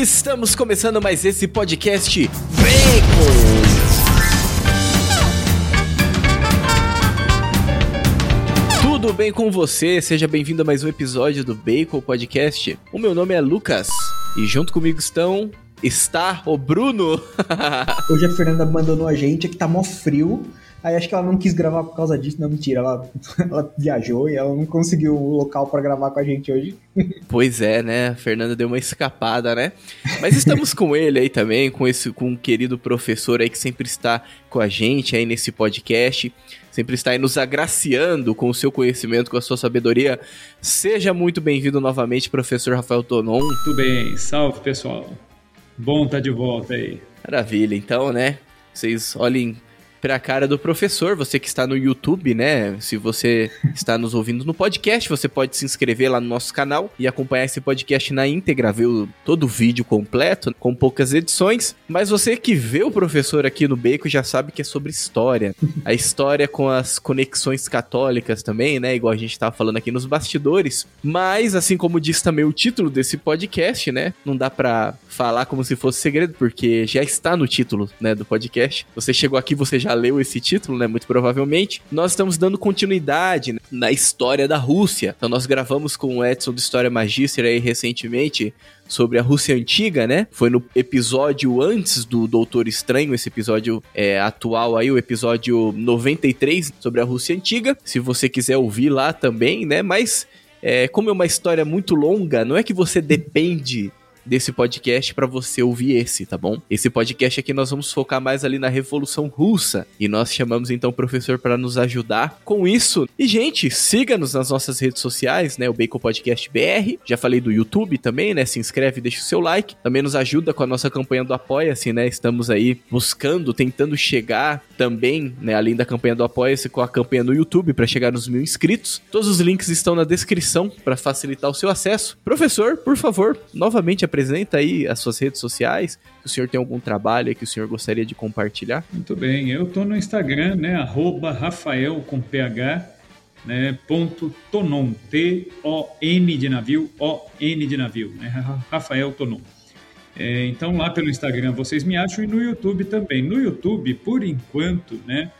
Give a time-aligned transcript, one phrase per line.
[0.00, 2.70] Estamos começando mais esse podcast Bacon.
[8.80, 10.00] Tudo bem com você?
[10.00, 12.78] Seja bem-vindo a mais um episódio do Bacon Podcast.
[12.90, 13.90] O meu nome é Lucas
[14.38, 15.50] e junto comigo estão
[15.82, 17.22] está o Bruno.
[18.08, 20.42] Hoje a Fernanda abandonou a gente, aqui tá mó frio.
[20.82, 22.80] Aí acho que ela não quis gravar por causa disso, não, mentira.
[22.80, 26.76] Ela, ela viajou e ela não conseguiu o local para gravar com a gente hoje.
[27.28, 28.08] Pois é, né?
[28.08, 29.72] A Fernanda deu uma escapada, né?
[30.20, 33.86] Mas estamos com ele aí também, com esse com um querido professor aí que sempre
[33.86, 36.32] está com a gente aí nesse podcast,
[36.72, 40.18] sempre está aí nos agraciando com o seu conhecimento, com a sua sabedoria.
[40.60, 43.38] Seja muito bem-vindo novamente, professor Rafael Tonon.
[43.38, 45.08] Muito bem, salve pessoal.
[45.78, 47.00] Bom estar tá de volta aí.
[47.24, 48.38] Maravilha, então, né?
[48.74, 49.56] Vocês olhem
[50.00, 52.76] para a cara do professor, você que está no YouTube, né?
[52.80, 56.92] Se você está nos ouvindo no podcast, você pode se inscrever lá no nosso canal
[56.98, 58.88] e acompanhar esse podcast na íntegra, ver
[59.24, 61.74] todo o vídeo completo, com poucas edições.
[61.88, 65.54] Mas você que vê o professor aqui no Beco já sabe que é sobre história.
[65.84, 68.94] A história com as conexões católicas também, né?
[68.94, 70.86] Igual a gente estava falando aqui nos bastidores.
[71.02, 74.14] Mas, assim como diz também o título desse podcast, né?
[74.24, 78.24] Não dá para falar como se fosse segredo, porque já está no título, né, do
[78.24, 78.86] podcast.
[78.94, 81.82] Você chegou aqui, você já leu esse título, né, muito provavelmente.
[81.90, 85.14] Nós estamos dando continuidade né, na história da Rússia.
[85.16, 88.52] Então nós gravamos com o Edson do História Magister aí recentemente
[88.88, 90.26] sobre a Rússia Antiga, né?
[90.32, 96.72] Foi no episódio antes do Doutor Estranho, esse episódio é, atual aí, o episódio 93
[96.80, 97.78] sobre a Rússia Antiga.
[97.84, 99.80] Se você quiser ouvir lá também, né?
[99.80, 100.26] Mas
[100.62, 103.92] é, como é uma história muito longa, não é que você depende
[104.24, 106.60] desse podcast para você ouvir esse, tá bom?
[106.70, 110.90] Esse podcast aqui nós vamos focar mais ali na Revolução Russa e nós chamamos então
[110.90, 113.08] o professor para nos ajudar com isso.
[113.18, 115.68] E gente, siga-nos nas nossas redes sociais, né?
[115.68, 116.98] O Bacon Podcast BR.
[117.04, 118.44] Já falei do YouTube também, né?
[118.44, 119.76] Se inscreve, deixa o seu like.
[119.76, 122.06] Também nos ajuda com a nossa campanha do Apoia-se, né?
[122.06, 125.52] Estamos aí buscando, tentando chegar também, né?
[125.52, 129.02] Além da campanha do Apoia-se, com a campanha no YouTube para chegar nos mil inscritos.
[129.12, 132.16] Todos os links estão na descrição para facilitar o seu acesso.
[132.24, 135.98] Professor, por favor, novamente apresenta aí as suas redes sociais.
[136.22, 138.82] Se o senhor tem algum trabalho que o senhor gostaria de compartilhar.
[138.90, 140.76] Muito bem, eu estou no Instagram, né?
[140.76, 142.82] Arroba Rafael com PH,
[143.44, 143.78] né?
[143.86, 148.28] Ponto Tonon, T-O-N de navio, O-N de navio, né?
[148.70, 149.40] Rafael Tonon.
[150.20, 153.22] É, então lá pelo Instagram vocês me acham e no YouTube também.
[153.22, 155.30] No YouTube, por enquanto, né?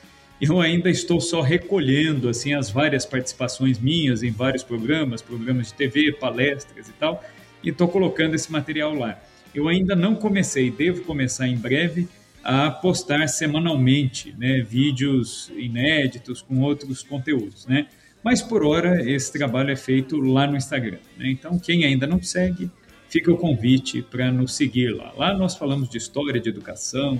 [0.40, 5.74] eu ainda estou só recolhendo assim as várias participações minhas em vários programas, programas de
[5.74, 7.22] TV, palestras e tal
[7.62, 9.20] e estou colocando esse material lá.
[9.54, 12.08] Eu ainda não comecei, devo começar em breve
[12.42, 17.86] a postar semanalmente né, vídeos inéditos com outros conteúdos, né?
[18.22, 20.98] Mas por hora esse trabalho é feito lá no Instagram.
[21.16, 21.30] Né?
[21.30, 22.70] Então quem ainda não segue,
[23.10, 25.12] fica o convite para nos seguir lá.
[25.16, 27.18] Lá nós falamos de história, de educação,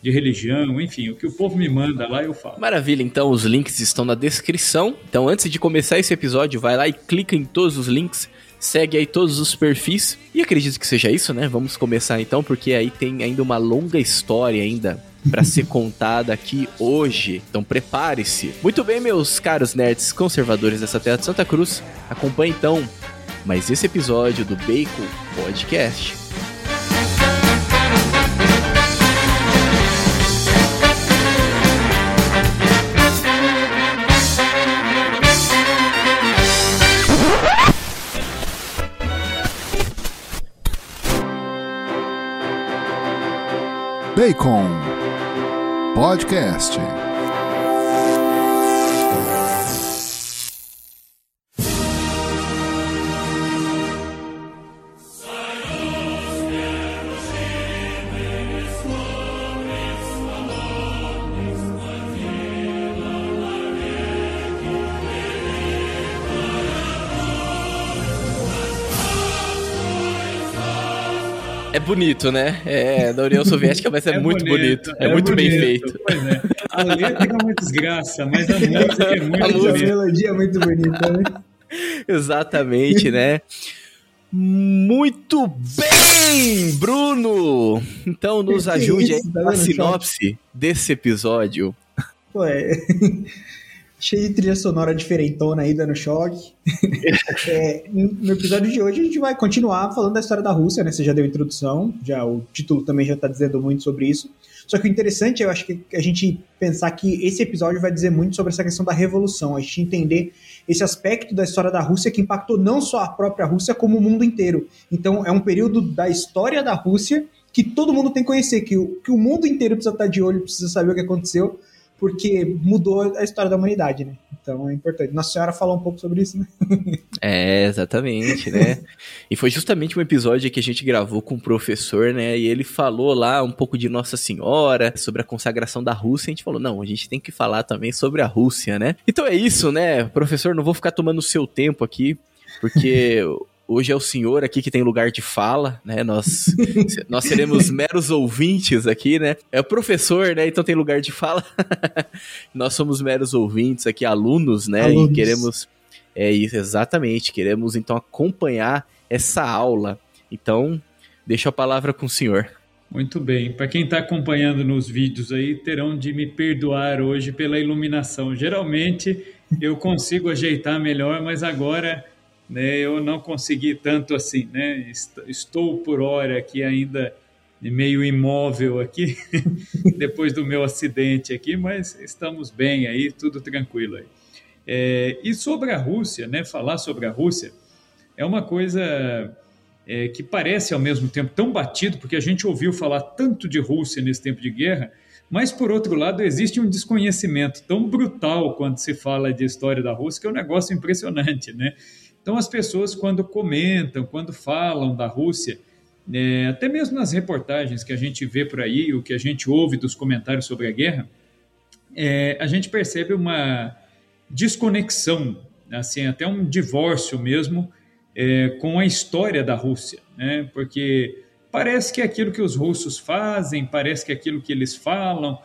[0.00, 2.60] de religião, enfim, o que o povo me manda lá eu falo.
[2.60, 4.94] Maravilha, então os links estão na descrição.
[5.08, 8.28] Então antes de começar esse episódio, vai lá e clica em todos os links
[8.58, 10.18] segue aí todos os perfis.
[10.34, 11.48] E acredito que seja isso, né?
[11.48, 16.68] Vamos começar então, porque aí tem ainda uma longa história ainda para ser contada aqui
[16.78, 17.42] hoje.
[17.48, 18.52] Então prepare-se.
[18.62, 21.82] Muito bem, meus caros nerds conservadores dessa terra de Santa Cruz.
[22.08, 22.86] Acompanhe então
[23.46, 26.16] mais esse episódio do Bacon Podcast.
[44.16, 44.66] Bacon
[45.94, 46.95] Podcast.
[71.86, 72.60] Bonito, né?
[72.66, 74.90] É, da União Soviética, mas é, é muito bonito.
[74.90, 74.96] bonito.
[75.02, 75.50] É, é, muito bonito.
[75.50, 76.00] bem feito.
[76.06, 76.42] Pois é.
[76.70, 79.70] A letra é uma desgraça, mas a música é muito a bonita.
[79.70, 81.22] A melodia é muito bonita, né?
[82.08, 83.40] Exatamente, né?
[84.32, 87.80] Muito bem, Bruno!
[88.06, 91.74] Então nos ajude aí tá a sinopse desse episódio.
[92.34, 92.72] Ué,
[93.98, 96.52] cheio de trilha sonora diferentona aí, dando choque.
[97.48, 100.92] é, no episódio de hoje a gente vai continuar falando da história da Rússia, né?
[100.92, 104.30] Você já deu a introdução, já o título também já está dizendo muito sobre isso.
[104.66, 108.10] Só que o interessante, eu acho que a gente pensar que esse episódio vai dizer
[108.10, 110.32] muito sobre essa questão da revolução, a gente entender
[110.68, 114.00] esse aspecto da história da Rússia que impactou não só a própria Rússia, como o
[114.00, 114.66] mundo inteiro.
[114.90, 118.76] Então, é um período da história da Rússia que todo mundo tem que conhecer, que
[118.76, 121.58] o, que o mundo inteiro precisa estar de olho, precisa saber o que aconteceu,
[121.98, 124.16] porque mudou a história da humanidade, né?
[124.40, 125.12] Então é importante.
[125.12, 126.46] Nossa Senhora falou um pouco sobre isso, né?
[127.20, 128.84] É, exatamente, né?
[129.30, 132.38] e foi justamente um episódio que a gente gravou com o professor, né?
[132.38, 136.28] E ele falou lá um pouco de Nossa Senhora, sobre a consagração da Rússia.
[136.28, 138.96] E a gente falou, não, a gente tem que falar também sobre a Rússia, né?
[139.08, 140.04] Então é isso, né?
[140.04, 142.18] Professor, não vou ficar tomando o seu tempo aqui,
[142.60, 143.22] porque
[143.68, 146.04] Hoje é o senhor aqui que tem lugar de fala, né?
[146.04, 146.54] Nós,
[147.08, 149.36] nós seremos meros ouvintes aqui, né?
[149.50, 150.46] É o professor, né?
[150.46, 151.44] Então tem lugar de fala.
[152.54, 154.82] nós somos meros ouvintes aqui, alunos, né?
[154.82, 155.10] Alunos.
[155.10, 155.68] E queremos.
[156.14, 157.32] É isso, exatamente.
[157.32, 159.98] Queremos então acompanhar essa aula.
[160.30, 160.80] Então,
[161.26, 162.48] deixo a palavra com o senhor.
[162.88, 163.52] Muito bem.
[163.52, 168.34] Para quem está acompanhando nos vídeos aí, terão de me perdoar hoje pela iluminação.
[168.34, 169.24] Geralmente
[169.60, 172.04] eu consigo ajeitar melhor, mas agora
[172.48, 174.90] né, eu não consegui tanto assim, né?
[175.26, 177.12] Estou por hora aqui ainda
[177.60, 179.16] meio imóvel aqui
[179.96, 184.04] depois do meu acidente aqui, mas estamos bem aí, tudo tranquilo aí.
[184.66, 186.44] É, e sobre a Rússia, né?
[186.44, 187.52] Falar sobre a Rússia
[188.16, 189.36] é uma coisa
[189.86, 193.60] é, que parece ao mesmo tempo tão batido, porque a gente ouviu falar tanto de
[193.60, 194.90] Rússia nesse tempo de guerra,
[195.30, 199.92] mas por outro lado existe um desconhecimento tão brutal quando se fala de história da
[199.92, 201.74] Rússia que é um negócio impressionante, né?
[202.26, 205.60] Então, as pessoas, quando comentam, quando falam da Rússia,
[206.12, 209.48] é, até mesmo nas reportagens que a gente vê por aí, o que a gente
[209.48, 211.08] ouve dos comentários sobre a guerra,
[211.94, 213.76] é, a gente percebe uma
[214.28, 215.40] desconexão,
[215.70, 217.72] assim, até um divórcio mesmo
[218.12, 220.50] é, com a história da Rússia, né?
[220.52, 221.22] porque
[221.52, 225.38] parece que é aquilo que os russos fazem, parece que é aquilo que eles falam,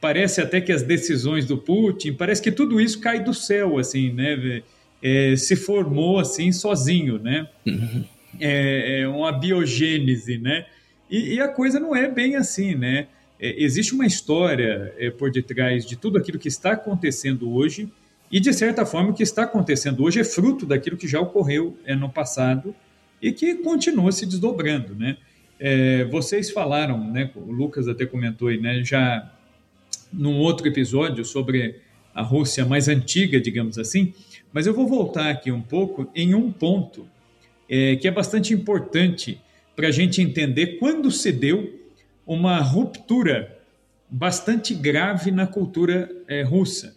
[0.00, 4.12] parece até que as decisões do Putin, parece que tudo isso cai do céu, assim,
[4.12, 4.62] né?
[5.02, 7.48] É, se formou assim sozinho, né?
[7.66, 8.04] Uhum.
[8.40, 10.66] É, é, uma biogênese, né?
[11.10, 13.08] E, e, a coisa não é bem assim, né?
[13.40, 17.88] É, existe uma história é, por detrás de tudo aquilo que está acontecendo hoje
[18.30, 21.76] e, de certa forma, o que está acontecendo hoje é fruto daquilo que já ocorreu
[21.84, 22.74] é, no passado
[23.20, 25.16] e que continua se desdobrando, né?
[25.58, 27.30] É, vocês falaram, né?
[27.34, 28.84] O Lucas até comentou aí, né?
[28.84, 29.32] Já
[30.12, 31.80] num outro episódio sobre
[32.14, 34.12] a Rússia mais antiga, digamos assim,
[34.52, 37.08] mas eu vou voltar aqui um pouco em um ponto
[37.68, 39.40] é, que é bastante importante
[39.76, 41.78] para a gente entender quando se deu
[42.26, 43.58] uma ruptura
[44.10, 46.96] bastante grave na cultura é, russa.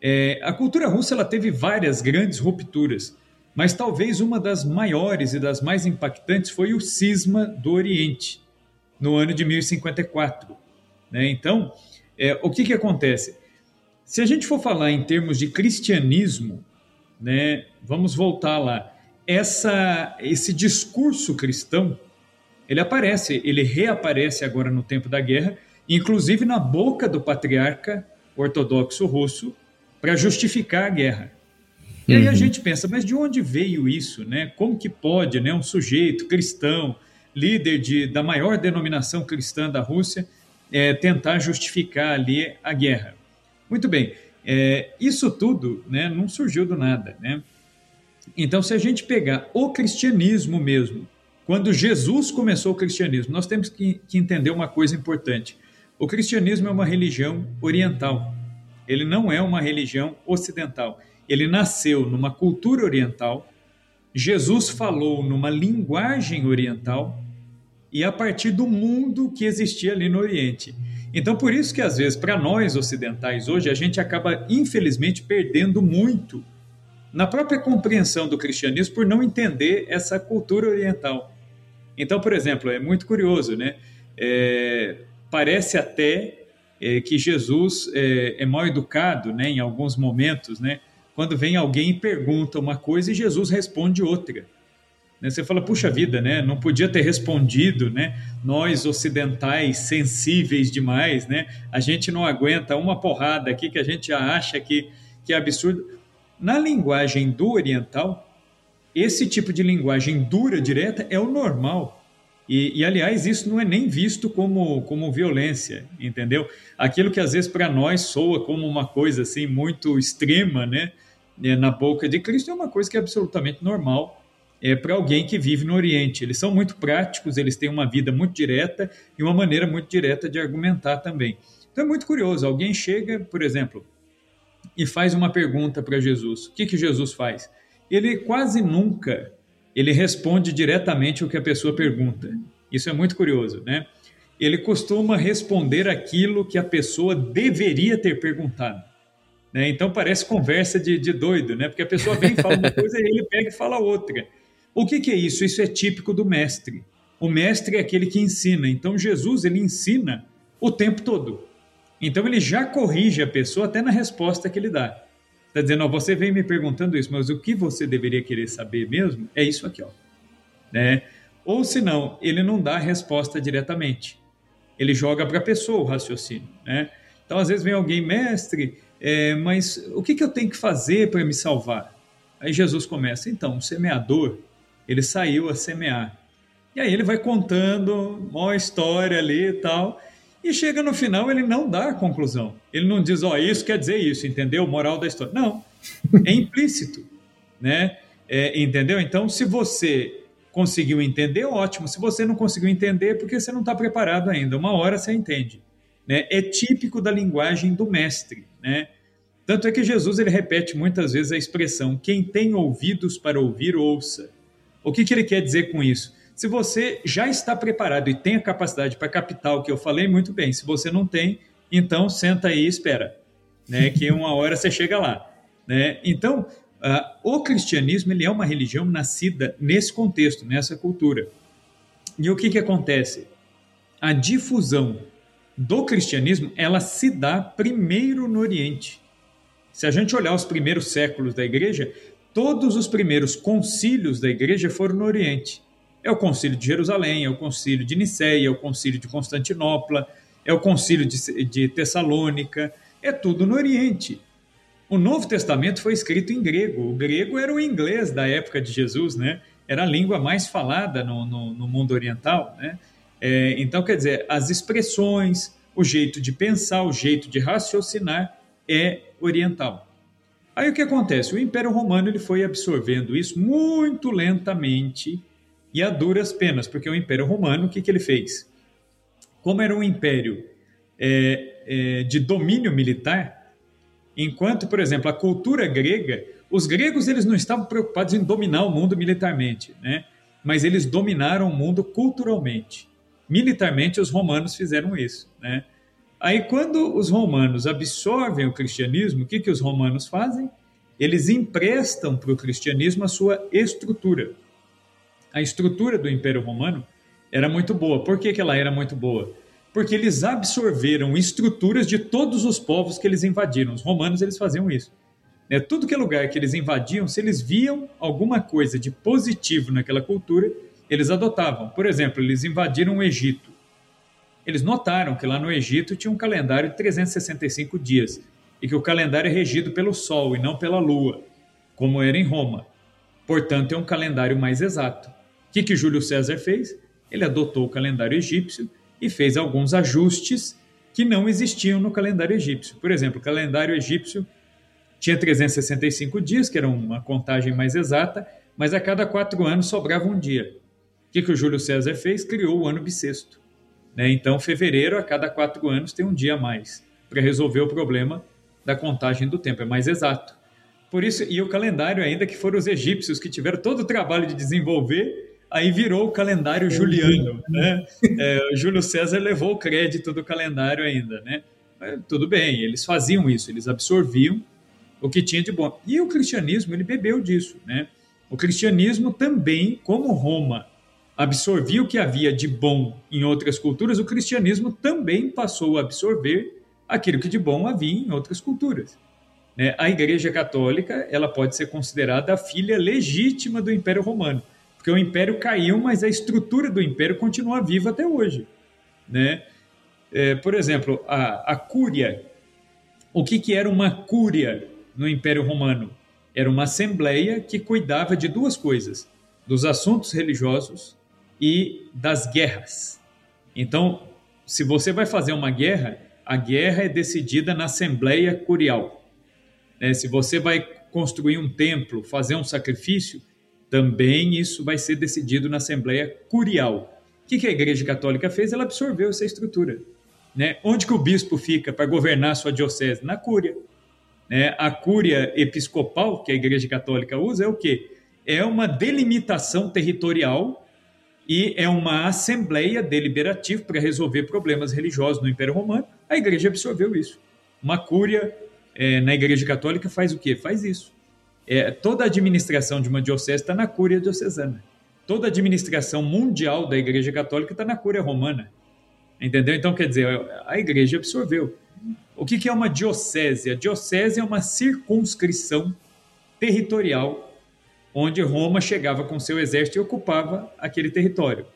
[0.00, 3.16] É, a cultura russa ela teve várias grandes rupturas,
[3.54, 8.42] mas talvez uma das maiores e das mais impactantes foi o cisma do Oriente,
[8.98, 10.56] no ano de 1054.
[11.10, 11.28] Né?
[11.28, 11.72] Então,
[12.18, 13.36] é, o que, que acontece?
[14.04, 16.64] Se a gente for falar em termos de cristianismo,
[17.22, 17.66] né?
[17.82, 18.92] Vamos voltar lá.
[19.26, 21.98] Essa, esse discurso cristão,
[22.68, 25.56] ele aparece, ele reaparece agora no tempo da guerra,
[25.88, 29.54] inclusive na boca do patriarca ortodoxo russo,
[30.00, 31.32] para justificar a guerra.
[32.08, 32.36] E aí a uhum.
[32.36, 34.46] gente pensa, mas de onde veio isso, né?
[34.56, 36.96] Como que pode, né, um sujeito cristão,
[37.34, 40.26] líder de, da maior denominação cristã da Rússia,
[40.72, 43.14] é, tentar justificar ali a guerra?
[43.70, 44.14] Muito bem.
[44.44, 47.16] É, isso tudo né, não surgiu do nada.
[47.20, 47.42] Né?
[48.36, 51.06] Então, se a gente pegar o cristianismo mesmo,
[51.46, 55.56] quando Jesus começou o cristianismo, nós temos que, que entender uma coisa importante.
[55.98, 58.34] O cristianismo é uma religião oriental.
[58.86, 61.00] Ele não é uma religião ocidental.
[61.28, 63.48] Ele nasceu numa cultura oriental.
[64.14, 67.22] Jesus falou numa linguagem oriental
[67.92, 70.74] e a partir do mundo que existia ali no Oriente.
[71.14, 75.82] Então, por isso que às vezes, para nós ocidentais hoje, a gente acaba, infelizmente, perdendo
[75.82, 76.42] muito
[77.12, 81.34] na própria compreensão do cristianismo por não entender essa cultura oriental.
[81.98, 83.76] Então, por exemplo, é muito curioso, né?
[84.16, 84.96] É,
[85.30, 86.46] parece até
[86.80, 89.50] é, que Jesus é, é, mal educado, né?
[89.50, 90.80] Em alguns momentos, né?
[91.14, 94.46] Quando vem alguém e pergunta uma coisa e Jesus responde outra.
[95.22, 95.30] Né?
[95.30, 96.42] Você fala, puxa vida, né?
[96.42, 98.18] Não podia ter respondido, né?
[98.44, 101.46] Nós ocidentais sensíveis demais, né?
[101.70, 104.90] A gente não aguenta uma porrada aqui que a gente já acha que,
[105.24, 105.86] que é absurdo.
[106.40, 108.28] Na linguagem do oriental,
[108.92, 112.04] esse tipo de linguagem dura, direta, é o normal.
[112.48, 116.48] E, e, aliás, isso não é nem visto como, como violência, entendeu?
[116.76, 120.90] Aquilo que às vezes para nós soa como uma coisa assim muito extrema, né?
[121.38, 124.21] Na boca de Cristo é uma coisa que é absolutamente normal
[124.62, 126.24] é, para alguém que vive no Oriente.
[126.24, 130.28] Eles são muito práticos, eles têm uma vida muito direta e uma maneira muito direta
[130.28, 131.36] de argumentar também.
[131.72, 132.46] Então é muito curioso.
[132.46, 133.84] Alguém chega, por exemplo,
[134.76, 136.46] e faz uma pergunta para Jesus.
[136.46, 137.50] O que, que Jesus faz?
[137.90, 139.32] Ele quase nunca
[139.74, 142.30] ele responde diretamente o que a pessoa pergunta.
[142.70, 143.86] Isso é muito curioso, né?
[144.38, 148.82] Ele costuma responder aquilo que a pessoa deveria ter perguntado.
[149.52, 149.68] Né?
[149.68, 151.68] Então parece conversa de, de, doido, né?
[151.68, 154.26] Porque a pessoa vem e fala uma coisa e ele pega e fala outra.
[154.74, 155.44] O que, que é isso?
[155.44, 156.84] Isso é típico do mestre.
[157.20, 158.68] O mestre é aquele que ensina.
[158.68, 160.26] Então Jesus ele ensina
[160.60, 161.46] o tempo todo.
[162.00, 165.04] Então ele já corrige a pessoa até na resposta que ele dá.
[165.48, 168.88] Está dizendo, ó, você vem me perguntando isso, mas o que você deveria querer saber
[168.88, 169.88] mesmo é isso aqui, ó.
[170.72, 171.02] Né?
[171.44, 174.18] Ou se não, ele não dá a resposta diretamente.
[174.78, 176.48] Ele joga para a pessoa o raciocínio.
[176.64, 176.90] Né?
[177.26, 181.10] Então, às vezes vem alguém, mestre, é, mas o que, que eu tenho que fazer
[181.10, 181.94] para me salvar?
[182.40, 184.38] Aí Jesus começa, então, o semeador,
[184.86, 186.16] ele saiu a semear.
[186.74, 190.00] E aí ele vai contando uma história ali e tal,
[190.42, 192.54] e chega no final, ele não dá a conclusão.
[192.72, 194.66] Ele não diz, ó, oh, isso quer dizer isso, entendeu?
[194.66, 195.32] Moral da história.
[195.32, 195.64] Não,
[196.26, 197.04] é implícito,
[197.60, 197.98] né?
[198.28, 198.98] É, entendeu?
[198.98, 200.22] Então, se você
[200.52, 201.88] conseguiu entender, ótimo.
[201.88, 204.56] Se você não conseguiu entender, porque você não está preparado ainda.
[204.56, 205.62] Uma hora você entende.
[206.06, 206.26] Né?
[206.30, 208.88] É típico da linguagem do mestre, né?
[209.46, 213.76] Tanto é que Jesus ele repete muitas vezes a expressão: quem tem ouvidos para ouvir,
[213.76, 214.30] ouça.
[214.82, 216.14] O que, que ele quer dizer com isso?
[216.34, 220.08] Se você já está preparado e tem a capacidade para captar o que eu falei,
[220.08, 220.52] muito bem.
[220.52, 221.38] Se você não tem,
[221.70, 223.16] então senta aí e espera,
[223.68, 223.90] né?
[223.96, 225.30] Que uma hora você chega lá,
[225.66, 226.00] né?
[226.02, 231.28] Então, uh, o cristianismo ele é uma religião nascida nesse contexto, nessa cultura.
[232.18, 233.28] E o que que acontece?
[234.00, 235.00] A difusão
[235.56, 239.00] do cristianismo ela se dá primeiro no Oriente.
[239.72, 241.90] Se a gente olhar os primeiros séculos da igreja,
[242.32, 245.62] todos os primeiros concílios da igreja foram no Oriente.
[246.02, 250.08] É o concílio de Jerusalém, é o concílio de Nicéia, é o concílio de Constantinopla,
[250.44, 254.20] é o concílio de, de Tessalônica, é tudo no Oriente.
[254.88, 256.90] O Novo Testamento foi escrito em grego.
[256.90, 259.40] O grego era o inglês da época de Jesus, né?
[259.66, 262.78] Era a língua mais falada no, no, no mundo oriental, né?
[263.20, 268.36] É, então, quer dizer, as expressões, o jeito de pensar, o jeito de raciocinar
[268.68, 269.86] é oriental.
[270.54, 271.34] Aí o que acontece?
[271.34, 275.22] O Império Romano ele foi absorvendo isso muito lentamente
[275.72, 278.50] e a duras penas, porque o Império Romano, o que, que ele fez?
[279.40, 280.44] Como era um império
[280.98, 283.54] é, é, de domínio militar,
[284.16, 288.70] enquanto, por exemplo, a cultura grega, os gregos eles não estavam preocupados em dominar o
[288.70, 290.04] mundo militarmente, né?
[290.44, 292.88] mas eles dominaram o mundo culturalmente.
[293.26, 295.32] Militarmente, os romanos fizeram isso.
[295.40, 295.64] Né?
[296.22, 300.48] Aí, quando os romanos absorvem o cristianismo, o que, que os romanos fazem?
[300.98, 304.36] Eles emprestam para o cristianismo a sua estrutura
[305.32, 306.86] a estrutura do Império Romano
[307.30, 308.04] era muito boa.
[308.04, 309.32] Por que, que ela era muito boa?
[309.72, 313.72] Porque eles absorveram estruturas de todos os povos que eles invadiram.
[313.72, 314.92] Os romanos eles faziam isso.
[315.48, 319.72] É, tudo que é lugar que eles invadiam, se eles viam alguma coisa de positivo
[319.72, 320.50] naquela cultura,
[320.90, 321.70] eles adotavam.
[321.70, 323.50] Por exemplo, eles invadiram o Egito.
[324.46, 328.20] Eles notaram que lá no Egito tinha um calendário de 365 dias
[328.60, 331.22] e que o calendário é regido pelo Sol e não pela Lua,
[331.76, 332.66] como era em Roma.
[333.26, 335.10] Portanto, é um calendário mais exato
[335.52, 336.76] que, que Júlio César fez?
[337.10, 338.68] Ele adotou o calendário egípcio
[339.00, 340.58] e fez alguns ajustes
[340.94, 342.76] que não existiam no calendário egípcio.
[342.76, 344.26] Por exemplo, o calendário egípcio
[344.98, 350.06] tinha 365 dias, que era uma contagem mais exata, mas a cada quatro anos sobrava
[350.06, 350.56] um dia.
[351.08, 352.24] O que, que o Júlio César fez?
[352.24, 353.40] Criou o ano bissexto.
[353.96, 354.10] Né?
[354.10, 358.24] Então, fevereiro, a cada quatro anos, tem um dia a mais para resolver o problema
[358.64, 360.34] da contagem do tempo, é mais exato.
[360.90, 364.26] Por isso, e o calendário, ainda que foram os egípcios que tiveram todo o trabalho
[364.26, 367.84] de desenvolver, aí virou o calendário juliano, né?
[368.18, 371.42] É, Júlio César levou o crédito do calendário ainda, né?
[371.80, 374.42] Mas, tudo bem, eles faziam isso, eles absorviam
[375.00, 375.80] o que tinha de bom.
[375.86, 377.88] E o cristianismo, ele bebeu disso, né?
[378.30, 380.66] O cristianismo também, como Roma
[381.22, 386.62] absorvia o que havia de bom em outras culturas, o cristianismo também passou a absorver
[386.88, 388.98] aquilo que de bom havia em outras culturas.
[389.56, 389.74] Né?
[389.78, 394.42] A Igreja Católica ela pode ser considerada a filha legítima do Império Romano
[394.82, 398.48] porque o império caiu, mas a estrutura do império continua viva até hoje.
[399.08, 399.44] Né?
[400.12, 402.24] É, por exemplo, a, a cúria.
[403.12, 405.88] O que, que era uma cúria no Império Romano?
[406.34, 409.08] Era uma assembleia que cuidava de duas coisas:
[409.46, 410.96] dos assuntos religiosos
[411.42, 413.00] e das guerras.
[413.54, 414.06] Então,
[414.46, 419.04] se você vai fazer uma guerra, a guerra é decidida na Assembleia Curial.
[419.80, 419.92] Né?
[419.92, 420.60] Se você vai
[420.92, 423.20] construir um templo, fazer um sacrifício,
[423.68, 427.02] também isso vai ser decidido na Assembleia Curial.
[427.24, 428.52] O que a Igreja Católica fez?
[428.52, 429.80] Ela absorveu essa estrutura.
[430.36, 430.58] Né?
[430.62, 433.04] Onde que o bispo fica para governar a sua diocese?
[433.04, 433.56] Na Cúria.
[434.30, 434.54] Né?
[434.58, 437.90] A cúria episcopal, que a Igreja Católica usa, é o quê?
[438.24, 440.61] É uma delimitação territorial
[441.28, 445.86] e é uma assembleia deliberativa para resolver problemas religiosos no Império Romano.
[446.08, 447.20] A Igreja absorveu isso.
[447.62, 448.36] Uma cúria
[448.74, 450.34] é, na Igreja Católica faz o quê?
[450.34, 450.92] Faz isso.
[451.46, 454.62] É, toda a administração de uma diocese está na cúria diocesana.
[455.06, 458.50] Toda a administração mundial da Igreja Católica está na cúria romana.
[459.20, 459.54] Entendeu?
[459.54, 460.08] Então, quer dizer,
[460.46, 461.56] a Igreja absorveu.
[462.16, 463.50] O que, que é uma diocese?
[463.50, 465.74] A diocese é uma circunscrição
[466.38, 467.31] territorial
[467.94, 471.46] onde Roma chegava com seu exército e ocupava aquele território.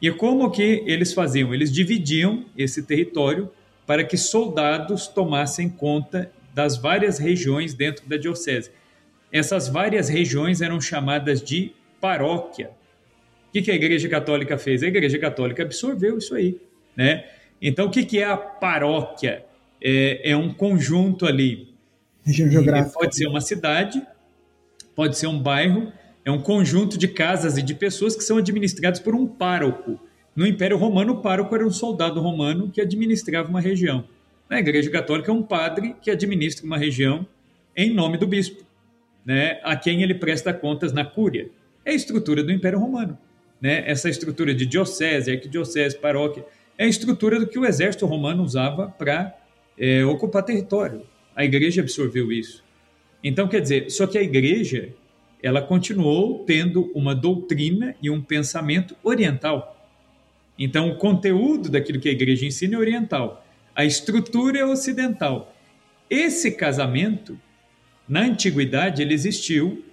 [0.00, 1.52] E como que eles faziam?
[1.52, 3.50] Eles dividiam esse território
[3.86, 8.70] para que soldados tomassem conta das várias regiões dentro da diocese.
[9.32, 12.70] Essas várias regiões eram chamadas de paróquia.
[13.48, 14.82] O que, que a Igreja Católica fez?
[14.82, 16.60] A Igreja Católica absorveu isso aí.
[16.96, 17.24] Né?
[17.60, 19.44] Então, o que, que é a paróquia?
[19.80, 21.74] É, é um conjunto ali.
[22.24, 22.98] Região geográfica.
[22.98, 24.02] Pode ser uma cidade,
[24.98, 25.92] pode ser um bairro,
[26.24, 29.96] é um conjunto de casas e de pessoas que são administrados por um pároco.
[30.34, 34.08] No Império Romano, o pároco era um soldado romano que administrava uma região.
[34.50, 37.24] Na Igreja Católica, é um padre que administra uma região
[37.76, 38.64] em nome do bispo,
[39.24, 41.48] né, a quem ele presta contas na cúria.
[41.84, 43.16] É a estrutura do Império Romano.
[43.60, 43.88] Né?
[43.88, 46.44] Essa estrutura de diocese, arquidiocese, paróquia,
[46.76, 49.32] é a estrutura do que o exército romano usava para
[49.78, 51.02] é, ocupar território.
[51.36, 52.66] A igreja absorveu isso.
[53.22, 54.94] Então, quer dizer, só que a igreja
[55.42, 59.74] ela continuou tendo uma doutrina e um pensamento oriental.
[60.58, 65.54] Então, o conteúdo daquilo que a igreja ensina é oriental, a estrutura é ocidental.
[66.10, 67.38] Esse casamento,
[68.08, 69.84] na antiguidade, ele existiu,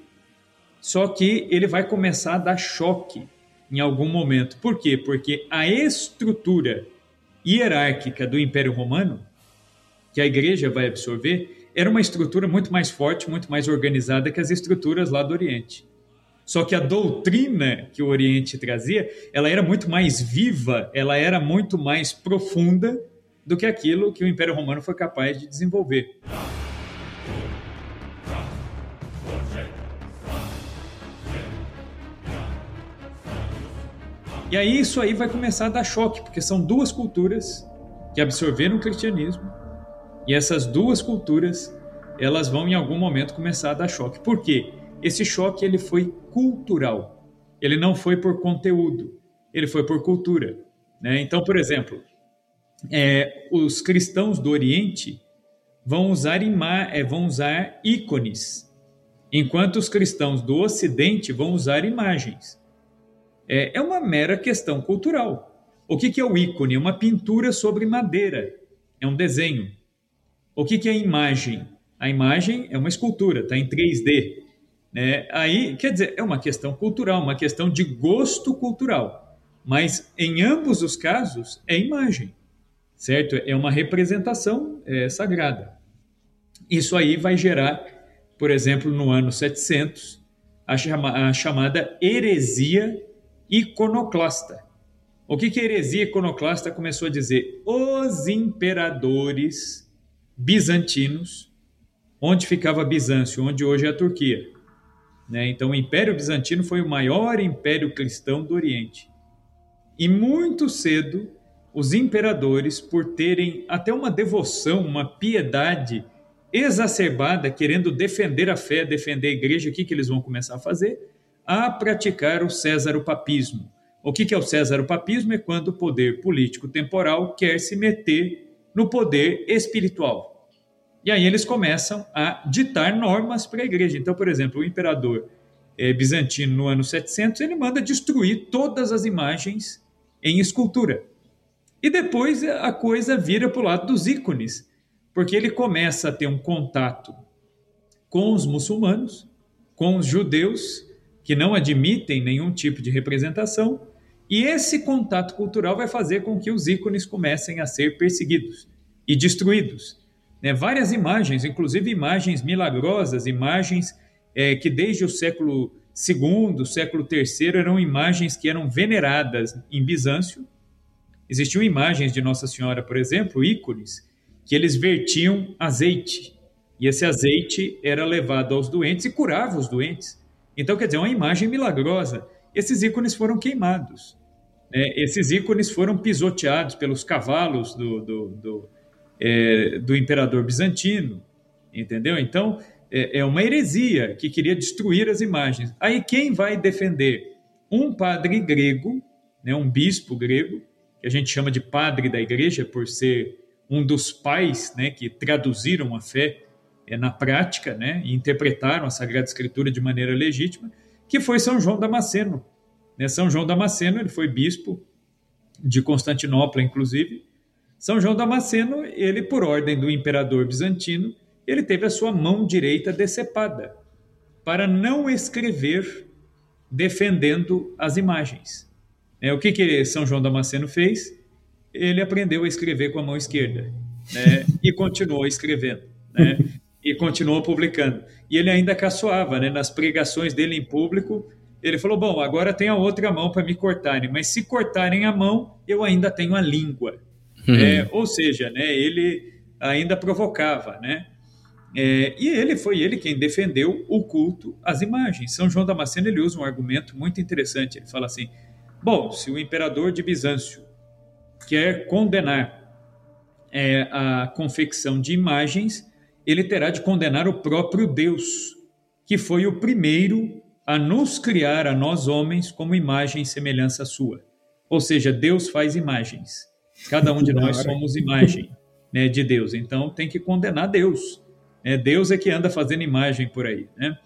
[0.81, 3.27] só que ele vai começar a dar choque
[3.71, 4.57] em algum momento.
[4.57, 4.97] Por quê?
[4.97, 6.87] Porque a estrutura
[7.45, 9.19] hierárquica do Império Romano,
[10.13, 14.39] que a igreja vai absorver, era uma estrutura muito mais forte, muito mais organizada que
[14.39, 15.85] as estruturas lá do Oriente.
[16.45, 21.37] Só que a doutrina que o Oriente trazia, ela era muito mais viva, ela era
[21.37, 22.97] muito mais profunda
[23.45, 26.17] do que aquilo que o Império Romano foi capaz de desenvolver.
[34.49, 37.67] E aí isso aí vai começar a dar choque, porque são duas culturas
[38.13, 39.64] que absorveram o cristianismo
[40.27, 41.75] e essas duas culturas
[42.19, 44.19] elas vão em algum momento começar a dar choque.
[44.19, 44.73] Por quê?
[45.01, 47.29] Esse choque ele foi cultural.
[47.61, 49.19] Ele não foi por conteúdo,
[49.53, 50.57] ele foi por cultura.
[51.01, 51.21] Né?
[51.21, 52.01] Então, por exemplo,
[52.91, 55.21] é, os cristãos do Oriente
[55.85, 58.71] vão usar, é, vão usar ícones,
[59.31, 62.61] enquanto os cristãos do Ocidente vão usar imagens.
[63.47, 65.51] É, é uma mera questão cultural.
[65.87, 66.75] O que, que é o ícone?
[66.75, 68.55] É uma pintura sobre madeira,
[68.99, 69.71] é um desenho.
[70.55, 71.67] O que, que é imagem?
[71.99, 74.43] A imagem é uma escultura, está em 3D.
[74.93, 75.27] Né?
[75.31, 79.37] Aí, quer dizer, é uma questão cultural, uma questão de gosto cultural.
[79.65, 82.33] Mas em ambos os casos é imagem,
[82.95, 83.35] certo?
[83.35, 85.73] É uma representação é, sagrada.
[86.69, 87.83] Isso aí vai gerar,
[88.37, 90.23] por exemplo, no ano 700,
[90.65, 93.03] a, chama, a chamada heresia
[93.49, 94.63] iconoclasta.
[95.27, 97.61] O que, que a heresia iconoclasta começou a dizer?
[97.65, 99.84] Os imperadores
[100.37, 101.51] bizantinos,
[102.21, 104.49] onde ficava Bizâncio, onde hoje é a Turquia.
[105.29, 105.47] Né?
[105.47, 109.09] Então, o Império Bizantino foi o maior império cristão do Oriente.
[109.97, 111.31] E muito cedo,
[111.73, 116.05] os imperadores, por terem até uma devoção, uma piedade
[116.51, 120.59] exacerbada, querendo defender a fé, defender a igreja, o que, que eles vão começar a
[120.59, 120.99] fazer?
[121.45, 123.71] a praticar o césaropapismo.
[124.03, 125.33] O que é o césaropapismo?
[125.33, 128.44] É quando o poder político temporal quer se meter
[128.75, 130.49] no poder espiritual.
[131.03, 133.97] E aí eles começam a ditar normas para a igreja.
[133.97, 135.29] Então, por exemplo, o imperador
[135.77, 139.83] é, bizantino no ano 700, ele manda destruir todas as imagens
[140.21, 141.03] em escultura.
[141.81, 144.67] E depois a coisa vira para o lado dos ícones,
[145.13, 147.13] porque ele começa a ter um contato
[148.09, 149.27] com os muçulmanos,
[149.75, 150.85] com os judeus
[151.23, 153.81] que não admitem nenhum tipo de representação,
[154.29, 158.67] e esse contato cultural vai fazer com que os ícones comecem a ser perseguidos
[159.07, 159.99] e destruídos.
[160.41, 160.53] Né?
[160.53, 163.95] Várias imagens, inclusive imagens milagrosas, imagens
[164.33, 170.45] é, que desde o século II, século III, eram imagens que eram veneradas em Bizâncio.
[171.29, 174.07] Existiam imagens de Nossa Senhora, por exemplo, ícones,
[174.45, 176.35] que eles vertiam azeite.
[176.79, 180.21] E esse azeite era levado aos doentes e curava os doentes.
[180.57, 182.27] Então, quer dizer, é uma imagem milagrosa.
[182.55, 184.17] Esses ícones foram queimados.
[184.71, 184.87] Né?
[184.95, 188.69] Esses ícones foram pisoteados pelos cavalos do, do, do,
[189.19, 191.21] é, do imperador bizantino.
[191.73, 192.17] Entendeu?
[192.17, 195.75] Então, é, é uma heresia que queria destruir as imagens.
[195.79, 197.33] Aí quem vai defender?
[197.69, 199.03] Um padre grego,
[199.43, 200.61] né, um bispo grego,
[201.01, 203.37] que a gente chama de padre da igreja por ser
[203.69, 206.43] um dos pais né, que traduziram a fé
[206.87, 210.71] é, na prática né, e interpretaram a Sagrada Escritura de maneira legítima,
[211.07, 212.43] que foi São João Damasceno.
[212.97, 214.81] Né, São João Damasceno ele foi bispo
[215.59, 217.25] de Constantinopla, inclusive.
[217.77, 221.13] São João Damasceno, ele, por ordem do imperador bizantino,
[221.45, 223.75] ele teve a sua mão direita decepada
[224.43, 226.07] para não escrever
[226.69, 228.71] defendendo as imagens.
[229.21, 231.11] É, o que, que São João Damasceno fez?
[231.73, 233.71] Ele aprendeu a escrever com a mão esquerda
[234.13, 235.83] né, e continuou escrevendo.
[236.13, 236.37] Né,
[236.83, 238.03] e continuou publicando.
[238.29, 241.27] E ele ainda caçoava né, nas pregações dele em público.
[241.61, 245.11] Ele falou: Bom, agora tem a outra mão para me cortarem, mas se cortarem a
[245.11, 246.97] mão, eu ainda tenho a língua.
[247.47, 247.55] Uhum.
[247.55, 251.07] É, ou seja, né, ele ainda provocava, né?
[251.77, 255.33] É, e ele foi ele quem defendeu o culto às imagens.
[255.33, 257.77] São João Damasceno ele usa um argumento muito interessante.
[257.77, 258.29] Ele fala assim:
[258.81, 260.63] bom, se o imperador de Bizâncio
[261.47, 262.65] quer condenar
[263.51, 265.85] é, a confecção de imagens,
[266.25, 268.23] ele terá de condenar o próprio Deus,
[269.05, 274.23] que foi o primeiro a nos criar a nós homens como imagem e semelhança sua.
[274.69, 276.45] Ou seja, Deus faz imagens.
[276.89, 278.49] Cada um de nós somos imagem
[278.91, 279.53] né, de Deus.
[279.53, 281.23] Então tem que condenar Deus.
[281.63, 283.97] É, Deus é que anda fazendo imagem por aí, né?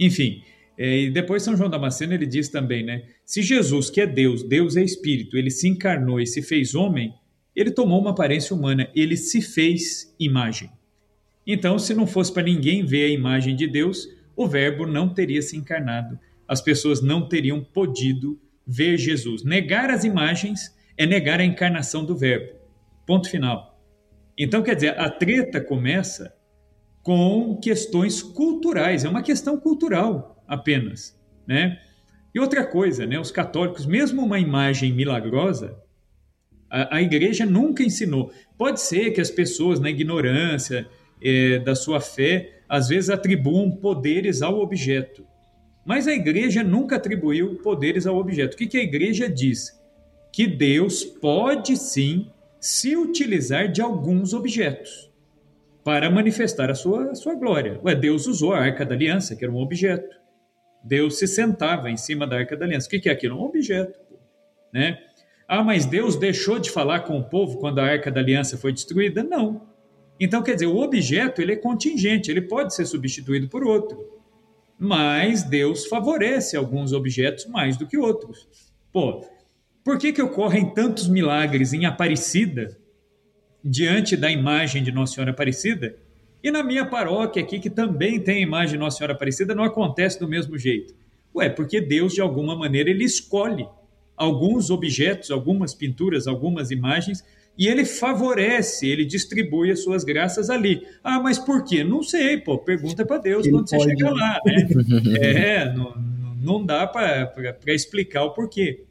[0.00, 0.42] Enfim,
[0.76, 3.02] é, e depois São João Damasceno ele diz também, né?
[3.24, 7.14] Se Jesus, que é Deus, Deus é Espírito, ele se encarnou e se fez homem,
[7.54, 10.70] ele tomou uma aparência humana, ele se fez imagem.
[11.50, 14.06] Então, se não fosse para ninguém ver a imagem de Deus,
[14.36, 16.18] o Verbo não teria se encarnado.
[16.46, 19.42] As pessoas não teriam podido ver Jesus.
[19.42, 22.52] Negar as imagens é negar a encarnação do Verbo.
[23.06, 23.82] Ponto final.
[24.36, 26.34] Então, quer dizer, a treta começa
[27.02, 31.80] com questões culturais, é uma questão cultural apenas, né?
[32.34, 35.78] E outra coisa, né, os católicos, mesmo uma imagem milagrosa,
[36.68, 38.30] a, a igreja nunca ensinou.
[38.58, 40.86] Pode ser que as pessoas, na ignorância
[41.22, 45.26] é, da sua fé, às vezes atribuam poderes ao objeto,
[45.84, 48.54] mas a igreja nunca atribuiu poderes ao objeto.
[48.54, 49.78] O que, que a igreja diz?
[50.30, 55.10] Que Deus pode sim se utilizar de alguns objetos
[55.82, 57.80] para manifestar a sua, a sua glória.
[57.82, 60.14] Ué, Deus usou a arca da aliança, que era um objeto.
[60.84, 62.86] Deus se sentava em cima da arca da aliança.
[62.86, 63.38] O que é aquilo?
[63.38, 63.98] Um objeto.
[64.70, 64.98] Né?
[65.48, 68.72] Ah, mas Deus deixou de falar com o povo quando a arca da aliança foi
[68.72, 69.22] destruída?
[69.22, 69.66] Não.
[70.20, 74.18] Então, quer dizer, o objeto ele é contingente, ele pode ser substituído por outro.
[74.78, 78.48] Mas Deus favorece alguns objetos mais do que outros.
[78.92, 79.24] Pô,
[79.84, 82.76] por que, que ocorrem tantos milagres em Aparecida
[83.64, 85.96] diante da imagem de Nossa Senhora Aparecida.
[86.42, 89.64] E na minha paróquia aqui, que também tem a imagem de Nossa Senhora Aparecida, não
[89.64, 90.94] acontece do mesmo jeito.
[91.34, 93.68] Ué, porque Deus, de alguma maneira, ele escolhe
[94.16, 97.24] alguns objetos, algumas pinturas, algumas imagens,
[97.58, 100.86] e ele favorece, ele distribui as suas graças ali.
[101.02, 101.82] Ah, mas por quê?
[101.82, 103.82] Não sei, pô, pergunta para Deus ele quando pode...
[103.82, 104.68] você chegar lá, né?
[105.20, 105.94] é, não,
[106.40, 107.34] não dá para
[107.66, 108.84] explicar o porquê.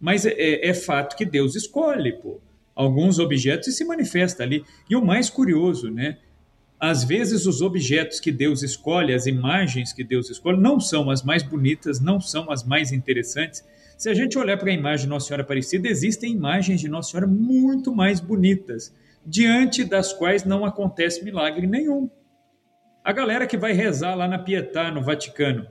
[0.00, 2.40] Mas é, é fato que Deus escolhe, pô
[2.80, 4.64] alguns objetos e se manifesta ali.
[4.88, 6.16] E o mais curioso, né?
[6.78, 11.22] Às vezes os objetos que Deus escolhe, as imagens que Deus escolhe, não são as
[11.22, 13.62] mais bonitas, não são as mais interessantes.
[14.00, 17.10] Se a gente olhar para a imagem de Nossa Senhora Aparecida, existem imagens de Nossa
[17.10, 18.94] Senhora muito mais bonitas,
[19.26, 22.08] diante das quais não acontece milagre nenhum.
[23.04, 25.66] A galera que vai rezar lá na Pietà, no Vaticano,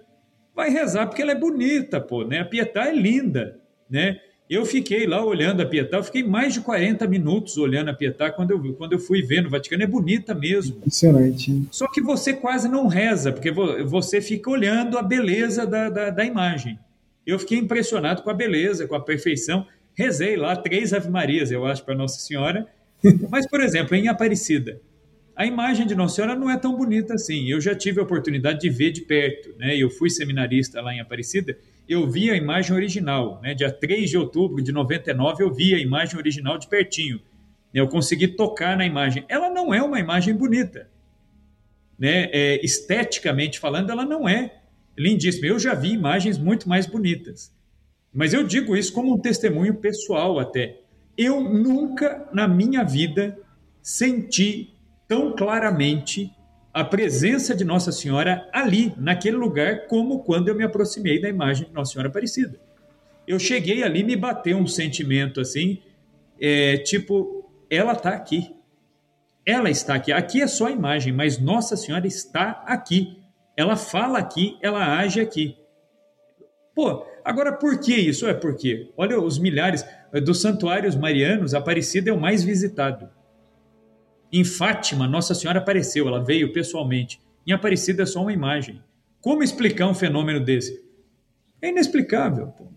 [0.56, 2.42] vai rezar porque ela é bonita, pô, né?
[2.42, 4.20] A Pietà é linda, né?
[4.48, 8.30] Eu fiquei lá olhando a Pietà, eu fiquei mais de 40 minutos olhando a Pietà
[8.30, 9.82] quando eu, quando eu fui ver no Vaticano.
[9.82, 10.78] É bonita mesmo.
[10.78, 11.64] Impressionante.
[11.72, 16.24] Só que você quase não reza, porque você fica olhando a beleza da, da, da
[16.24, 16.78] imagem.
[17.30, 19.66] Eu fiquei impressionado com a beleza, com a perfeição.
[19.94, 22.68] Rezei lá três Ave Marias, eu acho, para Nossa Senhora.
[23.30, 24.82] Mas, por exemplo, em Aparecida,
[25.36, 27.48] a imagem de Nossa Senhora não é tão bonita assim.
[27.50, 29.76] Eu já tive a oportunidade de ver de perto, né?
[29.76, 31.58] Eu fui seminarista lá em Aparecida
[31.90, 33.56] eu vi a imagem original, né?
[33.56, 37.20] Dia 3 de outubro de 99 eu vi a imagem original de pertinho.
[37.74, 39.26] Eu consegui tocar na imagem.
[39.28, 40.88] Ela não é uma imagem bonita,
[41.98, 42.30] né?
[42.32, 44.59] É, esteticamente falando, ela não é
[45.00, 45.48] lindíssima.
[45.48, 47.56] Eu já vi imagens muito mais bonitas.
[48.14, 50.82] Mas eu digo isso como um testemunho pessoal até.
[51.18, 53.40] Eu nunca na minha vida
[53.82, 54.74] senti
[55.08, 56.32] tão claramente
[56.74, 61.68] a presença de Nossa Senhora ali, naquele lugar, como quando eu me aproximei da imagem
[61.68, 62.60] de Nossa Senhora Aparecida.
[63.28, 65.82] Eu cheguei ali, me bateu um sentimento assim,
[66.40, 68.56] é, tipo, ela está aqui.
[69.46, 70.12] Ela está aqui.
[70.12, 73.19] Aqui é só a imagem, mas Nossa Senhora está aqui.
[73.60, 75.58] Ela fala aqui, ela age aqui.
[76.74, 78.26] Pô, agora por que isso?
[78.26, 79.84] É porque, olha os milhares
[80.24, 83.10] dos santuários marianos, Aparecida é o mais visitado.
[84.32, 87.20] Em Fátima, Nossa Senhora apareceu, ela veio pessoalmente.
[87.46, 88.82] Em Aparecida é só uma imagem.
[89.20, 90.82] Como explicar um fenômeno desse?
[91.62, 92.48] É inexplicável.
[92.58, 92.68] Pô.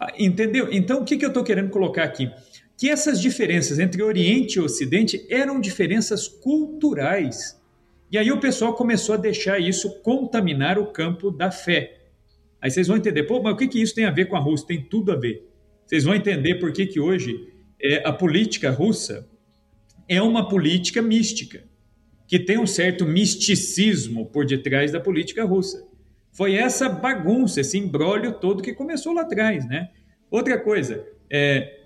[0.00, 0.66] Ah, entendeu?
[0.72, 2.28] Então, o que, que eu estou querendo colocar aqui?
[2.76, 7.56] Que essas diferenças entre Oriente e Ocidente eram diferenças culturais.
[8.14, 11.98] E aí o pessoal começou a deixar isso contaminar o campo da fé.
[12.60, 14.38] Aí vocês vão entender, pô, mas o que, que isso tem a ver com a
[14.38, 14.68] Rússia?
[14.68, 15.50] Tem tudo a ver.
[15.84, 19.28] Vocês vão entender por que, que hoje é, a política russa
[20.08, 21.64] é uma política mística,
[22.28, 25.84] que tem um certo misticismo por detrás da política russa.
[26.30, 29.90] Foi essa bagunça, esse embrólio todo que começou lá atrás, né?
[30.30, 31.80] Outra coisa, é,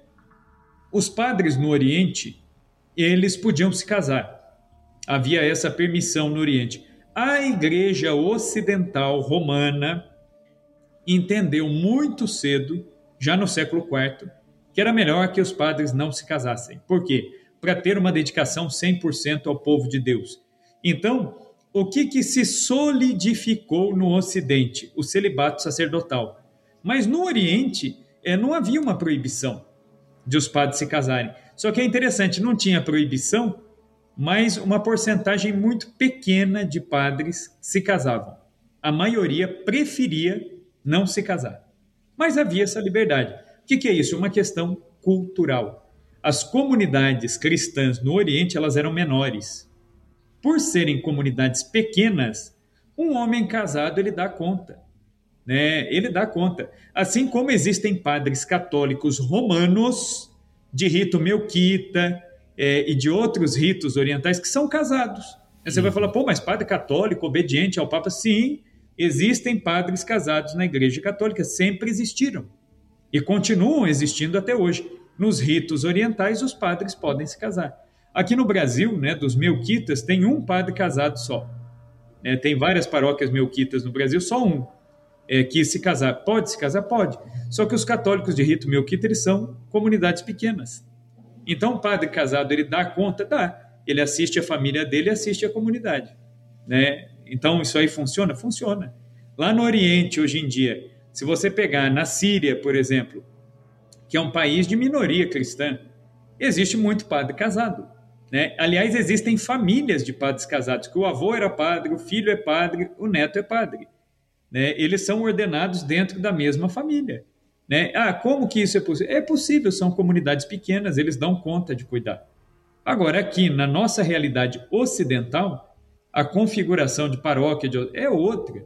[0.93, 2.45] os padres no Oriente,
[2.95, 4.38] eles podiam se casar.
[5.09, 6.85] Havia essa permissão no Oriente.
[7.14, 10.05] A Igreja Ocidental Romana
[11.07, 12.87] entendeu muito cedo,
[13.18, 14.31] já no século IV,
[14.71, 16.79] que era melhor que os padres não se casassem.
[16.87, 17.27] Por quê?
[17.59, 20.42] Para ter uma dedicação 100% ao povo de Deus.
[20.85, 21.38] Então,
[21.73, 24.92] o que, que se solidificou no Ocidente?
[24.94, 26.38] O celibato sacerdotal.
[26.83, 29.64] Mas no Oriente, é, não havia uma proibição
[30.27, 31.33] de os padres se casarem.
[31.57, 33.59] Só que é interessante, não tinha proibição,
[34.19, 38.37] mas uma porcentagem muito pequena de padres se casavam.
[38.83, 40.45] A maioria preferia
[40.85, 41.65] não se casar.
[42.17, 43.33] Mas havia essa liberdade.
[43.63, 44.19] O que, é isso?
[44.19, 45.95] Uma questão cultural.
[46.21, 49.71] As comunidades cristãs no Oriente elas eram menores.
[50.43, 52.53] Por serem comunidades pequenas,
[52.97, 54.81] um homem casado ele dá conta.
[55.47, 55.87] Né?
[55.95, 56.69] Ele dá conta.
[56.93, 60.29] Assim como existem padres católicos romanos
[60.73, 62.21] de rito melquita
[62.59, 65.25] é, e de outros ritos orientais que são casados.
[65.64, 68.11] Aí você vai falar, pô, mas padre católico, obediente ao Papa?
[68.11, 68.61] Sim,
[68.99, 72.47] existem padres casados na Igreja Católica, sempre existiram
[73.12, 74.90] e continuam existindo até hoje.
[75.16, 77.77] Nos ritos orientais, os padres podem se casar.
[78.14, 81.49] Aqui no Brasil, né, dos melquitas, tem um padre casado só.
[82.25, 84.66] É, tem várias paróquias melquitas no Brasil, só um
[85.29, 86.14] é, quis se casar.
[86.25, 86.83] Pode se casar?
[86.83, 87.18] Pode.
[87.51, 90.88] Só que os católicos de rito melquita, eles são comunidades pequenas.
[91.49, 93.25] Então, o padre casado, ele dá conta?
[93.25, 93.59] Dá.
[93.87, 96.15] Ele assiste a família dele assiste a comunidade.
[96.67, 97.09] Né?
[97.27, 98.35] Então, isso aí funciona?
[98.35, 98.95] Funciona.
[99.37, 103.25] Lá no Oriente, hoje em dia, se você pegar na Síria, por exemplo,
[104.09, 105.79] que é um país de minoria cristã,
[106.39, 107.89] existe muito padre casado.
[108.31, 108.55] Né?
[108.59, 112.91] Aliás, existem famílias de padres casados, que o avô era padre, o filho é padre,
[112.99, 113.89] o neto é padre
[114.51, 117.25] né, eles são ordenados dentro da mesma família.
[117.69, 117.93] Né?
[117.95, 119.17] Ah, como que isso é possível?
[119.17, 122.27] É possível, são comunidades pequenas, eles dão conta de cuidar.
[122.85, 125.77] Agora, aqui, na nossa realidade ocidental,
[126.11, 128.65] a configuração de paróquia é outra.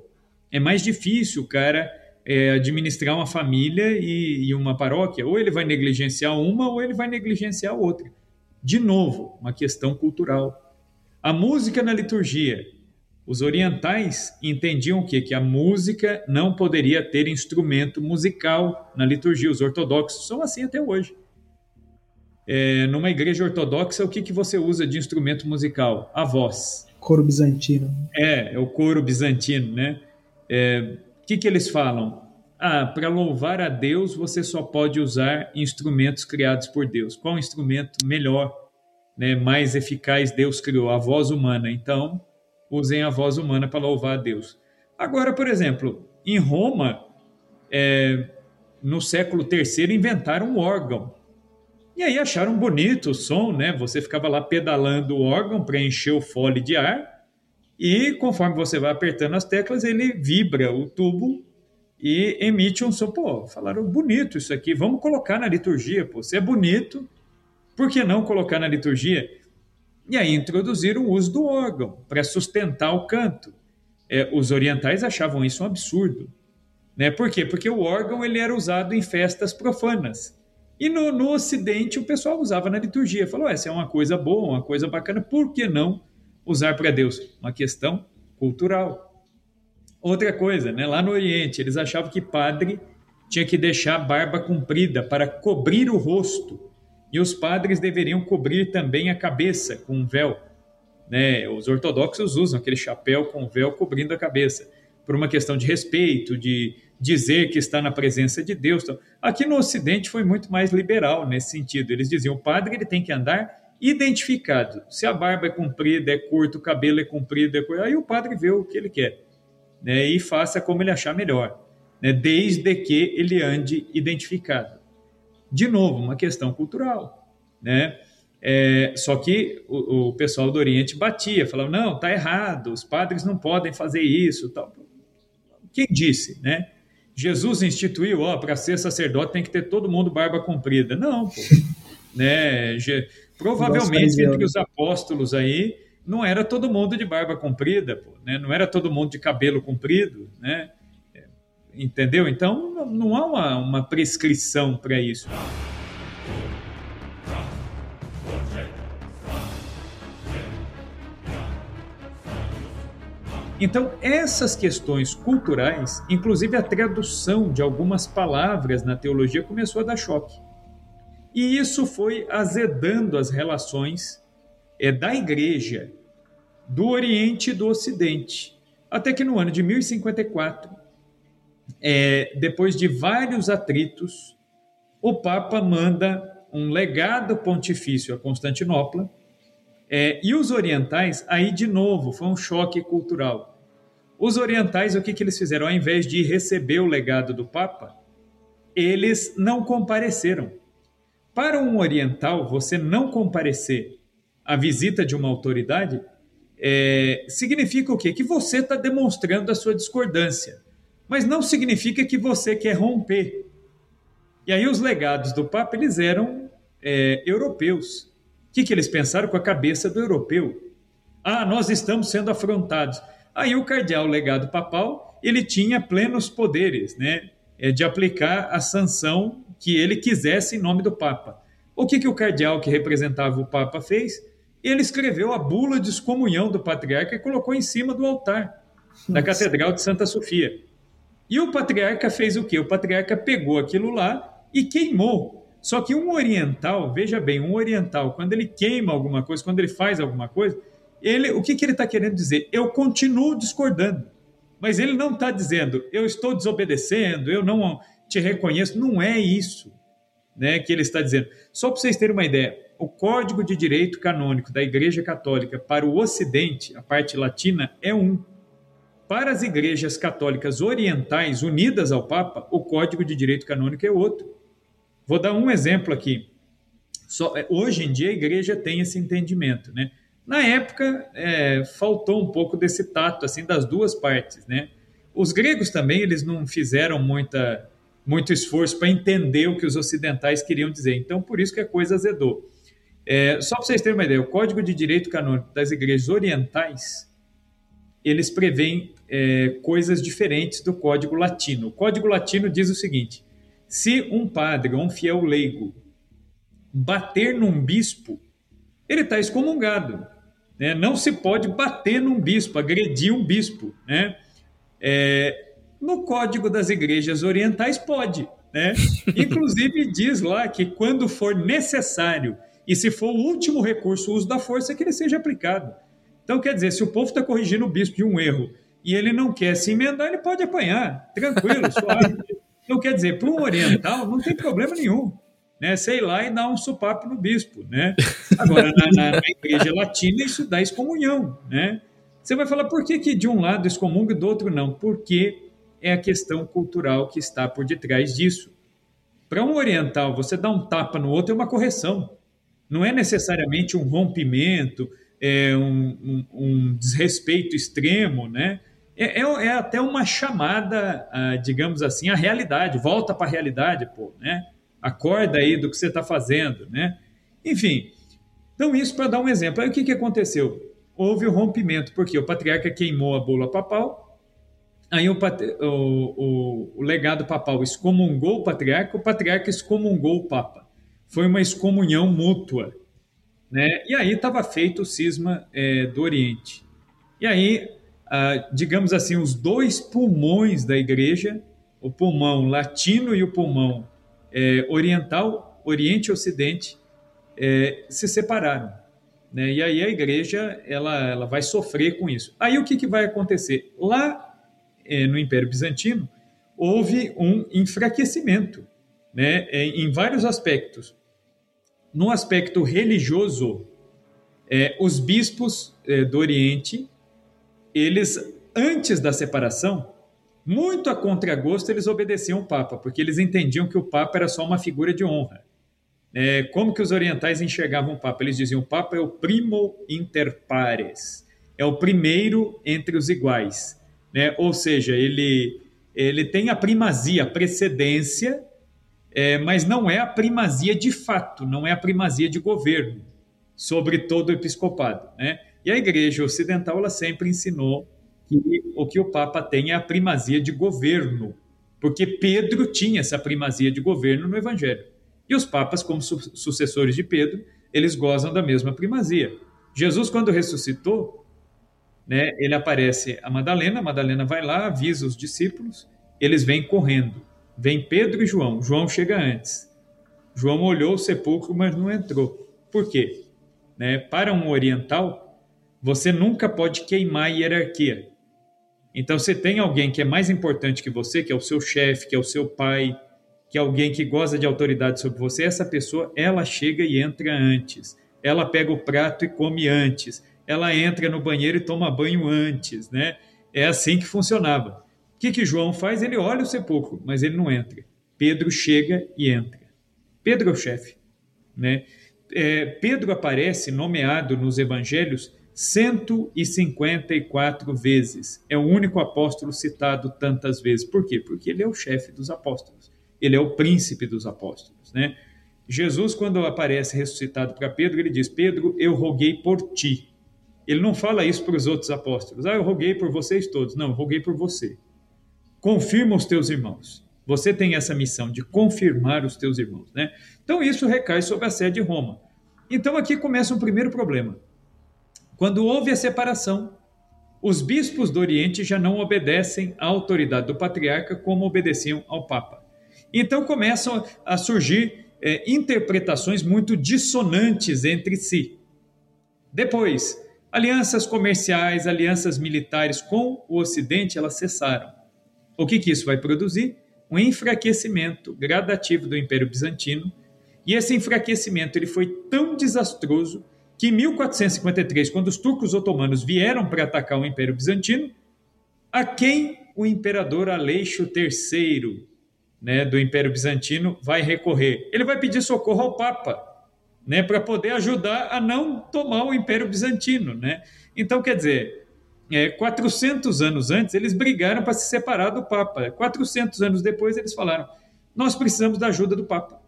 [0.51, 1.91] É mais difícil o cara
[2.25, 5.27] é, administrar uma família e, e uma paróquia.
[5.27, 8.09] Ou ele vai negligenciar uma, ou ele vai negligenciar outra.
[8.63, 10.77] De novo, uma questão cultural.
[11.21, 12.65] A música na liturgia
[13.27, 15.21] os orientais entendiam o quê?
[15.21, 19.51] Que a música não poderia ter instrumento musical na liturgia.
[19.51, 21.15] Os ortodoxos são assim até hoje.
[22.47, 26.11] É, numa igreja ortodoxa, o que, que você usa de instrumento musical?
[26.13, 26.87] A voz.
[26.99, 27.91] Coro bizantino.
[28.15, 30.01] É, é o coro bizantino, né?
[30.49, 32.23] É, o que, que eles falam?
[32.59, 37.17] Ah, para louvar a Deus, você só pode usar instrumentos criados por Deus.
[37.17, 38.53] Qual instrumento melhor,
[39.17, 40.91] né, mais eficaz Deus criou?
[40.91, 41.71] A voz humana.
[41.71, 42.21] Então,
[42.73, 44.59] usem a voz humana para louvar a Deus.
[44.99, 47.05] Agora, por exemplo, em Roma,
[47.71, 48.31] é,
[48.83, 51.15] no século III, inventaram um órgão.
[51.95, 53.77] E aí acharam bonito o som, né?
[53.77, 57.13] Você ficava lá pedalando o órgão para encher o fole de ar,
[57.79, 61.45] e conforme você vai apertando as teclas, ele vibra o tubo
[62.01, 63.11] e emite um som.
[63.11, 66.23] Pô, falaram bonito isso aqui, vamos colocar na liturgia, pô.
[66.23, 67.07] Se é bonito,
[67.77, 69.29] por que não colocar na liturgia?
[70.09, 73.55] E aí introduziram o uso do órgão para sustentar o canto.
[74.09, 76.31] É, os orientais achavam isso um absurdo.
[76.97, 77.11] Né?
[77.11, 77.47] Por quê?
[77.47, 80.39] Porque o órgão ele era usado em festas profanas.
[80.79, 83.27] E no, no Ocidente o pessoal usava na liturgia.
[83.27, 86.03] Falou, essa é uma coisa boa, uma coisa bacana, por que não
[86.45, 87.21] usar para Deus?
[87.41, 88.05] Uma questão
[88.37, 89.25] cultural.
[90.01, 90.85] Outra coisa, né?
[90.87, 92.81] lá no Oriente, eles achavam que padre
[93.31, 96.72] tinha que deixar a barba comprida para cobrir o rosto
[97.13, 100.39] e os padres deveriam cobrir também a cabeça com um véu.
[101.11, 101.49] Né?
[101.49, 104.71] Os ortodoxos usam aquele chapéu com véu cobrindo a cabeça,
[105.05, 108.85] por uma questão de respeito, de dizer que está na presença de Deus.
[109.21, 111.91] Aqui no Ocidente foi muito mais liberal nesse sentido.
[111.91, 114.81] Eles diziam: o padre ele tem que andar identificado.
[114.89, 118.03] Se a barba é comprida, é curta, o cabelo é comprido, é curto, aí o
[118.03, 119.19] padre vê o que ele quer
[119.83, 121.61] né, e faça como ele achar melhor,
[122.01, 124.81] né, desde que ele ande identificado.
[125.53, 127.31] De novo, uma questão cultural.
[127.61, 127.99] Né?
[128.41, 133.23] É, só que o, o, pessoal do Oriente batia, falava, não, tá errado, os padres
[133.23, 134.49] não podem fazer isso.
[134.51, 134.75] Tal.
[135.73, 136.71] Quem disse, né?
[137.15, 140.97] Jesus instituiu, ó, para ser sacerdote tem que ter todo mundo barba comprida.
[140.97, 141.35] Não, pô.
[142.17, 142.79] né?
[143.37, 148.39] Provavelmente entre os apóstolos aí não era todo mundo de barba comprida, pô, né?
[148.39, 150.71] Não era todo mundo de cabelo comprido, né?
[151.75, 152.29] Entendeu?
[152.29, 155.29] Então não há uma, uma prescrição para isso.
[163.65, 169.97] Então, essas questões culturais, inclusive a tradução de algumas palavras na teologia, começou a dar
[169.97, 170.35] choque.
[171.33, 174.21] E isso foi azedando as relações
[174.81, 175.93] é, da igreja
[176.69, 178.61] do Oriente e do Ocidente.
[178.91, 180.82] Até que no ano de 1054,
[181.81, 184.37] é, depois de vários atritos,
[185.01, 186.23] o Papa manda
[186.53, 189.11] um legado pontifício a Constantinopla.
[189.91, 193.53] É, e os orientais, aí de novo, foi um choque cultural.
[194.19, 195.67] Os orientais, o que, que eles fizeram?
[195.67, 197.97] Ao invés de receber o legado do Papa,
[198.75, 200.53] eles não compareceram.
[201.35, 203.99] Para um oriental, você não comparecer
[204.45, 206.01] à visita de uma autoridade
[206.65, 208.13] é, significa o quê?
[208.13, 210.62] Que você está demonstrando a sua discordância,
[211.13, 213.45] mas não significa que você quer romper.
[214.47, 216.49] E aí os legados do Papa eles eram
[216.83, 218.05] é, europeus.
[218.49, 220.73] O que, que eles pensaram com a cabeça do europeu?
[221.23, 222.99] Ah, nós estamos sendo afrontados.
[223.35, 229.45] Aí o cardeal legado papal, ele tinha plenos poderes, né, é, de aplicar a sanção
[229.61, 231.43] que ele quisesse em nome do Papa.
[231.77, 234.15] O que, que o cardeal que representava o Papa fez?
[234.65, 238.65] Ele escreveu a bula de excomunhão do patriarca e colocou em cima do altar
[239.07, 239.23] da.
[239.23, 240.72] Catedral de Santa Sofia.
[241.33, 242.59] E o patriarca fez o quê?
[242.59, 245.49] O patriarca pegou aquilo lá e queimou.
[245.63, 249.69] Só que um oriental, veja bem, um oriental, quando ele queima alguma coisa, quando ele
[249.69, 250.61] faz alguma coisa,
[251.01, 252.51] ele, o que, que ele está querendo dizer?
[252.53, 254.11] Eu continuo discordando,
[254.61, 258.79] mas ele não está dizendo eu estou desobedecendo, eu não te reconheço.
[258.79, 259.73] Não é isso
[260.37, 261.29] né, que ele está dizendo.
[261.51, 265.87] Só para vocês terem uma ideia, o Código de Direito Canônico da Igreja Católica para
[265.87, 268.23] o Ocidente, a parte latina, é um.
[269.13, 274.35] Para as igrejas católicas orientais unidas ao Papa, o Código de Direito Canônico é outro.
[275.07, 276.31] Vou dar um exemplo aqui.
[277.07, 279.91] Só, hoje em dia a igreja tem esse entendimento, né?
[280.27, 284.71] Na época, é, faltou um pouco desse tato, assim, das duas partes, né?
[285.15, 287.69] Os gregos também, eles não fizeram muita,
[288.07, 290.97] muito esforço para entender o que os ocidentais queriam dizer.
[290.97, 292.51] Então, por isso que a coisa azedou.
[293.05, 297.13] É, só para vocês terem uma ideia, o Código de Direito Canônico das igrejas orientais,
[298.05, 301.69] eles prevêem é, coisas diferentes do Código Latino.
[301.69, 303.23] O Código Latino diz o seguinte,
[303.69, 305.75] se um padre ou um fiel leigo
[306.73, 308.19] bater num bispo,
[308.89, 310.07] ele está excomungado.
[310.59, 310.75] Né?
[310.75, 313.75] Não se pode bater num bispo, agredir um bispo.
[313.87, 314.17] Né?
[314.81, 318.27] É, no Código das Igrejas Orientais, pode.
[318.53, 318.73] Né?
[319.15, 324.27] Inclusive, diz lá que quando for necessário e se for o último recurso, o uso
[324.27, 325.75] da força, que ele seja aplicado.
[326.25, 328.51] Então, quer dizer, se o povo está corrigindo o bispo de um erro
[328.85, 332.17] e ele não quer se emendar, ele pode apanhar, tranquilo, suave.
[332.65, 335.13] Então, quer dizer, para um oriental, não tem problema nenhum
[335.63, 337.95] né, sei lá, e dar um sopapo no bispo, né?
[338.37, 341.81] Agora, na, na, na, igreja latina, isso dá excomunhão, né?
[342.21, 344.73] Você vai falar, por que, que de um lado excomunga e do outro não?
[344.73, 348.53] Porque é a questão cultural que está por detrás disso.
[349.29, 352.11] Para um oriental, você dar um tapa no outro é uma correção.
[352.69, 354.91] Não é necessariamente um rompimento,
[355.21, 358.59] é um, um, um desrespeito extremo, né?
[359.03, 361.09] É, é, é, até uma chamada,
[361.43, 362.79] digamos assim, à realidade.
[362.79, 364.45] Volta para a realidade, pô, né?
[364.83, 366.99] acorda aí do que você está fazendo, né?
[367.45, 367.93] Enfim,
[368.55, 369.63] então isso para dar um exemplo.
[369.63, 370.61] Aí o que, que aconteceu?
[370.97, 374.19] Houve o rompimento, porque o patriarca queimou a bula papal,
[374.91, 380.69] aí o, o, o, o legado papal excomungou o patriarca, o patriarca excomungou o papa.
[381.07, 382.75] Foi uma excomunhão mútua.
[383.51, 383.69] Né?
[383.87, 386.65] E aí estava feito o cisma é, do Oriente.
[387.21, 387.69] E aí,
[388.15, 391.43] ah, digamos assim, os dois pulmões da igreja,
[391.81, 393.89] o pulmão latino e o pulmão
[394.31, 396.77] é, oriental, Oriente e Ocidente
[397.35, 398.71] é, se separaram.
[399.33, 399.53] Né?
[399.53, 402.37] E aí a igreja ela, ela vai sofrer com isso.
[402.39, 403.73] Aí o que, que vai acontecer?
[403.79, 404.37] Lá
[404.85, 406.07] é, no Império Bizantino,
[406.55, 408.67] houve um enfraquecimento
[409.13, 409.47] né?
[409.51, 410.95] É, em vários aspectos.
[411.93, 413.67] No aspecto religioso,
[414.51, 416.89] é, os bispos é, do Oriente,
[417.75, 418.19] eles,
[418.55, 419.93] antes da separação,
[420.45, 424.45] muito a contragosto, eles obedeciam o Papa, porque eles entendiam que o Papa era só
[424.45, 425.45] uma figura de honra.
[426.15, 428.23] É, como que os orientais enxergavam o Papa?
[428.23, 433.81] Eles diziam o Papa é o primo inter pares, é o primeiro entre os iguais.
[434.13, 434.35] Né?
[434.37, 435.61] Ou seja, ele,
[435.95, 438.45] ele tem a primazia, a precedência,
[439.11, 443.13] é, mas não é a primazia de fato, não é a primazia de governo
[443.63, 445.09] sobre todo o episcopado.
[445.17, 445.39] Né?
[445.65, 447.89] E a Igreja Ocidental ela sempre ensinou
[448.27, 451.35] que o que o Papa tem é a primazia de governo,
[451.81, 454.85] porque Pedro tinha essa primazia de governo no Evangelho.
[455.29, 459.37] E os papas, como su sucessores de Pedro, eles gozam da mesma primazia.
[459.75, 461.25] Jesus, quando ressuscitou,
[462.07, 465.89] né, ele aparece a Madalena, a Madalena vai lá, avisa os discípulos,
[466.21, 467.23] eles vêm correndo.
[467.57, 468.63] Vem Pedro e João.
[468.63, 469.71] João chega antes.
[470.35, 472.49] João olhou o sepulcro, mas não entrou.
[472.71, 473.25] Por quê?
[473.79, 475.22] Né, para um oriental,
[475.83, 478.09] você nunca pode queimar a hierarquia.
[478.95, 482.09] Então, você tem alguém que é mais importante que você, que é o seu chefe,
[482.09, 482.97] que é o seu pai,
[483.51, 487.37] que é alguém que goza de autoridade sobre você, essa pessoa, ela chega e entra
[487.37, 487.97] antes.
[488.23, 490.25] Ela pega o prato e come antes.
[490.47, 493.17] Ela entra no banheiro e toma banho antes, né?
[493.53, 494.85] É assim que funcionava.
[495.15, 496.03] O que, que João faz?
[496.03, 497.85] Ele olha o sepulcro, mas ele não entra.
[498.17, 499.61] Pedro chega e entra.
[500.23, 500.97] Pedro é o chefe,
[501.57, 501.85] né?
[502.35, 508.43] É, Pedro aparece nomeado nos evangelhos 154 vezes.
[508.49, 510.87] É o único apóstolo citado tantas vezes.
[510.87, 511.21] Por quê?
[511.21, 512.91] Porque ele é o chefe dos apóstolos.
[513.21, 515.17] Ele é o príncipe dos apóstolos, né?
[515.69, 520.09] Jesus, quando aparece ressuscitado para Pedro, ele diz: Pedro, eu roguei por ti.
[520.67, 522.47] Ele não fala isso para os outros apóstolos.
[522.47, 523.75] Ah, eu roguei por vocês todos.
[523.75, 524.77] Não, eu roguei por você.
[525.61, 527.05] Confirma os teus irmãos.
[527.27, 530.13] Você tem essa missão de confirmar os teus irmãos, né?
[530.43, 532.21] Então isso recai sobre a sede de Roma.
[532.69, 534.37] Então aqui começa um primeiro problema.
[535.37, 536.77] Quando houve a separação,
[537.43, 542.65] os bispos do Oriente já não obedecem à autoridade do patriarca como obedeciam ao Papa.
[543.13, 548.59] Então começam a surgir é, interpretações muito dissonantes entre si.
[549.53, 550.17] Depois,
[550.51, 554.91] alianças comerciais, alianças militares com o Ocidente, elas cessaram.
[555.57, 556.77] O que, que isso vai produzir?
[557.11, 560.13] Um enfraquecimento gradativo do Império Bizantino.
[560.67, 563.45] E esse enfraquecimento ele foi tão desastroso
[563.83, 568.13] que em 1453, quando os turcos otomanos vieram para atacar o Império Bizantino,
[568.93, 572.07] a quem o imperador Aleixo III
[572.63, 574.89] né, do Império Bizantino vai recorrer?
[574.93, 576.41] Ele vai pedir socorro ao Papa,
[577.05, 580.33] né, para poder ajudar a não tomar o Império Bizantino.
[580.33, 580.63] Né?
[580.97, 581.89] Então, quer dizer,
[582.31, 585.91] é, 400 anos antes, eles brigaram para se separar do Papa.
[585.91, 587.69] 400 anos depois, eles falaram:
[588.15, 589.61] nós precisamos da ajuda do Papa.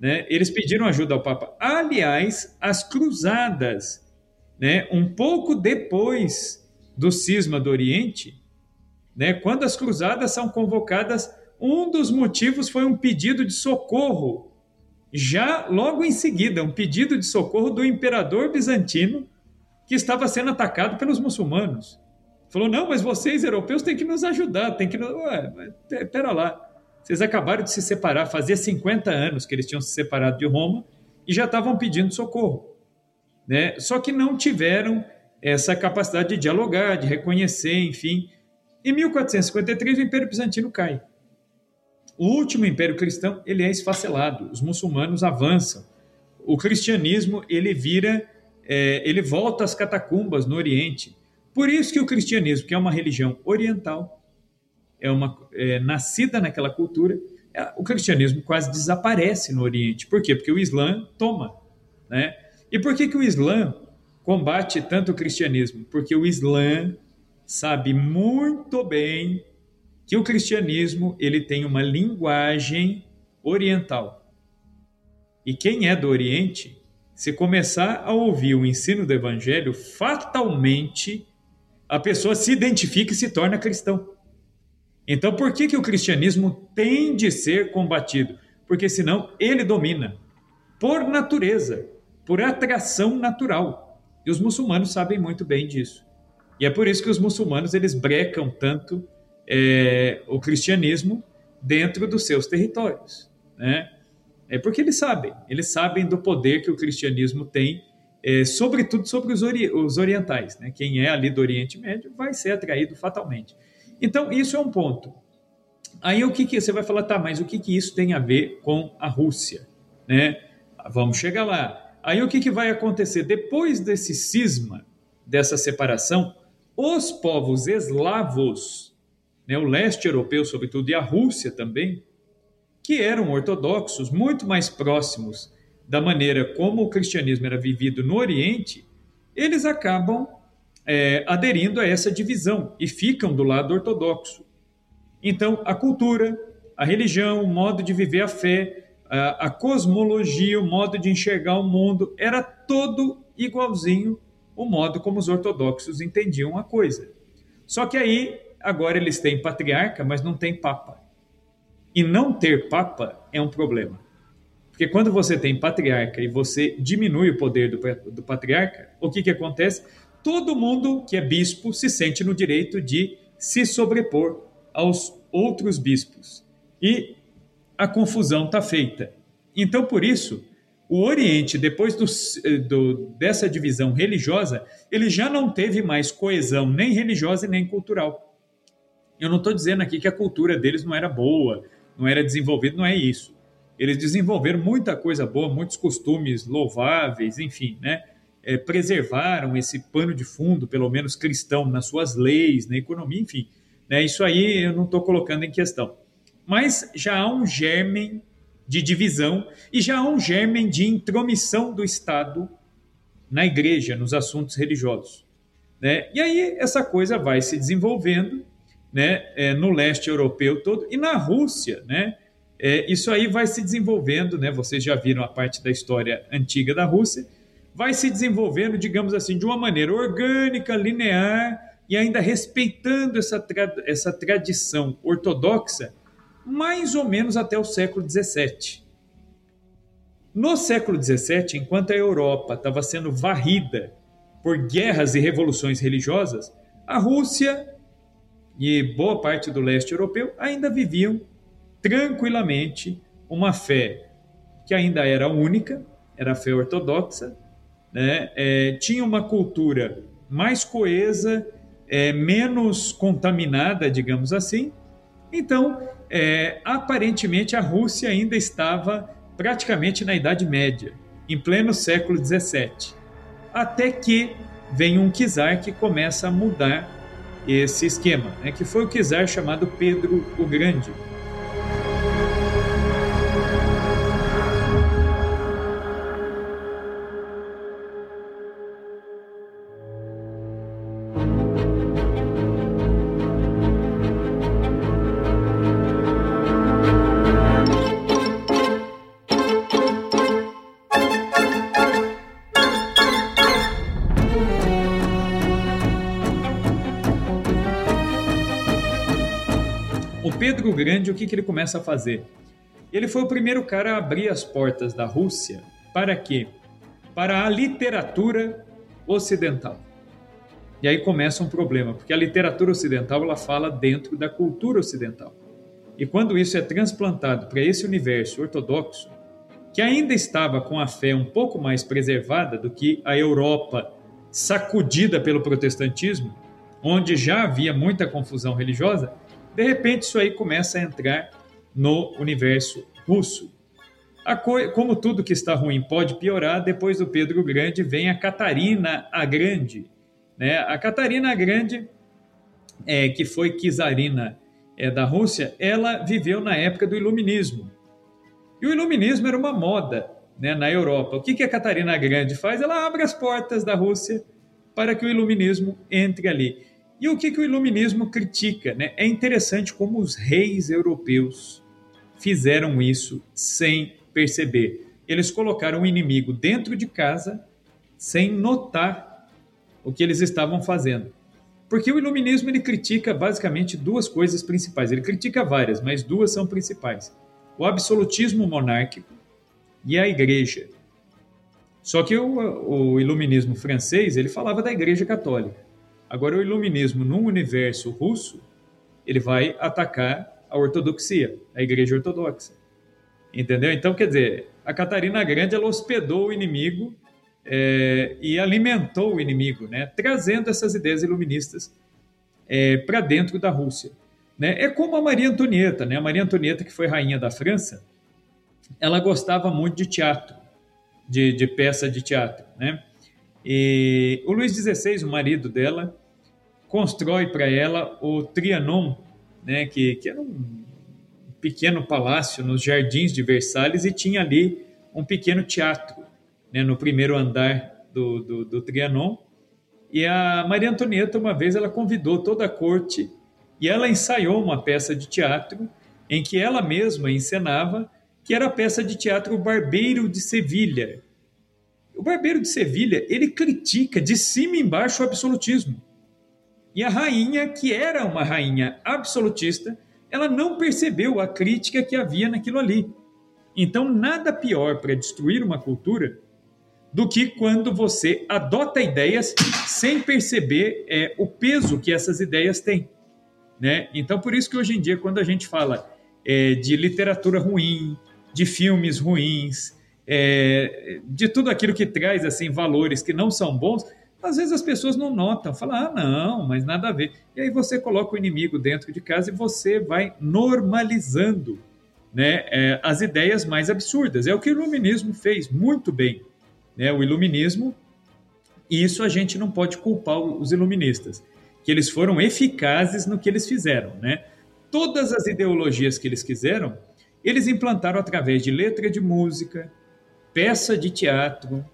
[0.00, 0.24] Né?
[0.30, 1.54] Eles pediram ajuda ao Papa.
[1.60, 4.02] Aliás, as cruzadas,
[4.58, 8.42] né, um pouco depois do cisma do Oriente,
[9.14, 11.30] né, quando as cruzadas são convocadas,
[11.60, 14.50] um dos motivos foi um pedido de socorro,
[15.12, 19.28] já logo em seguida, um pedido de socorro do imperador bizantino
[19.86, 22.00] que estava sendo atacado pelos muçulmanos.
[22.48, 24.96] Falou: não, mas vocês europeus têm que nos ajudar, tem que.
[24.96, 25.74] Ué,
[26.12, 26.69] pera lá.
[27.02, 30.84] Vocês acabaram de se separar, fazia 50 anos que eles tinham se separado de Roma
[31.26, 32.76] e já estavam pedindo socorro.
[33.48, 33.78] Né?
[33.78, 35.04] Só que não tiveram
[35.42, 38.28] essa capacidade de dialogar, de reconhecer, enfim.
[38.84, 41.02] Em 1453, o Império Bizantino cai.
[42.18, 45.84] O último Império Cristão ele é esfacelado, os muçulmanos avançam.
[46.44, 48.28] O cristianismo ele vira,
[48.68, 51.16] é, ele volta às catacumbas no Oriente.
[51.54, 54.19] Por isso que o cristianismo, que é uma religião oriental,
[55.00, 57.18] é uma é, nascida naquela cultura,
[57.54, 60.06] é, o cristianismo quase desaparece no Oriente.
[60.06, 60.34] Por quê?
[60.34, 61.54] Porque o Islã toma.
[62.08, 62.34] Né?
[62.70, 63.74] E por que, que o Islã
[64.22, 65.84] combate tanto o cristianismo?
[65.84, 66.96] Porque o Islã
[67.46, 69.44] sabe muito bem
[70.06, 73.04] que o cristianismo ele tem uma linguagem
[73.42, 74.20] oriental.
[75.44, 76.80] E quem é do Oriente,
[77.14, 81.26] se começar a ouvir o ensino do Evangelho, fatalmente
[81.88, 84.14] a pessoa se identifica e se torna cristão.
[85.06, 88.38] Então, por que, que o cristianismo tem de ser combatido?
[88.66, 90.16] Porque senão ele domina,
[90.78, 91.88] por natureza,
[92.24, 94.00] por atração natural.
[94.24, 96.06] E os muçulmanos sabem muito bem disso.
[96.60, 99.08] E é por isso que os muçulmanos eles brecam tanto
[99.48, 101.24] é, o cristianismo
[101.60, 103.90] dentro dos seus territórios, né?
[104.48, 107.84] É porque eles sabem, eles sabem do poder que o cristianismo tem,
[108.22, 110.70] é, sobretudo sobre os, ori os orientais, né?
[110.70, 113.56] Quem é ali do Oriente Médio vai ser atraído fatalmente.
[114.00, 115.12] Então, isso é um ponto.
[116.00, 118.18] Aí o que, que você vai falar, tá, mas o que, que isso tem a
[118.18, 119.68] ver com a Rússia?
[120.08, 120.36] Né?
[120.90, 121.94] Vamos chegar lá.
[122.02, 123.22] Aí o que, que vai acontecer?
[123.24, 124.86] Depois desse cisma,
[125.26, 126.34] dessa separação,
[126.76, 128.96] os povos eslavos,
[129.46, 132.02] né, o leste europeu, sobretudo, e a Rússia também,
[132.82, 135.52] que eram ortodoxos, muito mais próximos
[135.86, 138.88] da maneira como o cristianismo era vivido no Oriente,
[139.36, 140.26] eles acabam
[140.92, 144.44] é, aderindo a essa divisão e ficam do lado ortodoxo.
[145.22, 146.36] Então, a cultura,
[146.76, 151.60] a religião, o modo de viver a fé, a, a cosmologia, o modo de enxergar
[151.60, 154.18] o mundo, era todo igualzinho
[154.56, 157.08] o modo como os ortodoxos entendiam a coisa.
[157.64, 161.00] Só que aí, agora eles têm patriarca, mas não tem papa.
[161.94, 163.96] E não ter papa é um problema.
[164.72, 167.78] Porque quando você tem patriarca e você diminui o poder do,
[168.10, 169.84] do patriarca, o que, que acontece?
[170.22, 176.44] Todo mundo que é bispo se sente no direito de se sobrepor aos outros bispos.
[176.80, 177.16] E
[177.76, 179.12] a confusão está feita.
[179.56, 180.44] Então, por isso,
[180.88, 182.04] o Oriente, depois do,
[182.66, 188.36] do, dessa divisão religiosa, ele já não teve mais coesão nem religiosa nem cultural.
[189.18, 191.64] Eu não estou dizendo aqui que a cultura deles não era boa,
[191.96, 193.34] não era desenvolvida, não é isso.
[193.78, 198.02] Eles desenvolveram muita coisa boa, muitos costumes louváveis, enfim, né?
[198.52, 203.48] É, preservaram esse pano de fundo, pelo menos cristão, nas suas leis, na economia, enfim.
[203.88, 204.02] Né?
[204.02, 206.00] Isso aí eu não estou colocando em questão
[206.50, 208.20] mas já há um germen
[208.66, 212.48] de divisão e já há um germen de intromissão do Estado
[213.30, 215.24] na igreja, nos assuntos religiosos.
[215.80, 216.10] Né?
[216.12, 218.44] E aí essa coisa vai se desenvolvendo
[218.92, 221.84] né, é, no leste europeu todo e na Rússia.
[221.86, 222.16] Né?
[222.58, 224.50] É, isso aí vai se desenvolvendo, né?
[224.50, 227.28] vocês já viram a parte da história antiga da Rússia,
[227.74, 233.74] vai se desenvolvendo, digamos assim, de uma maneira orgânica, linear e ainda respeitando essa, tra
[233.86, 235.92] essa tradição ortodoxa
[236.44, 238.82] mais ou menos até o século XVII.
[240.34, 243.92] No século XVII, enquanto a Europa estava sendo varrida
[244.42, 246.52] por guerras e revoluções religiosas,
[246.86, 247.74] a Rússia
[248.58, 251.20] e boa parte do leste europeu ainda viviam
[251.82, 254.08] tranquilamente uma fé
[254.66, 255.84] que ainda era única,
[256.16, 257.36] era a fé ortodoxa,
[257.92, 258.30] né?
[258.36, 261.46] É, tinha uma cultura mais coesa,
[261.88, 264.72] é, menos contaminada, digamos assim.
[265.32, 270.92] Então, é, aparentemente a Rússia ainda estava praticamente na Idade Média,
[271.28, 272.94] em pleno século XVII,
[273.54, 274.36] até que
[274.72, 276.88] vem um czar que começa a mudar
[277.48, 280.90] esse esquema, né, que foi o czar chamado Pedro o Grande.
[311.10, 312.24] O que, que ele começa a fazer?
[312.92, 316.46] Ele foi o primeiro cara a abrir as portas da Rússia para quê?
[317.14, 318.64] Para a literatura
[319.06, 319.78] ocidental.
[320.82, 325.34] E aí começa um problema, porque a literatura ocidental ela fala dentro da cultura ocidental.
[325.98, 329.10] E quando isso é transplantado para esse universo ortodoxo,
[329.72, 333.92] que ainda estava com a fé um pouco mais preservada do que a Europa
[334.30, 336.34] sacudida pelo protestantismo,
[336.82, 339.12] onde já havia muita confusão religiosa,
[339.54, 341.30] de repente, isso aí começa a entrar
[341.74, 343.52] no universo russo.
[344.74, 349.24] Como tudo que está ruim pode piorar, depois do Pedro Grande vem a Catarina a
[349.24, 349.90] Grande.
[350.38, 350.58] Né?
[350.58, 351.88] A Catarina a Grande,
[352.86, 354.38] é, que foi czarina
[354.76, 357.70] é, da Rússia, ela viveu na época do Iluminismo.
[358.62, 361.16] E o Iluminismo era uma moda né, na Europa.
[361.16, 362.60] O que, que a Catarina a Grande faz?
[362.60, 364.22] Ela abre as portas da Rússia
[364.74, 366.69] para que o Iluminismo entre ali.
[367.00, 368.74] E o que, que o iluminismo critica?
[368.74, 368.92] Né?
[368.96, 371.62] É interessante como os reis europeus
[372.18, 374.86] fizeram isso sem perceber.
[375.08, 377.42] Eles colocaram o inimigo dentro de casa
[377.96, 379.30] sem notar
[379.82, 381.10] o que eles estavam fazendo.
[381.70, 384.92] Porque o iluminismo ele critica basicamente duas coisas principais.
[384.92, 387.16] Ele critica várias, mas duas são principais:
[387.56, 389.14] o absolutismo monárquico
[389.86, 390.68] e a igreja.
[391.82, 395.69] Só que o, o iluminismo francês ele falava da igreja católica.
[396.10, 398.42] Agora, o iluminismo no universo russo,
[399.06, 402.52] ele vai atacar a ortodoxia, a igreja ortodoxa.
[403.32, 403.72] Entendeu?
[403.72, 406.92] Então, quer dizer, a Catarina Grande ela hospedou o inimigo
[407.44, 409.86] é, e alimentou o inimigo, né?
[409.86, 411.72] trazendo essas ideias iluministas
[412.48, 413.92] é, para dentro da Rússia.
[414.36, 414.60] Né?
[414.60, 415.96] É como a Maria Antonieta, né?
[415.96, 417.84] a Maria Antonieta, que foi rainha da França,
[418.80, 420.36] ela gostava muito de teatro.
[421.08, 422.84] de, de peça de teatro, né?
[423.44, 425.98] E o Luís XVI, o marido dela,
[426.70, 428.94] constrói para ela o Trianon,
[429.44, 430.62] né, que, que era um
[431.40, 434.64] pequeno palácio nos jardins de Versalhes e tinha ali
[434.94, 436.04] um pequeno teatro
[436.52, 439.18] né, no primeiro andar do, do, do Trianon.
[439.92, 443.10] E a Maria Antonieta, uma vez, ela convidou toda a corte
[443.60, 445.68] e ela ensaiou uma peça de teatro
[446.08, 447.90] em que ela mesma encenava,
[448.22, 451.02] que era a peça de teatro Barbeiro de Sevilha.
[451.96, 455.89] O Barbeiro de Sevilha, ele critica de cima e embaixo o absolutismo.
[456.74, 459.76] E a rainha, que era uma rainha absolutista,
[460.10, 462.88] ela não percebeu a crítica que havia naquilo ali.
[463.56, 466.18] Então, nada pior para destruir uma cultura
[466.92, 469.34] do que quando você adota ideias
[469.66, 472.88] sem perceber é, o peso que essas ideias têm.
[473.60, 473.88] Né?
[473.94, 475.88] Então, por isso que hoje em dia, quando a gente fala
[476.26, 477.96] é, de literatura ruim,
[478.32, 483.84] de filmes ruins, é, de tudo aquilo que traz assim valores que não são bons,
[484.22, 487.12] às vezes as pessoas não notam, falam, ah, não, mas nada a ver.
[487.34, 491.58] E aí você coloca o inimigo dentro de casa e você vai normalizando
[492.12, 494.26] né, é, as ideias mais absurdas.
[494.26, 496.22] É o que o iluminismo fez muito bem.
[496.76, 496.92] Né?
[496.92, 497.74] O iluminismo,
[498.68, 501.22] e isso a gente não pode culpar os iluministas,
[501.64, 503.94] que eles foram eficazes no que eles fizeram.
[504.02, 504.24] Né?
[504.70, 506.76] Todas as ideologias que eles quiseram,
[507.24, 509.70] eles implantaram através de letra de música,
[510.32, 511.64] peça de teatro,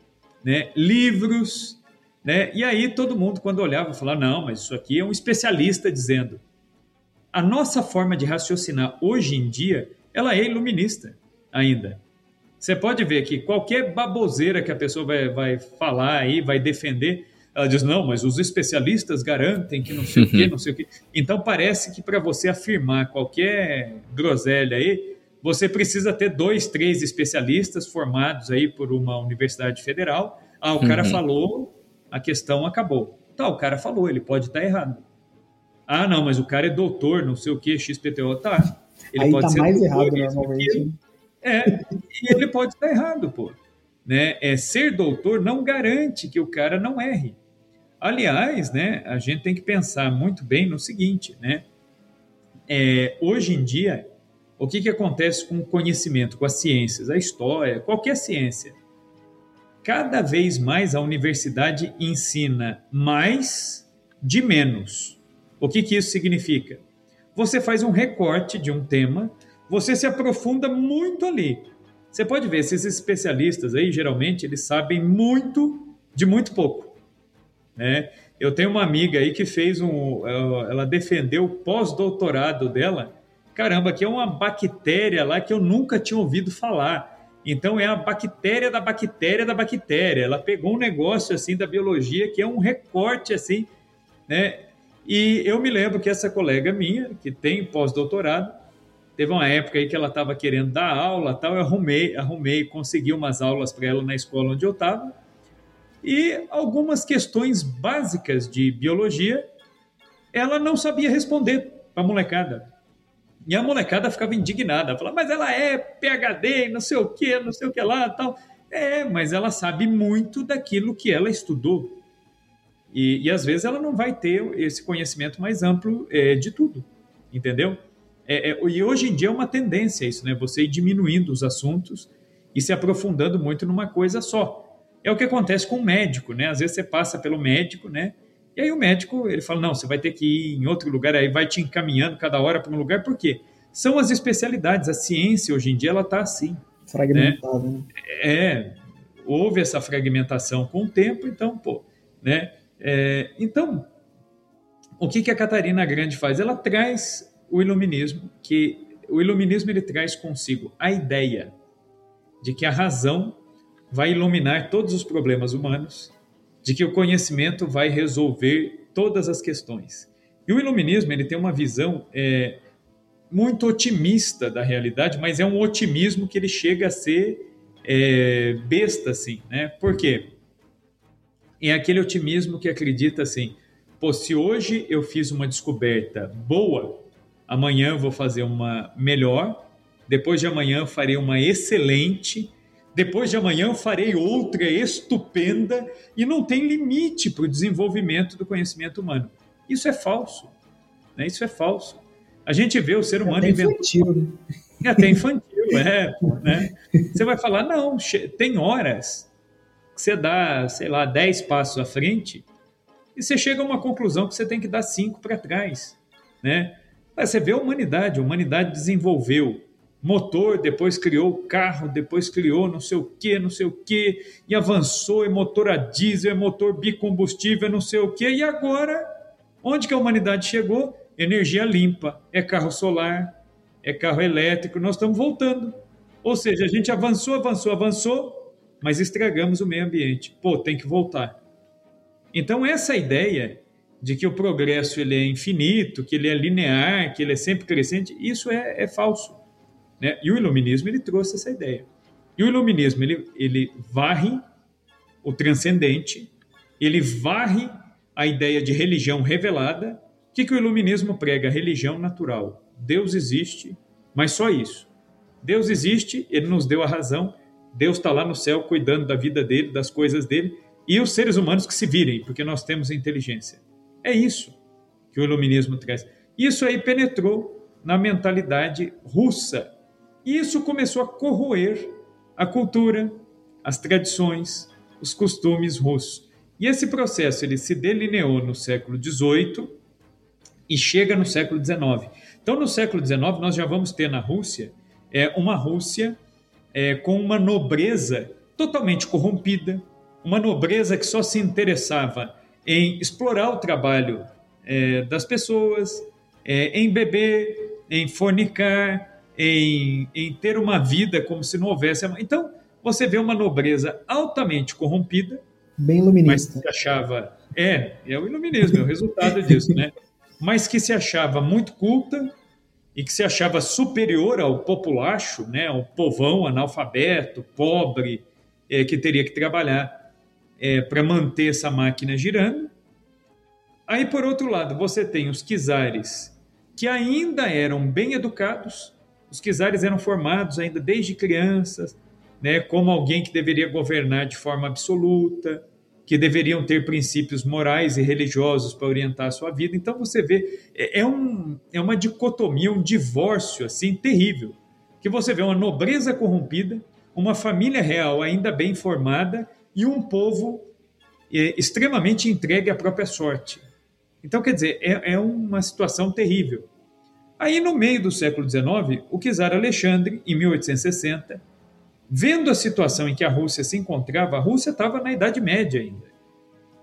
[0.45, 1.79] né, livros,
[2.27, 2.51] né?
[2.53, 6.41] E aí todo mundo, quando olhava, falava: não, mas isso aqui é um especialista dizendo.
[7.33, 11.17] A nossa forma de raciocinar hoje em dia, ela é iluminista
[11.53, 12.01] ainda.
[12.59, 17.27] Você pode ver que qualquer baboseira que a pessoa vai, vai falar aí, vai defender,
[17.55, 20.51] ela diz: não, mas os especialistas garantem que não sei o quê, uhum.
[20.51, 20.87] não sei o quê.
[21.15, 27.87] Então parece que para você afirmar qualquer groselha aí, você precisa ter dois, três especialistas
[27.87, 30.43] formados aí por uma universidade federal.
[30.61, 31.11] Ah, o cara uhum.
[31.11, 31.76] falou,
[32.17, 33.19] a questão acabou.
[33.37, 34.97] Tá, o cara falou, ele pode estar tá errado.
[35.87, 38.81] Ah, não, mas o cara é doutor, não sei o que, XPTO, tá.
[39.13, 40.93] Ele Aí pode tá ser mais doutor, errado normalmente.
[41.43, 41.69] É,
[42.23, 43.53] e ele pode estar tá errado, pô.
[44.05, 44.39] Né?
[44.41, 47.37] É, ser doutor não garante que o cara não erre.
[48.01, 51.65] Aliás, né, a gente tem que pensar muito bem no seguinte, né?
[52.69, 54.09] É, hoje em dia,
[54.59, 58.75] o que, que acontece com o conhecimento, com as ciências, a história, qualquer ciência?
[59.87, 63.89] Cada vez mais a universidade ensina mais
[64.21, 65.17] de menos.
[65.61, 66.81] O que, que isso significa?
[67.37, 69.31] Você faz um recorte de um tema,
[69.71, 71.63] você se aprofunda muito ali.
[72.11, 76.99] Você pode ver, esses especialistas aí, geralmente, eles sabem muito de muito pouco.
[77.77, 78.11] Né?
[78.41, 80.27] Eu tenho uma amiga aí que fez um.
[80.27, 83.15] Ela defendeu o pós-doutorado dela.
[83.55, 87.16] Caramba, que é uma bactéria lá que eu nunca tinha ouvido falar.
[87.47, 90.25] Então é a bactéria da bactéria da bactéria.
[90.25, 93.69] Ela pegou um negócio assim da biologia que é um recorte assim,
[94.29, 94.65] né?
[95.07, 98.53] E eu me lembro que essa colega minha, que tem pós-doutorado,
[99.17, 103.13] teve uma época aí que ela estava querendo dar aula, tal, eu arrumei, arrumei, consegui
[103.13, 105.15] umas aulas para ela na escola onde eu estava.
[106.03, 109.47] E algumas questões básicas de biologia,
[110.33, 112.76] ela não sabia responder para a molecada.
[113.47, 117.53] E a molecada ficava indignada, falava, mas ela é PHD, não sei o que, não
[117.53, 118.37] sei o que lá tal.
[118.71, 122.03] É, mas ela sabe muito daquilo que ela estudou.
[122.93, 126.85] E, e às vezes ela não vai ter esse conhecimento mais amplo é, de tudo,
[127.33, 127.79] entendeu?
[128.27, 130.35] É, é, e hoje em dia é uma tendência isso, né?
[130.35, 132.11] Você ir diminuindo os assuntos
[132.55, 134.65] e se aprofundando muito numa coisa só.
[135.05, 136.49] É o que acontece com o médico, né?
[136.49, 138.15] Às vezes você passa pelo médico, né?
[138.57, 141.15] E aí o médico, ele fala, não, você vai ter que ir em outro lugar,
[141.15, 143.43] aí vai te encaminhando cada hora para um lugar, por quê?
[143.71, 146.57] São as especialidades, a ciência hoje em dia, ela está assim.
[146.87, 147.69] Fragmentada.
[147.69, 147.83] Né?
[148.23, 148.75] É,
[149.27, 151.85] houve essa fragmentação com o tempo, então, pô,
[152.23, 152.55] né?
[152.81, 153.87] É, então,
[154.99, 156.41] o que, que a Catarina Grande faz?
[156.41, 161.53] Ela traz o iluminismo, que o iluminismo ele traz consigo a ideia
[162.43, 163.37] de que a razão
[163.93, 166.16] vai iluminar todos os problemas humanos
[166.67, 170.13] de que o conhecimento vai resolver todas as questões.
[170.49, 172.59] E o iluminismo ele tem uma visão é,
[173.31, 177.53] muito otimista da realidade, mas é um otimismo que ele chega a ser
[177.85, 179.69] é, besta, assim, né?
[179.69, 180.31] Por quê?
[181.63, 183.55] É aquele otimismo que acredita assim,
[184.01, 187.01] pô, se hoje eu fiz uma descoberta boa,
[187.47, 189.71] amanhã vou fazer uma melhor,
[190.09, 192.51] depois de amanhã farei uma excelente,
[192.97, 195.87] depois de amanhã eu farei outra estupenda
[196.17, 199.31] e não tem limite para o desenvolvimento do conhecimento humano.
[199.69, 200.49] Isso é falso.
[201.15, 201.27] Né?
[201.27, 202.01] Isso é falso.
[202.47, 204.27] A gente vê o ser humano é até infantil, né?
[204.83, 206.15] É até infantil, é.
[206.43, 206.75] Né?
[207.13, 207.99] Você vai falar, não,
[208.39, 209.31] tem horas
[209.95, 212.47] que você dá, sei lá, 10 passos à frente
[213.15, 215.99] e você chega a uma conclusão que você tem que dar cinco para trás,
[216.43, 216.79] né?
[217.15, 219.61] Você vê a humanidade, a humanidade desenvolveu
[220.07, 224.55] motor, depois criou carro, depois criou não sei o que, não sei o que, e
[224.55, 229.05] avançou, é motor a diesel, é motor bicombustível, não sei o que, e agora,
[229.65, 230.97] onde que a humanidade chegou?
[231.19, 233.45] Energia limpa, é carro solar,
[233.83, 235.75] é carro elétrico, nós estamos voltando.
[236.23, 240.37] Ou seja, a gente avançou, avançou, avançou, mas estragamos o meio ambiente.
[240.41, 241.43] Pô, tem que voltar.
[242.33, 243.61] Então, essa ideia
[244.01, 247.67] de que o progresso ele é infinito, que ele é linear, que ele é sempre
[247.67, 249.46] crescente, isso é, é falso.
[250.01, 250.19] Né?
[250.23, 251.85] E o iluminismo ele trouxe essa ideia.
[252.37, 254.39] E o iluminismo ele, ele varre
[255.25, 256.31] o transcendente,
[256.81, 257.69] ele varre
[258.15, 260.01] a ideia de religião revelada.
[260.31, 261.51] O que, que o iluminismo prega?
[261.51, 262.63] Religião natural.
[262.79, 263.77] Deus existe,
[264.15, 264.89] mas só isso.
[265.43, 267.35] Deus existe, ele nos deu a razão,
[267.75, 271.37] Deus está lá no céu cuidando da vida dele, das coisas dele, e os seres
[271.37, 273.61] humanos que se virem, porque nós temos inteligência.
[274.03, 274.57] É isso
[275.13, 276.07] que o iluminismo traz.
[276.39, 279.73] Isso aí penetrou na mentalidade russa.
[280.27, 281.89] E isso começou a corroer
[282.37, 283.11] a cultura,
[283.63, 284.69] as tradições,
[285.01, 286.29] os costumes russos.
[286.59, 289.69] E esse processo ele se delineou no século XVIII
[290.69, 292.11] e chega no século XIX.
[292.43, 294.73] Então, no século XIX, nós já vamos ter na Rússia
[295.13, 296.19] é, uma Rússia
[296.75, 299.81] é, com uma nobreza totalmente corrompida,
[300.25, 302.35] uma nobreza que só se interessava
[302.67, 304.27] em explorar o trabalho
[304.65, 306.03] é, das pessoas,
[306.45, 312.07] é, em beber, em fornicar, em, em ter uma vida como se não houvesse.
[312.19, 312.51] Então,
[312.83, 315.41] você vê uma nobreza altamente corrompida.
[315.77, 316.53] Bem iluminista.
[316.55, 317.37] Mas que achava.
[317.55, 319.93] É, é o iluminismo, é o resultado disso, né?
[320.41, 322.33] Mas que se achava muito culta
[322.95, 325.67] e que se achava superior ao populacho, né?
[325.67, 328.25] Ao povão analfabeto, pobre,
[328.71, 330.13] é, que teria que trabalhar
[330.59, 332.71] é, para manter essa máquina girando.
[333.87, 336.37] Aí, por outro lado, você tem os quizares,
[336.77, 338.93] que ainda eram bem educados,
[339.31, 341.97] os quizares eram formados ainda desde crianças,
[342.41, 345.65] né, como alguém que deveria governar de forma absoluta,
[346.07, 349.77] que deveriam ter princípios morais e religiosos para orientar a sua vida.
[349.77, 354.55] Então você vê, é, é, um, é uma dicotomia, um divórcio assim terrível,
[355.01, 356.81] que você vê uma nobreza corrompida,
[357.15, 360.61] uma família real ainda bem formada e um povo
[361.33, 363.61] é, extremamente entregue à própria sorte.
[364.23, 366.69] Então, quer dizer, é, é uma situação terrível.
[367.39, 371.41] Aí, no meio do século XIX, o czar Alexandre, em 1860,
[372.09, 375.81] vendo a situação em que a Rússia se encontrava, a Rússia estava na Idade Média
[375.81, 376.07] ainda.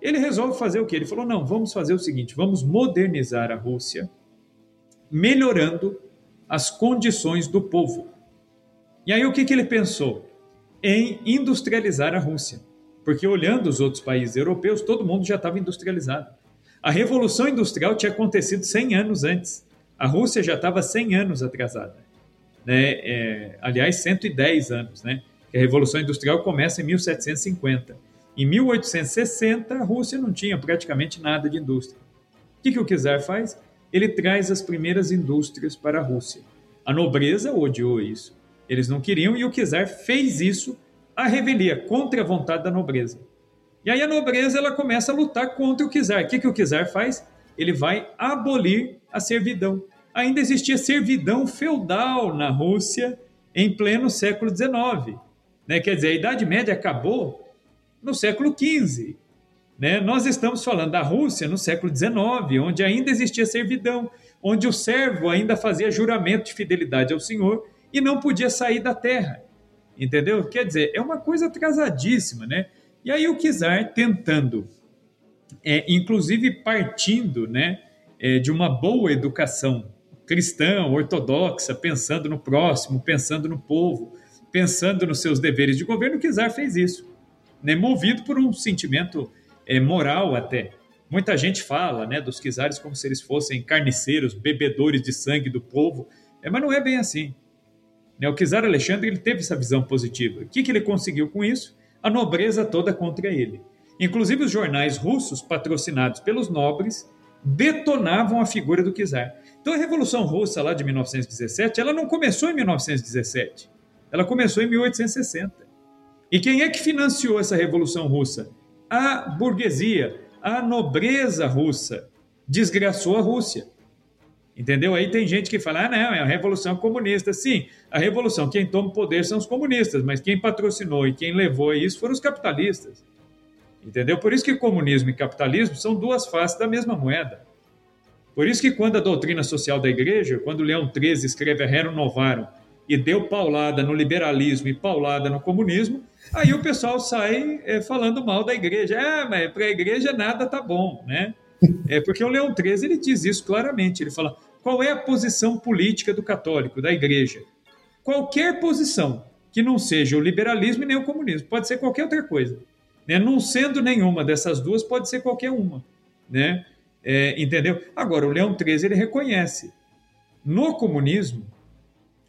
[0.01, 0.97] Ele resolve fazer o quê?
[0.97, 4.09] Ele falou: não, vamos fazer o seguinte, vamos modernizar a Rússia,
[5.09, 5.99] melhorando
[6.47, 8.09] as condições do povo.
[9.07, 10.29] E aí, o que, que ele pensou?
[10.81, 12.59] Em industrializar a Rússia
[13.03, 16.27] porque olhando os outros países europeus, todo mundo já estava industrializado.
[16.81, 19.65] A Revolução Industrial tinha acontecido 100 anos antes.
[20.03, 21.95] A Rússia já estava 100 anos atrasada.
[22.65, 22.91] Né?
[22.91, 25.01] É, aliás, 110 anos.
[25.01, 25.23] Né?
[25.55, 27.95] A Revolução Industrial começa em 1750.
[28.35, 31.97] Em 1860, a Rússia não tinha praticamente nada de indústria.
[32.59, 33.57] O que, que o czar faz?
[33.93, 36.41] Ele traz as primeiras indústrias para a Rússia.
[36.85, 38.37] A nobreza odiou isso.
[38.67, 40.77] Eles não queriam e o czar fez isso
[41.15, 43.21] a revelia contra a vontade da nobreza.
[43.85, 46.25] E aí a nobreza ela começa a lutar contra o czar.
[46.25, 47.25] O que, que o czar faz?
[47.57, 49.81] Ele vai abolir a servidão.
[50.13, 53.19] Ainda existia servidão feudal na Rússia
[53.53, 55.17] em pleno século XIX.
[55.67, 55.79] Né?
[55.79, 57.51] Quer dizer, a Idade Média acabou
[58.01, 59.15] no século XV.
[59.77, 59.99] Né?
[59.99, 62.13] Nós estamos falando da Rússia no século XIX,
[62.61, 64.09] onde ainda existia servidão,
[64.41, 68.93] onde o servo ainda fazia juramento de fidelidade ao Senhor e não podia sair da
[68.93, 69.43] terra.
[69.97, 70.43] Entendeu?
[70.45, 72.67] Quer dizer, é uma coisa atrasadíssima, né?
[73.05, 74.67] E aí o Kizar tentando,
[75.63, 77.79] é, inclusive partindo né,
[78.19, 79.85] é, de uma boa educação
[80.33, 84.13] cristã, ortodoxa, pensando no próximo, pensando no povo,
[84.51, 87.07] pensando nos seus deveres de governo, o Kizar fez isso,
[87.61, 89.31] né, movido por um sentimento
[89.63, 90.71] é, moral até.
[91.07, 95.61] Muita gente fala né, dos Kizares como se eles fossem carniceiros, bebedores de sangue do
[95.61, 96.07] povo,
[96.41, 97.35] é, mas não é bem assim.
[98.19, 100.41] Né, o czar Alexandre ele teve essa visão positiva.
[100.41, 101.77] O que, que ele conseguiu com isso?
[102.01, 103.61] A nobreza toda contra ele.
[103.99, 107.07] Inclusive, os jornais russos, patrocinados pelos nobres,
[107.43, 109.42] detonavam a figura do czar.
[109.63, 113.69] Então, a Revolução Russa lá de 1917, ela não começou em 1917.
[114.11, 115.53] Ela começou em 1860.
[116.29, 118.49] E quem é que financiou essa Revolução Russa?
[118.89, 122.09] A burguesia, a nobreza russa
[122.45, 123.65] desgraçou a Rússia.
[124.55, 124.93] Entendeu?
[124.95, 127.31] Aí tem gente que fala, ah, não, é a revolução comunista.
[127.31, 131.33] Sim, a revolução, quem toma o poder são os comunistas, mas quem patrocinou e quem
[131.33, 133.01] levou isso foram os capitalistas.
[133.81, 134.17] Entendeu?
[134.17, 137.52] Por isso que comunismo e capitalismo são duas faces da mesma moeda.
[138.35, 141.91] Por isso que quando a doutrina social da igreja, quando Leão XIII escreve a Rerum
[141.91, 142.47] Novarum
[142.89, 146.03] e deu paulada no liberalismo e paulada no comunismo,
[146.33, 148.99] aí o pessoal sai é, falando mal da igreja.
[148.99, 151.33] Ah, mas para a igreja nada tá bom, né?
[151.87, 154.03] É porque o Leão XIII ele diz isso claramente.
[154.03, 157.41] Ele fala qual é a posição política do católico, da igreja.
[158.03, 162.23] Qualquer posição que não seja o liberalismo e nem o comunismo, pode ser qualquer outra
[162.23, 162.57] coisa.
[163.07, 163.19] Né?
[163.19, 165.83] Não sendo nenhuma dessas duas, pode ser qualquer uma.
[166.29, 166.65] Né?
[167.03, 167.81] É, entendeu?
[167.95, 169.73] Agora, o Leão XIII ele reconhece.
[170.45, 171.45] No comunismo,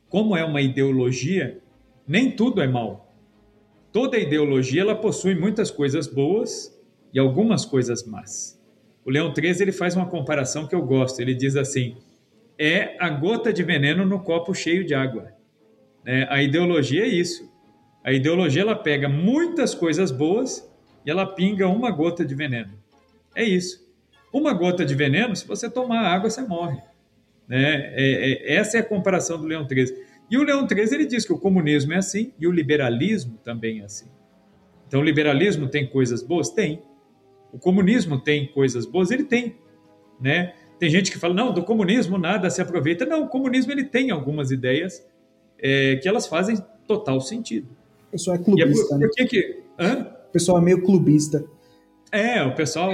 [0.08, 1.58] como é uma ideologia,
[2.06, 3.12] nem tudo é mal.
[3.92, 6.76] Toda ideologia ela possui muitas coisas boas
[7.12, 8.60] e algumas coisas más.
[9.04, 11.20] O Leão XIII ele faz uma comparação que eu gosto.
[11.20, 11.96] Ele diz assim:
[12.58, 15.32] é a gota de veneno no copo cheio de água.
[16.04, 17.48] É, a ideologia é isso.
[18.02, 20.68] A ideologia ela pega muitas coisas boas
[21.04, 22.72] e ela pinga uma gota de veneno.
[23.34, 23.83] É isso.
[24.34, 26.82] Uma gota de veneno, se você tomar água, você morre.
[27.46, 27.92] Né?
[27.94, 29.96] É, é, essa é a comparação do Leão XIII.
[30.28, 33.80] E o Leão XIII ele diz que o comunismo é assim e o liberalismo também
[33.80, 34.06] é assim.
[34.88, 36.50] Então, o liberalismo tem coisas boas?
[36.50, 36.82] Tem.
[37.52, 39.12] O comunismo tem coisas boas?
[39.12, 39.54] Ele tem.
[40.20, 40.54] Né?
[40.80, 43.06] Tem gente que fala, não, do comunismo nada se aproveita.
[43.06, 45.06] Não, o comunismo ele tem algumas ideias
[45.60, 46.56] é, que elas fazem
[46.88, 47.68] total sentido.
[48.08, 49.06] O pessoal é clubista, é por, né?
[49.06, 49.62] Por que que...
[49.78, 50.10] Hã?
[50.28, 51.44] O pessoal é meio clubista.
[52.14, 52.90] É, o pessoal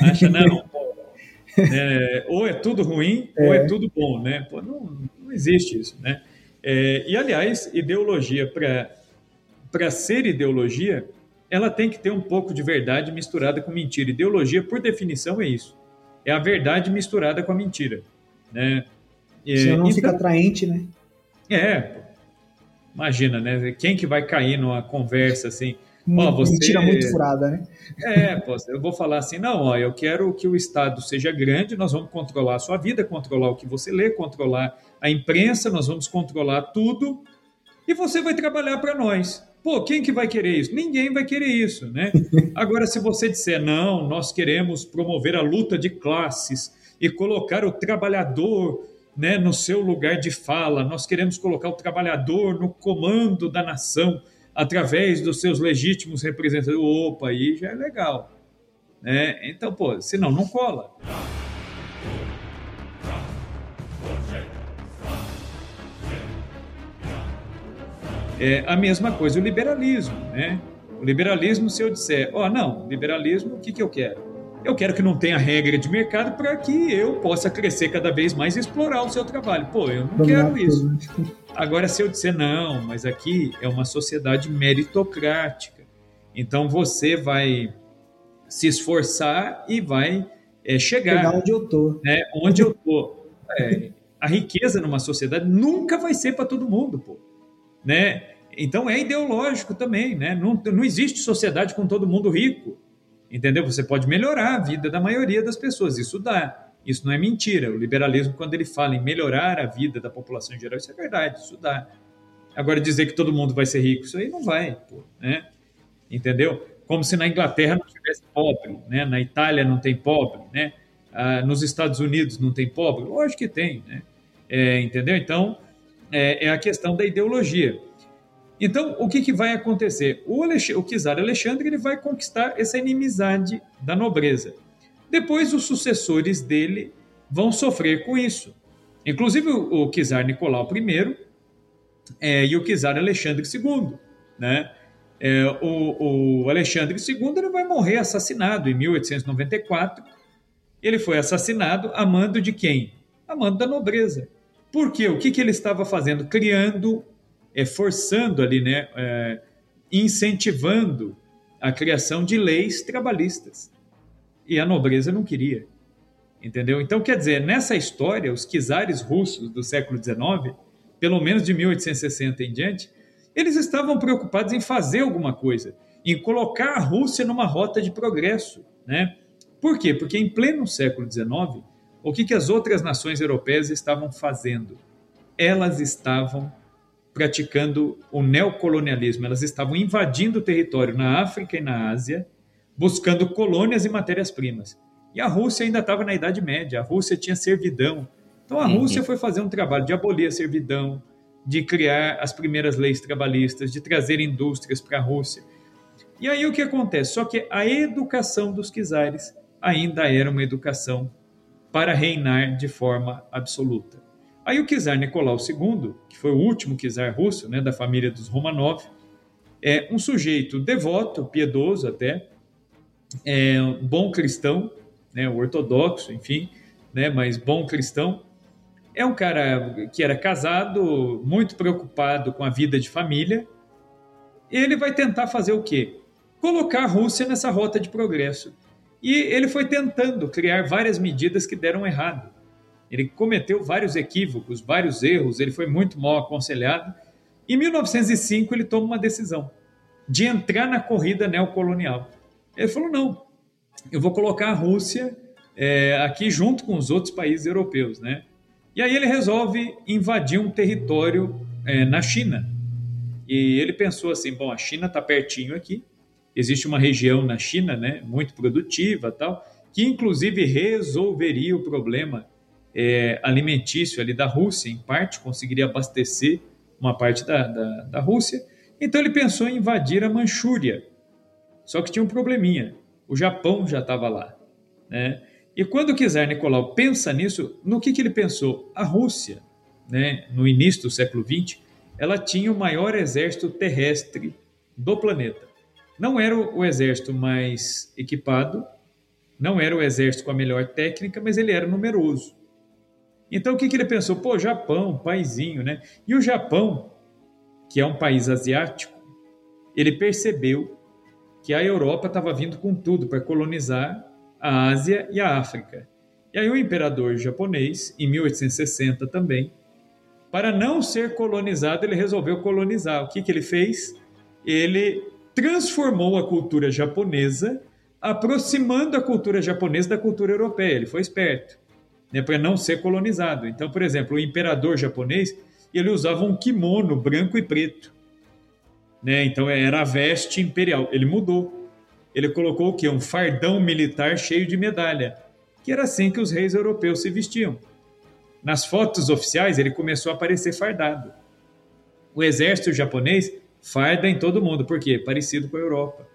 [0.00, 0.64] acha, não,
[1.58, 3.46] é, ou é tudo ruim é.
[3.46, 4.46] ou é tudo bom, né?
[4.48, 6.22] Pô, não, não existe isso, né?
[6.62, 8.46] É, e, aliás, ideologia,
[9.70, 11.04] para ser ideologia,
[11.50, 14.10] ela tem que ter um pouco de verdade misturada com mentira.
[14.10, 15.76] Ideologia, por definição, é isso
[16.24, 18.02] é a verdade misturada com a mentira.
[18.52, 18.84] Né?
[19.46, 20.84] É, Senão não então, fica atraente, né?
[21.50, 21.96] É,
[22.94, 23.72] imagina, né?
[23.72, 25.76] Quem que vai cair numa conversa assim?
[26.08, 26.52] Ó, você...
[26.52, 27.62] Mentira muito furada, né?
[28.04, 31.92] É, eu vou falar assim, não, ó, eu quero que o Estado seja grande, nós
[31.92, 36.08] vamos controlar a sua vida, controlar o que você lê, controlar a imprensa, nós vamos
[36.08, 37.22] controlar tudo,
[37.86, 39.42] e você vai trabalhar para nós.
[39.62, 40.74] Pô, quem que vai querer isso?
[40.74, 42.10] Ninguém vai querer isso, né?
[42.54, 47.70] Agora, se você disser, não, nós queremos promover a luta de classes e colocar o
[47.70, 48.84] trabalhador
[49.16, 54.20] né, no seu lugar de fala, nós queremos colocar o trabalhador no comando da nação
[54.54, 56.78] através dos seus legítimos representantes.
[56.78, 58.30] Opa, aí já é legal.
[59.00, 59.50] Né?
[59.50, 60.90] Então, pô, senão não cola.
[68.38, 70.60] É a mesma coisa o liberalismo, né?
[71.00, 74.31] O liberalismo, se eu disser, ó, oh, não, liberalismo, o que, que eu quero?
[74.64, 78.32] Eu quero que não tenha regra de mercado para que eu possa crescer cada vez
[78.32, 79.66] mais e explorar o seu trabalho.
[79.72, 80.90] Pô, eu não quero isso.
[81.54, 85.82] Agora, se eu disser, não, mas aqui é uma sociedade meritocrática,
[86.34, 87.74] então você vai
[88.48, 90.30] se esforçar e vai
[90.64, 91.16] é, chegar.
[91.16, 92.00] Chegar onde eu tô.
[92.04, 92.22] Né?
[92.34, 93.26] Onde eu tô.
[93.58, 93.90] É,
[94.20, 97.18] a riqueza numa sociedade nunca vai ser para todo mundo, pô.
[97.84, 98.28] Né?
[98.56, 100.34] Então é ideológico também, né?
[100.34, 102.78] Não, não existe sociedade com todo mundo rico,
[103.32, 103.64] entendeu?
[103.64, 106.68] Você pode melhorar a vida da maioria das pessoas, isso dá.
[106.84, 107.70] Isso não é mentira.
[107.70, 110.94] O liberalismo, quando ele fala em melhorar a vida da população em geral, isso é
[110.94, 111.88] verdade, isso dá.
[112.54, 115.46] Agora, dizer que todo mundo vai ser rico, isso aí não vai, pô, né?
[116.10, 116.66] Entendeu?
[116.86, 119.06] Como se na Inglaterra não tivesse pobre, né?
[119.06, 120.74] Na Itália não tem pobre, né?
[121.12, 123.04] Ah, nos Estados Unidos não tem pobre?
[123.04, 124.02] Lógico que tem, né?
[124.48, 125.16] É, entendeu?
[125.16, 125.56] Então,
[126.10, 127.80] é, é a questão da ideologia.
[128.64, 130.22] Então, o que, que vai acontecer?
[130.24, 134.54] O, Alexandre, o czar Alexandre ele vai conquistar essa inimizade da nobreza.
[135.10, 136.94] Depois, os sucessores dele
[137.28, 138.54] vão sofrer com isso.
[139.04, 141.16] Inclusive, o, czar Nicolau I
[142.20, 143.94] é, e o czar Alexandre II.
[144.38, 144.70] Né?
[145.18, 150.04] É, o, o, Alexandre II ele vai morrer assassinado em 1894.
[150.80, 152.92] Ele foi assassinado a mando de quem?
[153.26, 154.28] A mando da nobreza.
[154.70, 155.08] Por quê?
[155.08, 156.26] O que, que ele estava fazendo?
[156.26, 157.04] Criando
[157.54, 159.40] é, forçando ali, né, é,
[159.90, 161.16] incentivando
[161.60, 163.70] a criação de leis trabalhistas.
[164.46, 165.66] E a nobreza não queria.
[166.42, 166.80] Entendeu?
[166.80, 170.56] Então, quer dizer, nessa história, os czares russos do século XIX,
[170.98, 172.90] pelo menos de 1860 em diante,
[173.34, 175.74] eles estavam preocupados em fazer alguma coisa,
[176.04, 178.64] em colocar a Rússia numa rota de progresso.
[178.84, 179.16] Né?
[179.60, 179.94] Por quê?
[179.94, 181.62] Porque em pleno século XIX,
[182.02, 184.76] o que, que as outras nações europeias estavam fazendo?
[185.38, 186.52] Elas estavam
[187.12, 189.26] praticando o neocolonialismo.
[189.26, 192.26] Elas estavam invadindo o território na África e na Ásia,
[192.76, 194.78] buscando colônias e matérias-primas.
[195.14, 198.08] E a Rússia ainda estava na Idade Média, a Rússia tinha servidão.
[198.44, 198.78] Então a uhum.
[198.78, 201.02] Rússia foi fazer um trabalho de abolir a servidão,
[201.46, 205.42] de criar as primeiras leis trabalhistas, de trazer indústrias para a Rússia.
[206.20, 207.14] E aí o que acontece?
[207.14, 211.10] Só que a educação dos czares ainda era uma educação
[211.70, 214.02] para reinar de forma absoluta.
[214.44, 218.28] Aí o czar Nicolau II, que foi o último czar russo, né, da família dos
[218.28, 218.82] Romanov,
[219.62, 222.28] é um sujeito devoto, piedoso até,
[223.24, 224.70] é um bom cristão,
[225.14, 226.48] né, ortodoxo, enfim,
[226.92, 228.22] né, mas bom cristão.
[228.94, 233.46] É um cara que era casado, muito preocupado com a vida de família.
[234.50, 236.00] Ele vai tentar fazer o quê?
[236.40, 238.54] Colocar a Rússia nessa rota de progresso.
[239.02, 242.30] E ele foi tentando criar várias medidas que deram errado.
[242.92, 246.92] Ele cometeu vários equívocos, vários erros, ele foi muito mal aconselhado.
[247.48, 249.50] Em 1905, ele toma uma decisão
[250.06, 252.10] de entrar na corrida neocolonial.
[252.54, 253.22] Ele falou: não,
[253.90, 255.16] eu vou colocar a Rússia
[255.56, 258.24] é, aqui junto com os outros países europeus, né?
[258.76, 262.46] E aí ele resolve invadir um território é, na China.
[263.26, 265.82] E ele pensou assim: bom, a China está pertinho aqui,
[266.36, 272.26] existe uma região na China, né, muito produtiva, tal, que inclusive resolveria o problema
[272.74, 276.40] é, alimentício ali da Rússia, em parte, conseguiria abastecer
[276.80, 278.44] uma parte da, da, da Rússia.
[278.80, 280.84] Então ele pensou em invadir a Manchúria.
[281.64, 282.74] Só que tinha um probleminha:
[283.06, 284.36] o Japão já estava lá,
[284.88, 285.22] né?
[285.54, 288.72] E quando czar Nicolau pensa nisso, no que, que ele pensou?
[288.74, 289.42] A Rússia,
[289.90, 291.60] né, no início do século XX,
[291.98, 294.34] ela tinha o maior exército terrestre
[294.74, 295.42] do planeta.
[295.98, 298.66] Não era o exército mais equipado,
[299.38, 302.34] não era o exército com a melhor técnica, mas ele era numeroso.
[303.32, 304.16] Então o que, que ele pensou?
[304.16, 305.80] Pô, Japão, paizinho, né?
[306.06, 306.92] E o Japão,
[307.72, 308.92] que é um país asiático,
[309.74, 310.78] ele percebeu
[311.42, 314.06] que a Europa estava vindo com tudo para colonizar
[314.38, 315.88] a Ásia e a África.
[316.32, 319.52] E aí o imperador japonês, em 1860 também,
[320.30, 323.04] para não ser colonizado, ele resolveu colonizar.
[323.04, 323.94] O que, que ele fez?
[324.44, 325.02] Ele
[325.34, 327.62] transformou a cultura japonesa,
[328.00, 330.74] aproximando a cultura japonesa da cultura europeia.
[330.74, 331.58] Ele foi esperto,
[332.12, 333.46] né, para não ser colonizado.
[333.46, 335.36] Então, por exemplo, o imperador japonês
[335.72, 337.92] ele usava um kimono branco e preto.
[339.02, 339.24] Né?
[339.24, 340.88] Então era a veste imperial.
[340.92, 341.62] Ele mudou
[342.14, 342.88] ele colocou o quê?
[342.88, 345.16] Um fardão militar cheio de medalha,
[345.62, 347.58] que era assim que os reis europeus se vestiam.
[348.42, 351.12] Nas fotos oficiais, ele começou a aparecer fardado.
[352.14, 353.32] O exército japonês
[353.62, 354.98] farda em todo mundo, por quê?
[354.98, 356.06] Parecido com a Europa.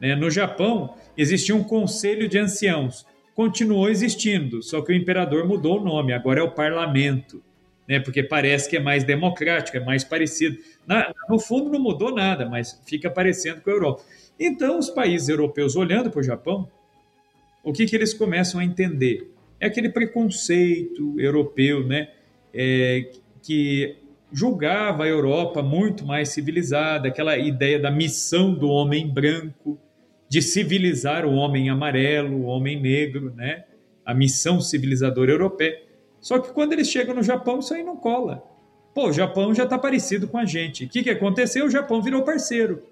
[0.00, 0.14] Né?
[0.16, 5.84] No Japão, existia um conselho de anciãos, continuou existindo, só que o imperador mudou o
[5.84, 7.42] nome, agora é o parlamento.
[7.88, 10.56] Né, porque parece que é mais democrático, é mais parecido.
[10.86, 14.04] Na, no fundo, não mudou nada, mas fica parecendo com a Europa.
[14.38, 16.68] Então, os países europeus, olhando para o Japão,
[17.62, 19.30] o que, que eles começam a entender?
[19.58, 22.08] É aquele preconceito europeu, né?
[22.54, 23.10] É,
[23.42, 23.96] que
[24.32, 29.78] julgava a Europa muito mais civilizada, aquela ideia da missão do homem branco,
[30.32, 33.64] de civilizar o homem amarelo, o homem negro, né?
[34.02, 35.82] A missão civilizadora europeia.
[36.22, 38.42] Só que quando eles chegam no Japão, isso aí não cola.
[38.94, 40.86] Pô, o Japão já está parecido com a gente.
[40.86, 41.66] O que, que aconteceu?
[41.66, 42.82] O Japão virou parceiro.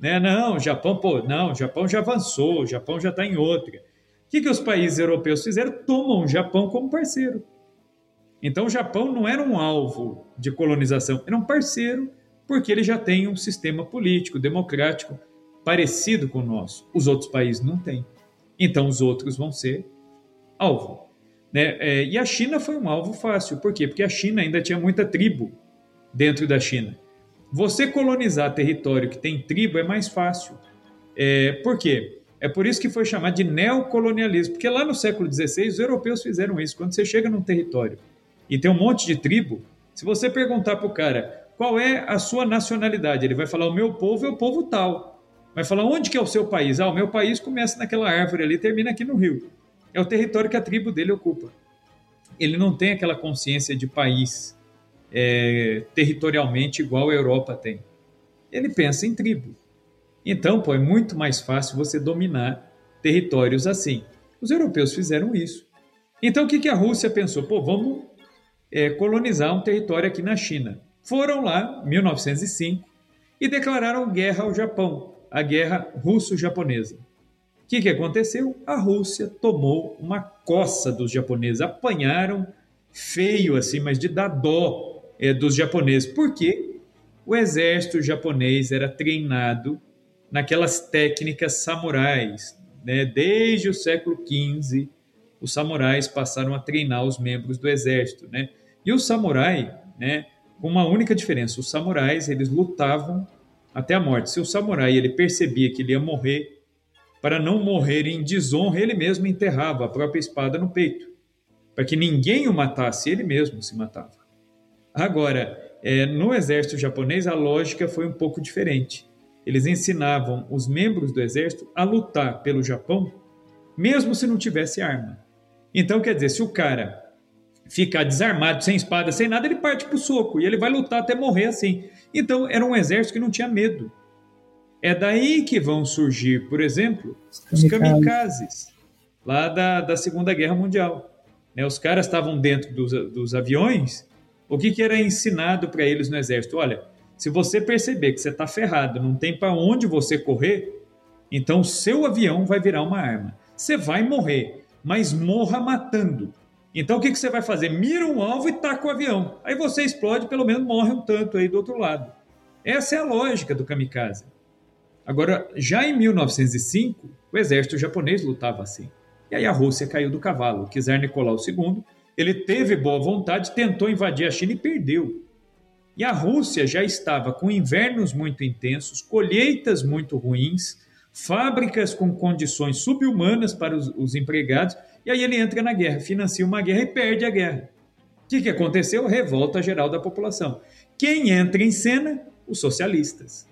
[0.00, 0.18] Né?
[0.18, 3.76] Não, o Japão, pô, não, o Japão já avançou, o Japão já está em outra.
[3.76, 5.70] O que, que os países europeus fizeram?
[5.84, 7.44] Tomam o Japão como parceiro.
[8.42, 12.10] Então o Japão não era um alvo de colonização, era um parceiro,
[12.46, 15.20] porque ele já tem um sistema político, democrático,
[15.68, 16.88] parecido com o nosso.
[16.94, 18.02] Os outros países não têm.
[18.58, 19.84] Então os outros vão ser
[20.58, 21.10] alvo.
[21.52, 21.76] Né?
[21.78, 23.58] É, e a China foi um alvo fácil.
[23.58, 23.86] Por quê?
[23.86, 25.52] Porque a China ainda tinha muita tribo
[26.10, 26.98] dentro da China.
[27.52, 30.54] Você colonizar território que tem tribo é mais fácil.
[31.14, 32.18] É, por quê?
[32.40, 36.22] É por isso que foi chamado de neocolonialismo, porque lá no século XVI os europeus
[36.22, 36.78] fizeram isso.
[36.78, 37.98] Quando você chega num território
[38.48, 39.60] e tem um monte de tribo,
[39.94, 43.74] se você perguntar para o cara qual é a sua nacionalidade, ele vai falar o
[43.74, 45.17] meu povo é o povo tal.
[45.58, 46.78] Vai falar onde que é o seu país?
[46.78, 49.50] Ah, o meu país começa naquela árvore ali termina aqui no rio.
[49.92, 51.52] É o território que a tribo dele ocupa.
[52.38, 54.56] Ele não tem aquela consciência de país
[55.12, 57.80] é, territorialmente igual a Europa tem.
[58.52, 59.56] Ele pensa em tribo.
[60.24, 64.04] Então, pô, é muito mais fácil você dominar territórios assim.
[64.40, 65.66] Os europeus fizeram isso.
[66.22, 67.42] Então, o que, que a Rússia pensou?
[67.42, 68.04] Pô, vamos
[68.70, 70.80] é, colonizar um território aqui na China.
[71.02, 72.88] Foram lá, 1905,
[73.40, 76.96] e declararam guerra ao Japão, a guerra russo-japonesa.
[76.96, 78.56] O que, que aconteceu?
[78.66, 82.46] A Rússia tomou uma coça dos japoneses, apanharam
[82.90, 86.80] feio assim, mas de dar dó é, dos japoneses, porque
[87.26, 89.80] o exército japonês era treinado
[90.30, 93.04] naquelas técnicas samurais, né?
[93.04, 94.88] desde o século XV,
[95.40, 98.48] os samurais passaram a treinar os membros do exército, né?
[98.84, 100.26] E o samurai, né,
[100.60, 103.26] com uma única diferença, os samurais, eles lutavam
[103.78, 104.30] até a morte.
[104.30, 106.62] Se o samurai ele percebia que ele ia morrer,
[107.22, 111.06] para não morrer em desonra, ele mesmo enterrava a própria espada no peito,
[111.76, 114.18] para que ninguém o matasse, ele mesmo se matava.
[114.92, 119.08] Agora, é, no exército japonês, a lógica foi um pouco diferente.
[119.46, 123.12] Eles ensinavam os membros do exército a lutar pelo Japão,
[123.76, 125.20] mesmo se não tivesse arma.
[125.72, 127.00] Então, quer dizer, se o cara
[127.70, 131.00] ficar desarmado, sem espada, sem nada, ele parte para o soco e ele vai lutar
[131.00, 131.88] até morrer assim.
[132.12, 133.90] Então, era um exército que não tinha medo.
[134.82, 137.16] É daí que vão surgir, por exemplo,
[137.50, 138.68] os kamikazes,
[139.26, 141.10] lá da, da Segunda Guerra Mundial.
[141.54, 144.08] Né, os caras estavam dentro dos, dos aviões
[144.48, 146.56] o que, que era ensinado para eles no exército?
[146.56, 146.82] Olha,
[147.16, 150.82] se você perceber que você está ferrado, não tem para onde você correr,
[151.30, 153.36] então seu avião vai virar uma arma.
[153.54, 156.32] Você vai morrer, mas morra matando.
[156.80, 157.70] Então o que, que você vai fazer?
[157.70, 159.40] Mira um alvo e taca o avião.
[159.42, 162.12] Aí você explode, pelo menos morre um tanto aí do outro lado.
[162.64, 164.24] Essa é a lógica do kamikaze.
[165.04, 168.88] Agora, já em 1905, o exército japonês lutava assim.
[169.28, 170.62] E aí a Rússia caiu do cavalo.
[170.62, 171.82] O czar Nicolau II
[172.16, 175.24] ele teve boa vontade, tentou invadir a China e perdeu.
[175.96, 180.78] E a Rússia já estava com invernos muito intensos, colheitas muito ruins,
[181.26, 186.46] fábricas com condições subhumanas para os, os empregados, e aí ele entra na guerra, financia
[186.46, 187.68] uma guerra e perde a guerra.
[188.24, 189.06] O que, que aconteceu?
[189.06, 190.60] Revolta geral da população.
[190.96, 192.22] Quem entra em cena?
[192.46, 193.46] Os socialistas.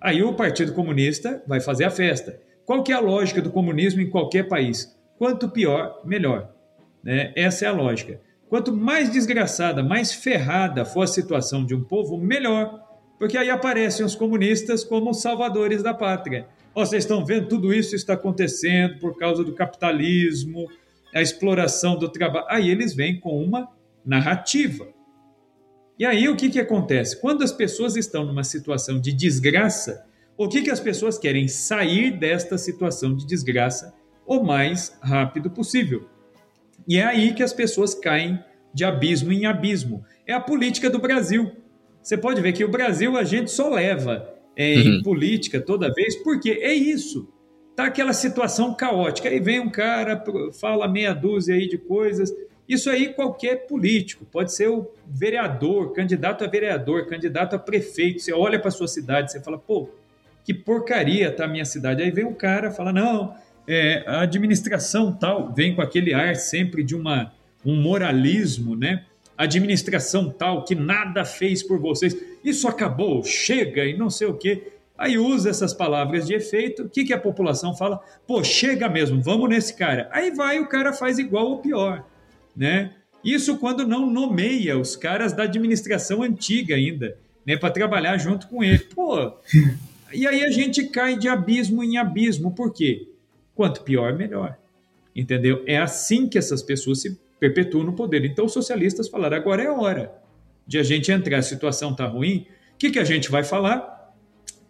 [0.00, 2.40] Aí o Partido Comunista vai fazer a festa.
[2.64, 4.96] Qual que é a lógica do comunismo em qualquer país?
[5.18, 6.50] Quanto pior, melhor.
[7.02, 7.32] Né?
[7.36, 8.20] Essa é a lógica.
[8.48, 12.80] Quanto mais desgraçada, mais ferrada for a situação de um povo, melhor.
[13.18, 16.46] Porque aí aparecem os comunistas como salvadores da pátria.
[16.74, 20.68] Oh, vocês estão vendo, tudo isso está acontecendo por causa do capitalismo,
[21.14, 22.46] a exploração do trabalho.
[22.48, 23.68] Aí eles vêm com uma
[24.04, 24.88] narrativa.
[25.98, 27.20] E aí o que, que acontece?
[27.20, 30.04] Quando as pessoas estão numa situação de desgraça,
[30.36, 31.46] o que, que as pessoas querem?
[31.46, 33.94] Sair desta situação de desgraça
[34.26, 36.08] o mais rápido possível.
[36.88, 38.42] E é aí que as pessoas caem
[38.72, 40.04] de abismo em abismo.
[40.26, 41.52] É a política do Brasil.
[42.02, 44.80] Você pode ver que o Brasil a gente só leva é, uhum.
[44.80, 47.28] em política toda vez, porque é isso.
[47.74, 49.28] Tá aquela situação caótica.
[49.28, 50.22] Aí vem um cara,
[50.60, 52.32] fala meia dúzia aí de coisas.
[52.68, 58.20] Isso aí qualquer político, pode ser o vereador, candidato a vereador, candidato a prefeito.
[58.20, 59.88] Você olha para sua cidade, você fala, pô,
[60.44, 62.02] que porcaria tá a minha cidade.
[62.02, 63.34] Aí vem um cara, fala, não,
[63.66, 67.32] é, a administração tal vem com aquele ar sempre de uma,
[67.64, 69.04] um moralismo, né?
[69.36, 74.72] Administração tal que nada fez por vocês, isso acabou, chega e não sei o quê.
[74.96, 78.00] Aí usa essas palavras de efeito, o que, que a população fala?
[78.26, 80.08] Pô, chega mesmo, vamos nesse cara.
[80.12, 82.04] Aí vai, o cara faz igual ou pior,
[82.56, 82.92] né?
[83.24, 87.16] Isso quando não nomeia os caras da administração antiga ainda,
[87.46, 88.80] né, para trabalhar junto com ele.
[88.80, 89.32] Pô,
[90.12, 93.08] e aí a gente cai de abismo em abismo, por quê?
[93.54, 94.56] Quanto pior, melhor.
[95.14, 95.62] Entendeu?
[95.66, 98.24] É assim que essas pessoas se perpetuam no poder.
[98.24, 100.14] Então, os socialistas falaram: agora é hora
[100.64, 102.46] de a gente entrar, a situação está ruim.
[102.74, 104.14] O que, que a gente vai falar?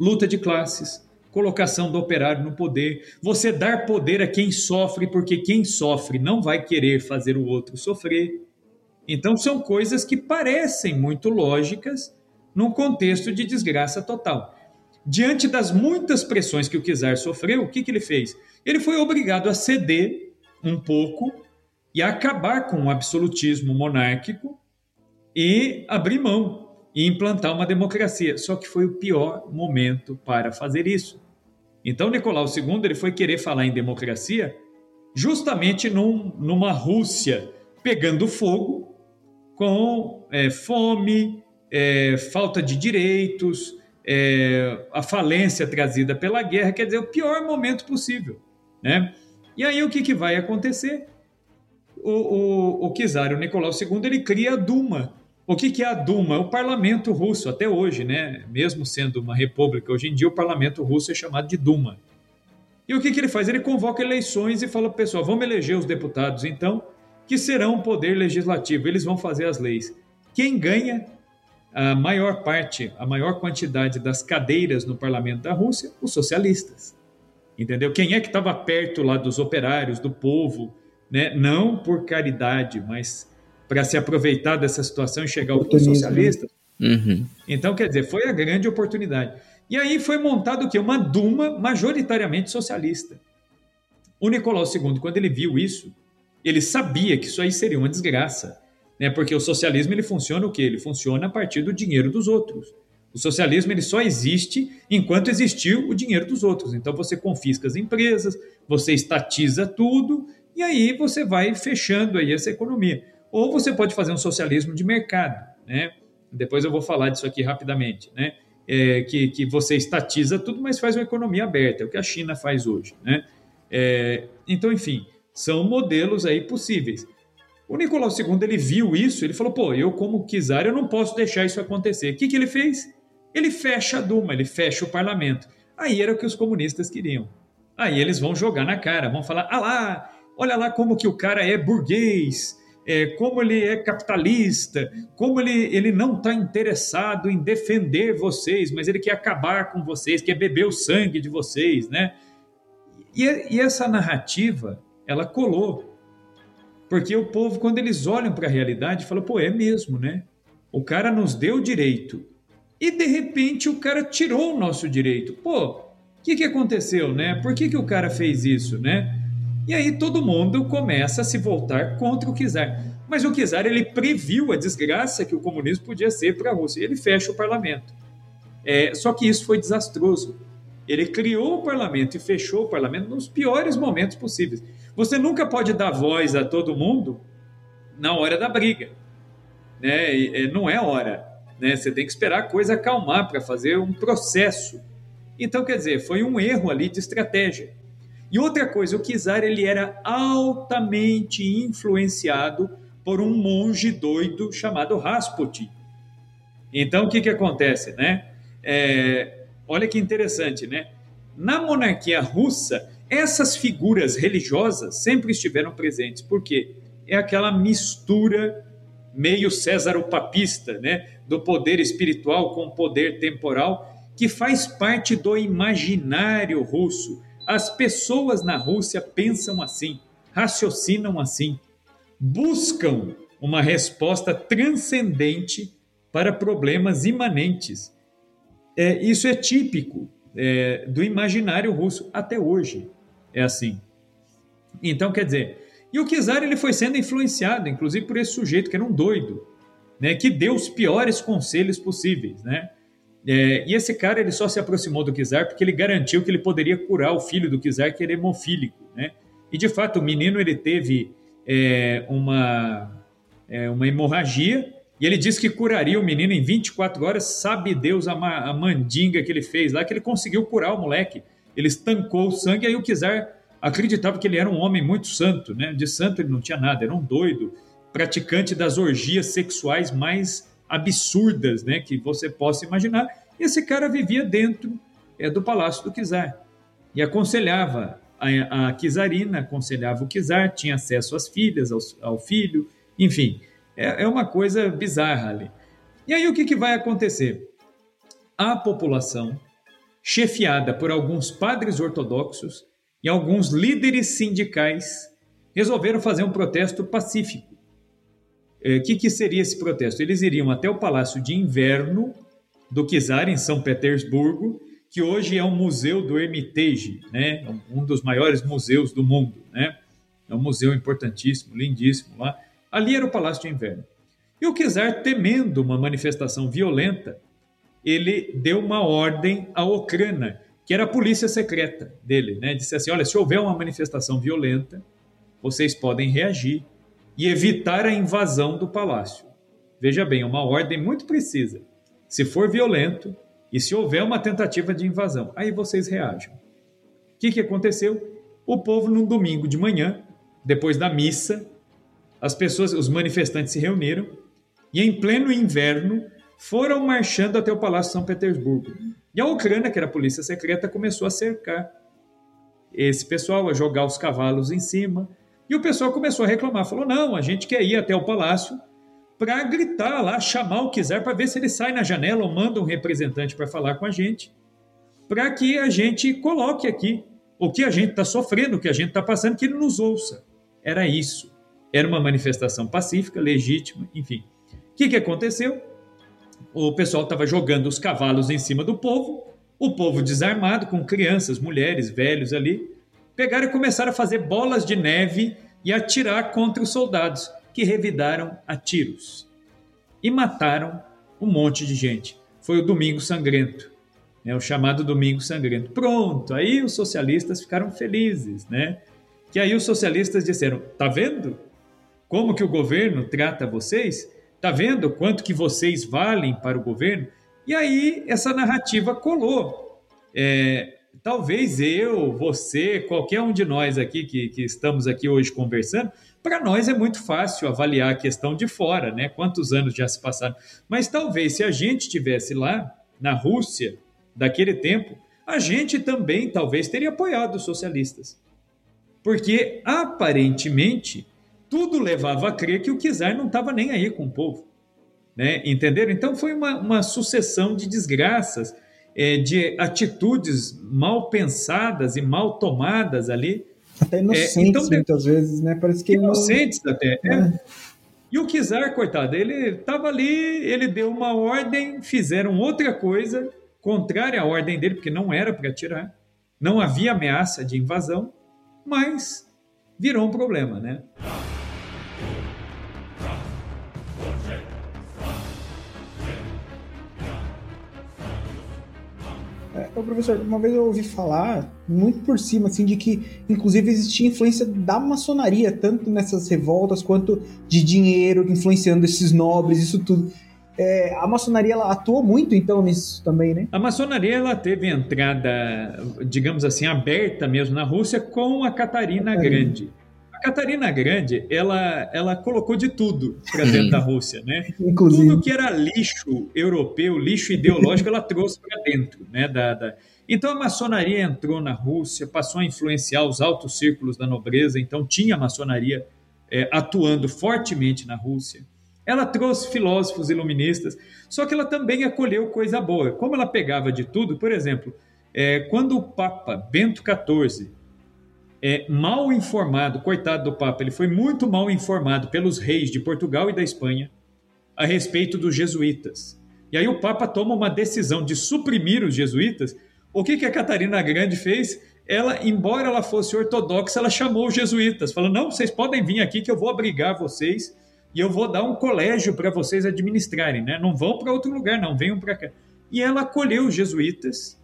[0.01, 5.37] Luta de classes, colocação do operário no poder, você dar poder a quem sofre, porque
[5.37, 8.41] quem sofre não vai querer fazer o outro sofrer.
[9.07, 12.17] Então, são coisas que parecem muito lógicas
[12.55, 14.55] num contexto de desgraça total.
[15.05, 18.35] Diante das muitas pressões que o Kizar sofreu, o que, que ele fez?
[18.65, 20.33] ele foi obrigado a ceder
[20.63, 21.33] um pouco
[21.95, 24.59] e acabar com o absolutismo monárquico
[25.35, 28.37] e abrir mão e implantar uma democracia.
[28.39, 31.21] Só que foi o pior momento para fazer isso.
[31.85, 34.57] Então, Nicolau II ele foi querer falar em democracia
[35.15, 37.51] justamente num, numa Rússia
[37.83, 38.95] pegando fogo,
[39.57, 46.99] com é, fome, é, falta de direitos, é, a falência trazida pela guerra, quer dizer,
[46.99, 48.41] o pior momento possível.
[48.83, 49.15] Né?
[49.57, 51.07] E aí o que, que vai acontecer?
[52.03, 55.13] O, o, o czar, o Nicolau II, ele cria a Duma.
[55.47, 56.39] O que, que é a Duma?
[56.39, 58.45] O parlamento russo, até hoje, né?
[58.51, 61.99] mesmo sendo uma república, hoje em dia o parlamento russo é chamado de Duma.
[62.89, 63.49] E o que, que ele faz?
[63.49, 66.83] Ele convoca eleições e fala pessoal: vamos eleger os deputados, então,
[67.27, 69.97] que serão o poder legislativo, eles vão fazer as leis.
[70.35, 71.07] Quem ganha
[71.75, 75.91] a maior parte, a maior quantidade das cadeiras no parlamento da Rússia?
[76.01, 76.95] Os socialistas.
[77.59, 77.93] Entendeu?
[77.93, 80.75] Quem é que estava perto lá dos operários, do povo,
[81.13, 81.35] né?
[81.35, 83.31] Não por caridade, mas
[83.69, 86.47] para se aproveitar dessa situação e chegar ao socialista.
[86.81, 87.27] Uhum.
[87.47, 89.39] Então, quer dizer, foi a grande oportunidade.
[89.69, 90.79] E aí foi montado o quê?
[90.79, 93.21] Uma Duma majoritariamente socialista.
[94.19, 95.93] O Nicolau II, quando ele viu isso,
[96.45, 98.61] Ele sabia que isso aí seria uma desgraça,
[98.99, 99.11] né?
[99.11, 100.63] Porque o socialismo ele funciona o quê?
[100.63, 102.75] Ele funciona a partir do dinheiro dos outros.
[103.15, 106.75] O socialismo ele só existe enquanto existiu o dinheiro dos outros.
[106.75, 108.37] Então você confisca as empresas,
[108.67, 113.05] você estatiza tudo e aí você vai fechando aí essa economia.
[113.31, 115.93] Ou você pode fazer um socialismo de mercado, né?
[116.31, 118.35] Depois eu vou falar disso aqui rapidamente, né?
[118.69, 122.03] É, que, que você estatiza tudo, mas faz uma economia aberta, é o que a
[122.03, 123.25] China faz hoje, né?
[123.71, 127.07] É, então, enfim, são modelos aí possíveis.
[127.69, 131.17] O Nicolau II ele viu isso, ele falou: pô, eu como czar eu não posso
[131.17, 132.13] deixar isso acontecer.
[132.13, 132.93] O que, que ele fez?
[133.35, 135.49] Ele fecha a Duma, ele fecha o parlamento.
[135.77, 137.29] Aí era o que os comunistas queriam.
[137.77, 140.11] Aí eles vão jogar na cara, vão falar: ah lá,
[140.43, 145.75] olha lá como que o cara é burguês, é, como ele é capitalista, como ele,
[145.75, 150.67] ele não está interessado em defender vocês, mas ele quer acabar com vocês, quer beber
[150.67, 152.15] o sangue de vocês, né?
[153.15, 155.97] E, e essa narrativa, ela colou.
[156.89, 160.25] Porque o povo, quando eles olham para a realidade, fala, pô, é mesmo, né?
[160.73, 162.27] O cara nos deu direito,
[162.81, 165.35] e de repente o cara tirou o nosso direito.
[165.35, 167.37] Pô, o que, que aconteceu, né?
[167.37, 169.22] Por que, que o cara fez isso, né?
[169.67, 172.83] E aí todo mundo começa a se voltar contra o czar.
[173.09, 176.83] Mas o czar ele previu a desgraça que o comunismo podia ser para a Rússia.
[176.83, 177.95] Ele fecha o parlamento.
[178.65, 180.41] É, só que isso foi desastroso.
[180.87, 184.63] Ele criou o parlamento e fechou o parlamento nos piores momentos possíveis.
[184.97, 187.21] Você nunca pode dar voz a todo mundo
[187.99, 188.91] na hora da briga.
[189.81, 190.15] Né?
[190.15, 191.25] E, não é hora.
[191.61, 191.77] Né?
[191.77, 194.81] Você tem que esperar a coisa acalmar para fazer um processo.
[195.39, 197.73] Então, quer dizer, foi um erro ali de estratégia.
[198.33, 202.71] E outra coisa, o Kizar ele era altamente influenciado
[203.05, 205.69] por um monge doido chamado Rasputin.
[206.73, 208.31] Então, o que, que acontece, né?
[208.63, 210.89] É, olha que interessante, né?
[211.37, 216.75] Na monarquia russa, essas figuras religiosas sempre estiveram presentes, porque
[217.07, 218.65] é aquela mistura
[219.15, 221.07] meio César o papista, né?
[221.27, 227.23] do poder espiritual com o poder temporal, que faz parte do imaginário russo.
[227.53, 230.01] As pessoas na Rússia pensam assim,
[230.33, 231.61] raciocinam assim,
[232.19, 235.77] buscam uma resposta transcendente
[236.11, 237.95] para problemas imanentes.
[238.75, 242.91] É, isso é típico é, do imaginário russo até hoje.
[243.35, 243.79] É assim.
[244.83, 245.59] Então, quer dizer,
[245.93, 249.47] e o Kizar ele foi sendo influenciado, inclusive por esse sujeito que era um doido,
[250.01, 252.71] né, que deu os piores conselhos possíveis, né?
[253.27, 256.39] É, e esse cara ele só se aproximou do Kizar porque ele garantiu que ele
[256.39, 259.13] poderia curar o filho do Kizar, que era hemofílico, né?
[259.53, 261.13] E de fato o menino ele teve
[261.47, 262.91] é, uma
[263.49, 267.25] é, uma hemorragia e ele disse que curaria o menino em 24 horas.
[267.25, 270.81] Sabe Deus a, ma a mandinga que ele fez lá, que ele conseguiu curar o
[270.81, 271.23] moleque.
[271.57, 273.29] Ele estancou o sangue, aí o Kizar
[273.61, 275.73] acreditava que ele era um homem muito santo, né?
[275.73, 277.53] De santo ele não tinha nada, era um doido
[277.93, 283.07] praticante das orgias sexuais mais absurdas né, que você possa imaginar.
[283.39, 284.81] Esse cara vivia dentro
[285.19, 286.43] é, do palácio do czar
[286.95, 293.39] e aconselhava a, a aconselhava o czar, tinha acesso às filhas, ao, ao filho, enfim,
[293.77, 295.51] é, é, uma coisa bizarra ali.
[296.09, 297.51] E aí o que, que vai acontecer?
[298.39, 299.39] A população,
[300.03, 302.65] chefiada por alguns padres ortodoxos
[303.05, 305.11] e alguns líderes sindicais,
[305.55, 307.52] resolveram fazer um protesto pacífico
[308.65, 310.01] o é, que, que seria esse protesto?
[310.03, 312.15] Eles iriam até o Palácio de Inverno
[312.71, 314.61] do Czar, em São Petersburgo,
[314.91, 317.45] que hoje é um museu do Hermitage, né?
[317.71, 319.35] um dos maiores museus do mundo.
[319.53, 319.77] Né?
[320.29, 322.39] É um museu importantíssimo, lindíssimo lá.
[322.71, 323.85] Ali era o Palácio de Inverno.
[324.41, 327.19] E o Czar, temendo uma manifestação violenta,
[327.85, 332.39] ele deu uma ordem à Ucrânia, que era a polícia secreta dele.
[332.39, 332.55] Né?
[332.55, 334.83] Disse assim: olha, se houver uma manifestação violenta,
[335.43, 336.65] vocês podem reagir
[337.17, 339.27] e evitar a invasão do palácio.
[339.81, 341.61] Veja bem, uma ordem muito precisa.
[342.09, 343.17] Se for violento
[343.53, 346.35] e se houver uma tentativa de invasão, aí vocês reajam.
[346.35, 346.39] O
[347.19, 348.21] que, que aconteceu?
[348.47, 350.03] O povo, num domingo de manhã,
[350.45, 351.47] depois da missa,
[352.21, 354.07] as pessoas, os manifestantes se reuniram
[354.73, 356.05] e, em pleno inverno,
[356.39, 358.73] foram marchando até o Palácio de São Petersburgo.
[359.15, 361.71] E a Ucrânia, que era a polícia secreta, começou a cercar
[362.73, 365.09] esse pessoal, a jogar os cavalos em cima,
[365.49, 368.59] e o pessoal começou a reclamar, falou: não, a gente quer ir até o palácio
[369.19, 372.61] para gritar lá, chamar o quiser para ver se ele sai na janela ou manda
[372.61, 374.35] um representante para falar com a gente,
[375.09, 377.05] para que a gente coloque aqui
[377.39, 379.79] o que a gente está sofrendo, o que a gente está passando, que ele nos
[379.79, 380.25] ouça.
[380.63, 381.33] Era isso.
[381.73, 384.25] Era uma manifestação pacífica, legítima, enfim.
[384.73, 385.61] O que, que aconteceu?
[386.55, 389.27] O pessoal estava jogando os cavalos em cima do povo,
[389.59, 392.72] o povo desarmado, com crianças, mulheres, velhos ali,
[393.17, 398.37] pegaram e começaram a fazer bolas de neve e atirar contra os soldados, que revidaram
[398.47, 399.31] a tiros
[400.03, 400.83] e mataram
[401.21, 402.19] um monte de gente.
[402.41, 403.71] Foi o Domingo Sangrento,
[404.25, 405.71] né, o chamado Domingo Sangrento.
[405.71, 408.79] Pronto, aí os socialistas ficaram felizes, né?
[409.31, 411.39] Que aí os socialistas disseram: "Tá vendo
[412.09, 414.11] como que o governo trata vocês?
[414.41, 417.07] Tá vendo quanto que vocês valem para o governo?"
[417.47, 419.81] E aí essa narrativa colou.
[420.15, 425.91] É, talvez eu, você, qualquer um de nós aqui que, que estamos aqui hoje conversando,
[426.23, 429.09] para nós é muito fácil avaliar a questão de fora, né?
[429.09, 430.37] Quantos anos já se passaram.
[430.69, 433.79] Mas talvez se a gente estivesse lá na Rússia
[434.15, 434.97] daquele tempo,
[435.27, 438.21] a gente também talvez teria apoiado os socialistas.
[439.03, 441.07] Porque aparentemente
[441.51, 444.47] tudo levava a crer que o czar não estava nem aí com o povo.
[445.17, 445.43] Né?
[445.45, 445.91] Entenderam?
[445.91, 448.55] Então foi uma, uma sucessão de desgraças,
[448.95, 453.47] é, de atitudes mal pensadas e mal tomadas ali,
[453.81, 455.57] até inocentes, é, então, muitas vezes, né?
[455.61, 456.73] Parece que inocentes não...
[456.73, 457.01] até.
[457.05, 457.15] É.
[457.15, 457.41] é.
[458.11, 463.31] E o Kizar, coitado, ele estava ali, ele deu uma ordem, fizeram outra coisa
[463.63, 465.95] contrária à ordem dele, porque não era para tirar,
[466.39, 468.13] não havia ameaça de invasão,
[468.67, 469.27] mas
[469.79, 470.83] virou um problema, né?
[479.75, 484.07] Ô, professor, uma vez eu ouvi falar, muito por cima, assim, de que, inclusive, existia
[484.09, 490.13] influência da maçonaria, tanto nessas revoltas quanto de dinheiro, influenciando esses nobres, isso tudo.
[490.59, 493.49] É, a maçonaria ela atuou muito, então, nisso também, né?
[493.51, 499.43] A maçonaria ela teve entrada, digamos assim, aberta mesmo na Rússia com a Catarina, Catarina.
[499.45, 499.71] Grande.
[500.23, 504.55] Catarina Grande, ela, ela colocou de tudo para dentro da Rússia, né?
[504.61, 505.09] Inclusive.
[505.09, 509.27] Tudo que era lixo europeu, lixo ideológico, ela trouxe para dentro, né?
[509.27, 509.75] Da, da...
[510.09, 514.87] Então a maçonaria entrou na Rússia, passou a influenciar os altos círculos da nobreza, então
[514.87, 515.87] tinha a maçonaria
[516.31, 518.47] é, atuando fortemente na Rússia.
[518.87, 520.77] Ela trouxe filósofos iluministas,
[521.09, 522.93] só que ela também acolheu coisa boa.
[522.93, 524.75] Como ela pegava de tudo, por exemplo,
[525.13, 527.51] é, quando o Papa Bento XIV
[528.43, 533.31] é, mal informado, coitado do Papa, ele foi muito mal informado pelos reis de Portugal
[533.31, 533.89] e da Espanha
[534.57, 536.21] a respeito dos jesuítas.
[536.51, 539.57] E aí o Papa toma uma decisão de suprimir os jesuítas.
[539.93, 541.63] O que, que a Catarina Grande fez?
[541.89, 546.21] Ela, embora ela fosse ortodoxa, ela chamou os jesuítas, falou: não, vocês podem vir aqui
[546.21, 547.57] que eu vou abrigar vocês
[547.95, 550.59] e eu vou dar um colégio para vocês administrarem, né?
[550.59, 552.31] Não vão para outro lugar, não, venham para cá.
[552.71, 554.41] E ela acolheu os jesuítas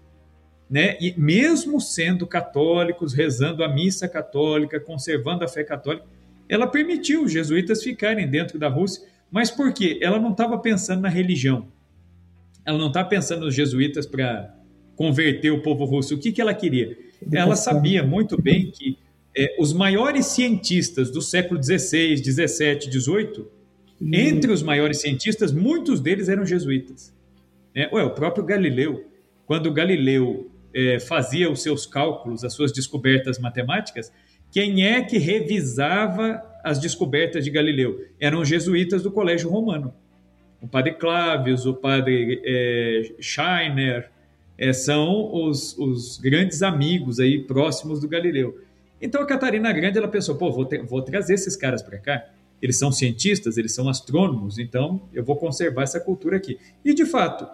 [0.69, 0.97] né?
[1.01, 6.05] E mesmo sendo católicos, rezando a missa católica, conservando a fé católica,
[6.49, 9.99] ela permitiu os jesuítas ficarem dentro da Rússia, mas por quê?
[10.03, 11.69] Ela não estava pensando na religião.
[12.65, 14.55] Ela não estava pensando nos jesuítas para
[14.97, 16.15] converter o povo russo.
[16.15, 16.97] O que, que ela queria?
[17.33, 18.99] Ela sabia muito bem que
[19.37, 23.47] é, os maiores cientistas do século XVI, XVII, XVIII,
[24.01, 27.15] entre os maiores cientistas, muitos deles eram jesuítas.
[27.75, 29.05] É, ué, o próprio Galileu,
[29.47, 34.13] quando Galileu é, fazia os seus cálculos, as suas descobertas matemáticas,
[34.53, 38.07] quem é que revisava as descobertas de Galileu?
[38.21, 39.93] Eram os jesuítas do Colégio Romano.
[40.63, 44.11] O padre Clavius, o padre é, Scheiner,
[44.57, 48.61] é, são os, os, grandes amigos aí próximos do Galileu.
[49.01, 52.25] Então a Catarina Grande ela pensou, pô, vou, ter, vou trazer esses caras para cá.
[52.61, 56.59] Eles são cientistas, eles são astrônomos, então eu vou conservar essa cultura aqui.
[56.85, 57.47] E de fato,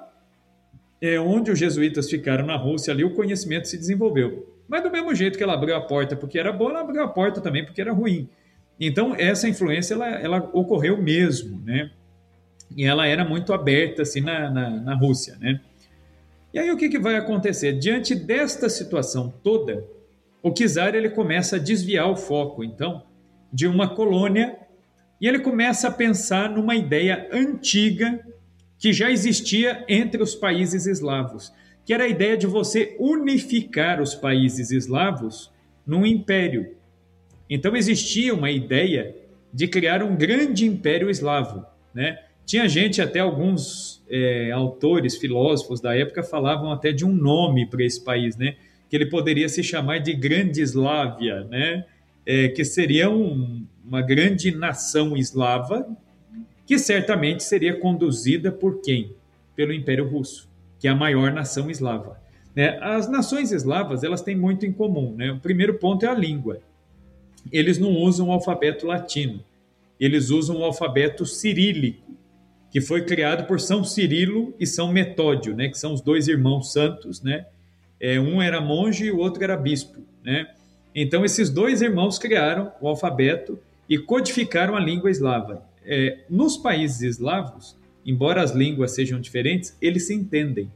[1.05, 4.49] é, onde os jesuítas ficaram na Rússia, ali o conhecimento se desenvolveu.
[4.67, 7.09] Mas do mesmo jeito que ela abriu a porta porque era boa, ela abriu a
[7.09, 8.29] porta também porque era ruim.
[8.81, 11.91] Então, essa influência, ela, ela ocorreu mesmo, né?
[12.75, 15.61] E ela era muito aberta, assim, na, na, na Rússia, né?
[16.53, 17.75] E aí, o que, que vai acontecer?
[17.75, 19.85] Diante desta situação toda,
[20.43, 23.03] o czar, ele começa a desviar o foco, então,
[23.53, 24.57] de uma colônia
[25.21, 28.21] e ele começa a pensar numa ideia antiga
[28.85, 31.51] que já existia entre os países eslavos,
[31.87, 35.51] que era a ideia de você unificar os países eslavos
[35.87, 36.77] num império.
[37.49, 39.17] Então existia uma ideia
[39.51, 42.19] de criar um grande império eslavo, né?
[42.45, 47.83] Tinha gente, até alguns é, autores, filósofos da época falavam até de um nome para
[47.83, 48.57] esse país, né?
[48.91, 51.87] Que ele poderia se chamar de Grande Eslávia, né?
[52.27, 55.89] É, que seria um, uma grande nação eslava
[56.67, 59.13] que certamente seria conduzida por quem?
[59.55, 62.21] Pelo Império Russo, que é a maior nação eslava.
[62.55, 62.79] Né?
[62.81, 65.15] As nações eslavas elas têm muito em comum.
[65.17, 65.33] Né?
[65.33, 66.61] O primeiro ponto é a língua.
[67.53, 69.41] Eles não usam o alfabeto latino,
[70.01, 72.03] eles usam o alfabeto cirílico,
[72.71, 75.69] que foi criado por São Cirilo e São Metódio, né?
[75.69, 77.23] que são os dois irmãos santos.
[77.23, 77.47] Né?
[78.01, 80.01] É, um era monge e o outro era bispo.
[80.25, 80.49] Né?
[80.95, 83.59] Então, esses dois irmãos criaram o alfabeto
[83.89, 85.63] e codificaram a língua eslava.
[85.85, 90.71] É, nos países eslavos, embora as línguas sejam diferentes, eles se entendem,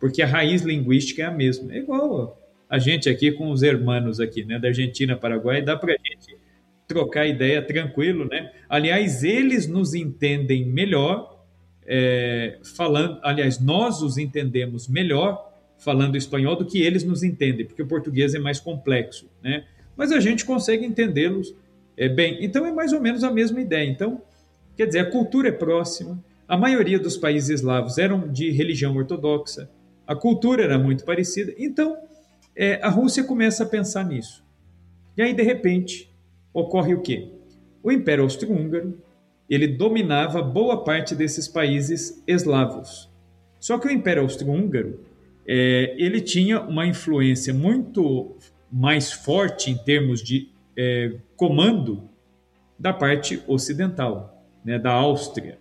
[0.00, 1.72] porque a raiz linguística é a mesma.
[1.74, 5.92] É igual a gente aqui com os hermanos aqui, né, da Argentina, Paraguai, dá para
[5.92, 6.36] gente
[6.86, 8.52] trocar ideia tranquilo, né?
[8.68, 11.44] Aliás, eles nos entendem melhor
[11.86, 17.82] é, falando, aliás, nós os entendemos melhor falando espanhol do que eles nos entendem, porque
[17.82, 19.64] o português é mais complexo, né?
[19.96, 21.54] Mas a gente consegue entendê-los
[21.96, 22.38] é, bem.
[22.40, 23.88] Então é mais ou menos a mesma ideia.
[23.88, 24.20] Então,
[24.76, 26.22] quer dizer, a cultura é próxima.
[26.46, 29.70] A maioria dos países eslavos eram de religião ortodoxa.
[30.06, 31.52] A cultura era muito parecida.
[31.58, 31.96] Então,
[32.54, 34.44] é, a Rússia começa a pensar nisso.
[35.16, 36.14] E aí, de repente,
[36.52, 37.32] ocorre o quê?
[37.82, 38.98] O Império Austro-Húngaro
[39.48, 43.08] ele dominava boa parte desses países eslavos.
[43.60, 45.00] Só que o Império Austro-Húngaro
[45.46, 48.36] é, ele tinha uma influência muito
[48.70, 52.08] mais forte em termos de é, comando
[52.78, 54.35] da parte ocidental,
[54.66, 55.58] né, da Áustria,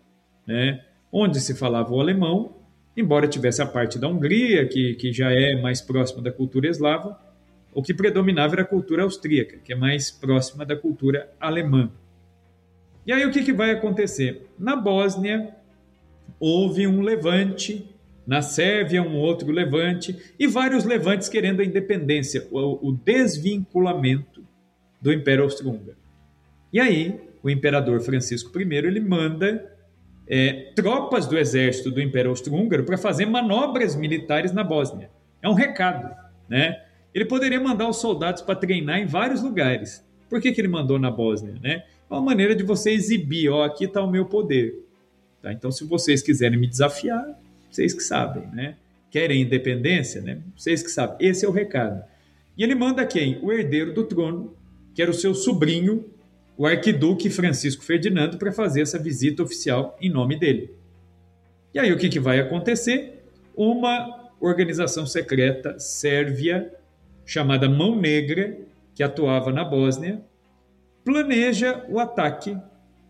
[0.47, 2.55] né, onde se falava o alemão,
[2.97, 7.17] embora tivesse a parte da Hungria, que, que já é mais próxima da cultura eslava,
[7.71, 11.91] o que predominava era a cultura austríaca, que é mais próxima da cultura alemã.
[13.05, 14.47] E aí o que, que vai acontecer?
[14.57, 15.53] Na Bósnia
[16.39, 17.87] houve um levante,
[18.25, 24.43] na Sérvia um outro levante e vários levantes querendo a independência, o, o desvinculamento
[24.99, 25.97] do Império Austro-Húngaro.
[26.73, 29.71] E aí o imperador Francisco I ele manda
[30.27, 35.11] é, tropas do exército do Império Austro-Húngaro para fazer manobras militares na Bósnia.
[35.43, 36.11] É um recado,
[36.49, 36.81] né?
[37.13, 40.03] Ele poderia mandar os soldados para treinar em vários lugares.
[40.27, 41.53] Por que, que ele mandou na Bósnia?
[41.61, 41.83] Né?
[42.09, 44.83] É uma maneira de você exibir, ó, aqui está o meu poder.
[45.39, 45.53] Tá?
[45.53, 47.39] Então, se vocês quiserem me desafiar,
[47.69, 48.75] vocês que sabem, né?
[49.11, 50.41] Querem independência, né?
[50.57, 51.15] Vocês que sabem.
[51.19, 52.03] Esse é o recado.
[52.57, 53.37] E ele manda quem?
[53.43, 54.55] O herdeiro do trono,
[54.95, 56.05] que era o seu sobrinho,
[56.57, 60.73] o arquiduque Francisco Ferdinando, para fazer essa visita oficial em nome dele.
[61.73, 63.25] E aí o que, que vai acontecer?
[63.55, 66.71] Uma organização secreta sérvia
[67.25, 68.57] chamada Mão Negra,
[68.93, 70.21] que atuava na Bósnia,
[71.03, 72.57] planeja o ataque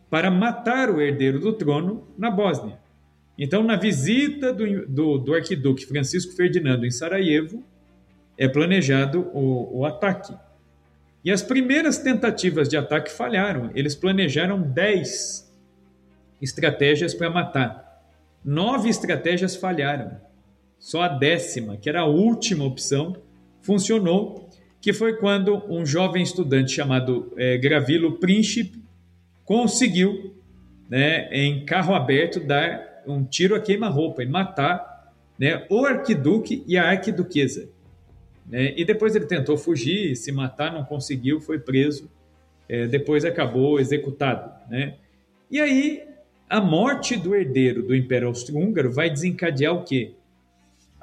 [0.10, 2.80] para matar o herdeiro do trono na Bósnia.
[3.38, 7.64] Então, na visita do, do, do arquiduque Francisco Ferdinando em Sarajevo,
[8.38, 10.34] é planejado o, o ataque.
[11.26, 13.72] E as primeiras tentativas de ataque falharam.
[13.74, 15.52] Eles planejaram 10
[16.40, 18.04] estratégias para matar.
[18.44, 20.22] Nove estratégias falharam.
[20.78, 23.18] Só a décima, que era a última opção,
[23.60, 24.48] funcionou,
[24.80, 28.84] que foi quando um jovem estudante chamado é, Gravilo Príncipe
[29.44, 30.36] conseguiu,
[30.88, 36.78] né, em carro aberto, dar um tiro a queima-roupa e matar né, o arquiduque e
[36.78, 37.68] a arquiduquesa.
[38.46, 38.74] Né?
[38.78, 42.10] E depois ele tentou fugir, se matar, não conseguiu, foi preso,
[42.68, 44.52] é, depois acabou executado.
[44.70, 44.96] Né?
[45.50, 46.04] E aí,
[46.50, 50.14] a morte do herdeiro do Império Austro-Húngaro vai desencadear o quê?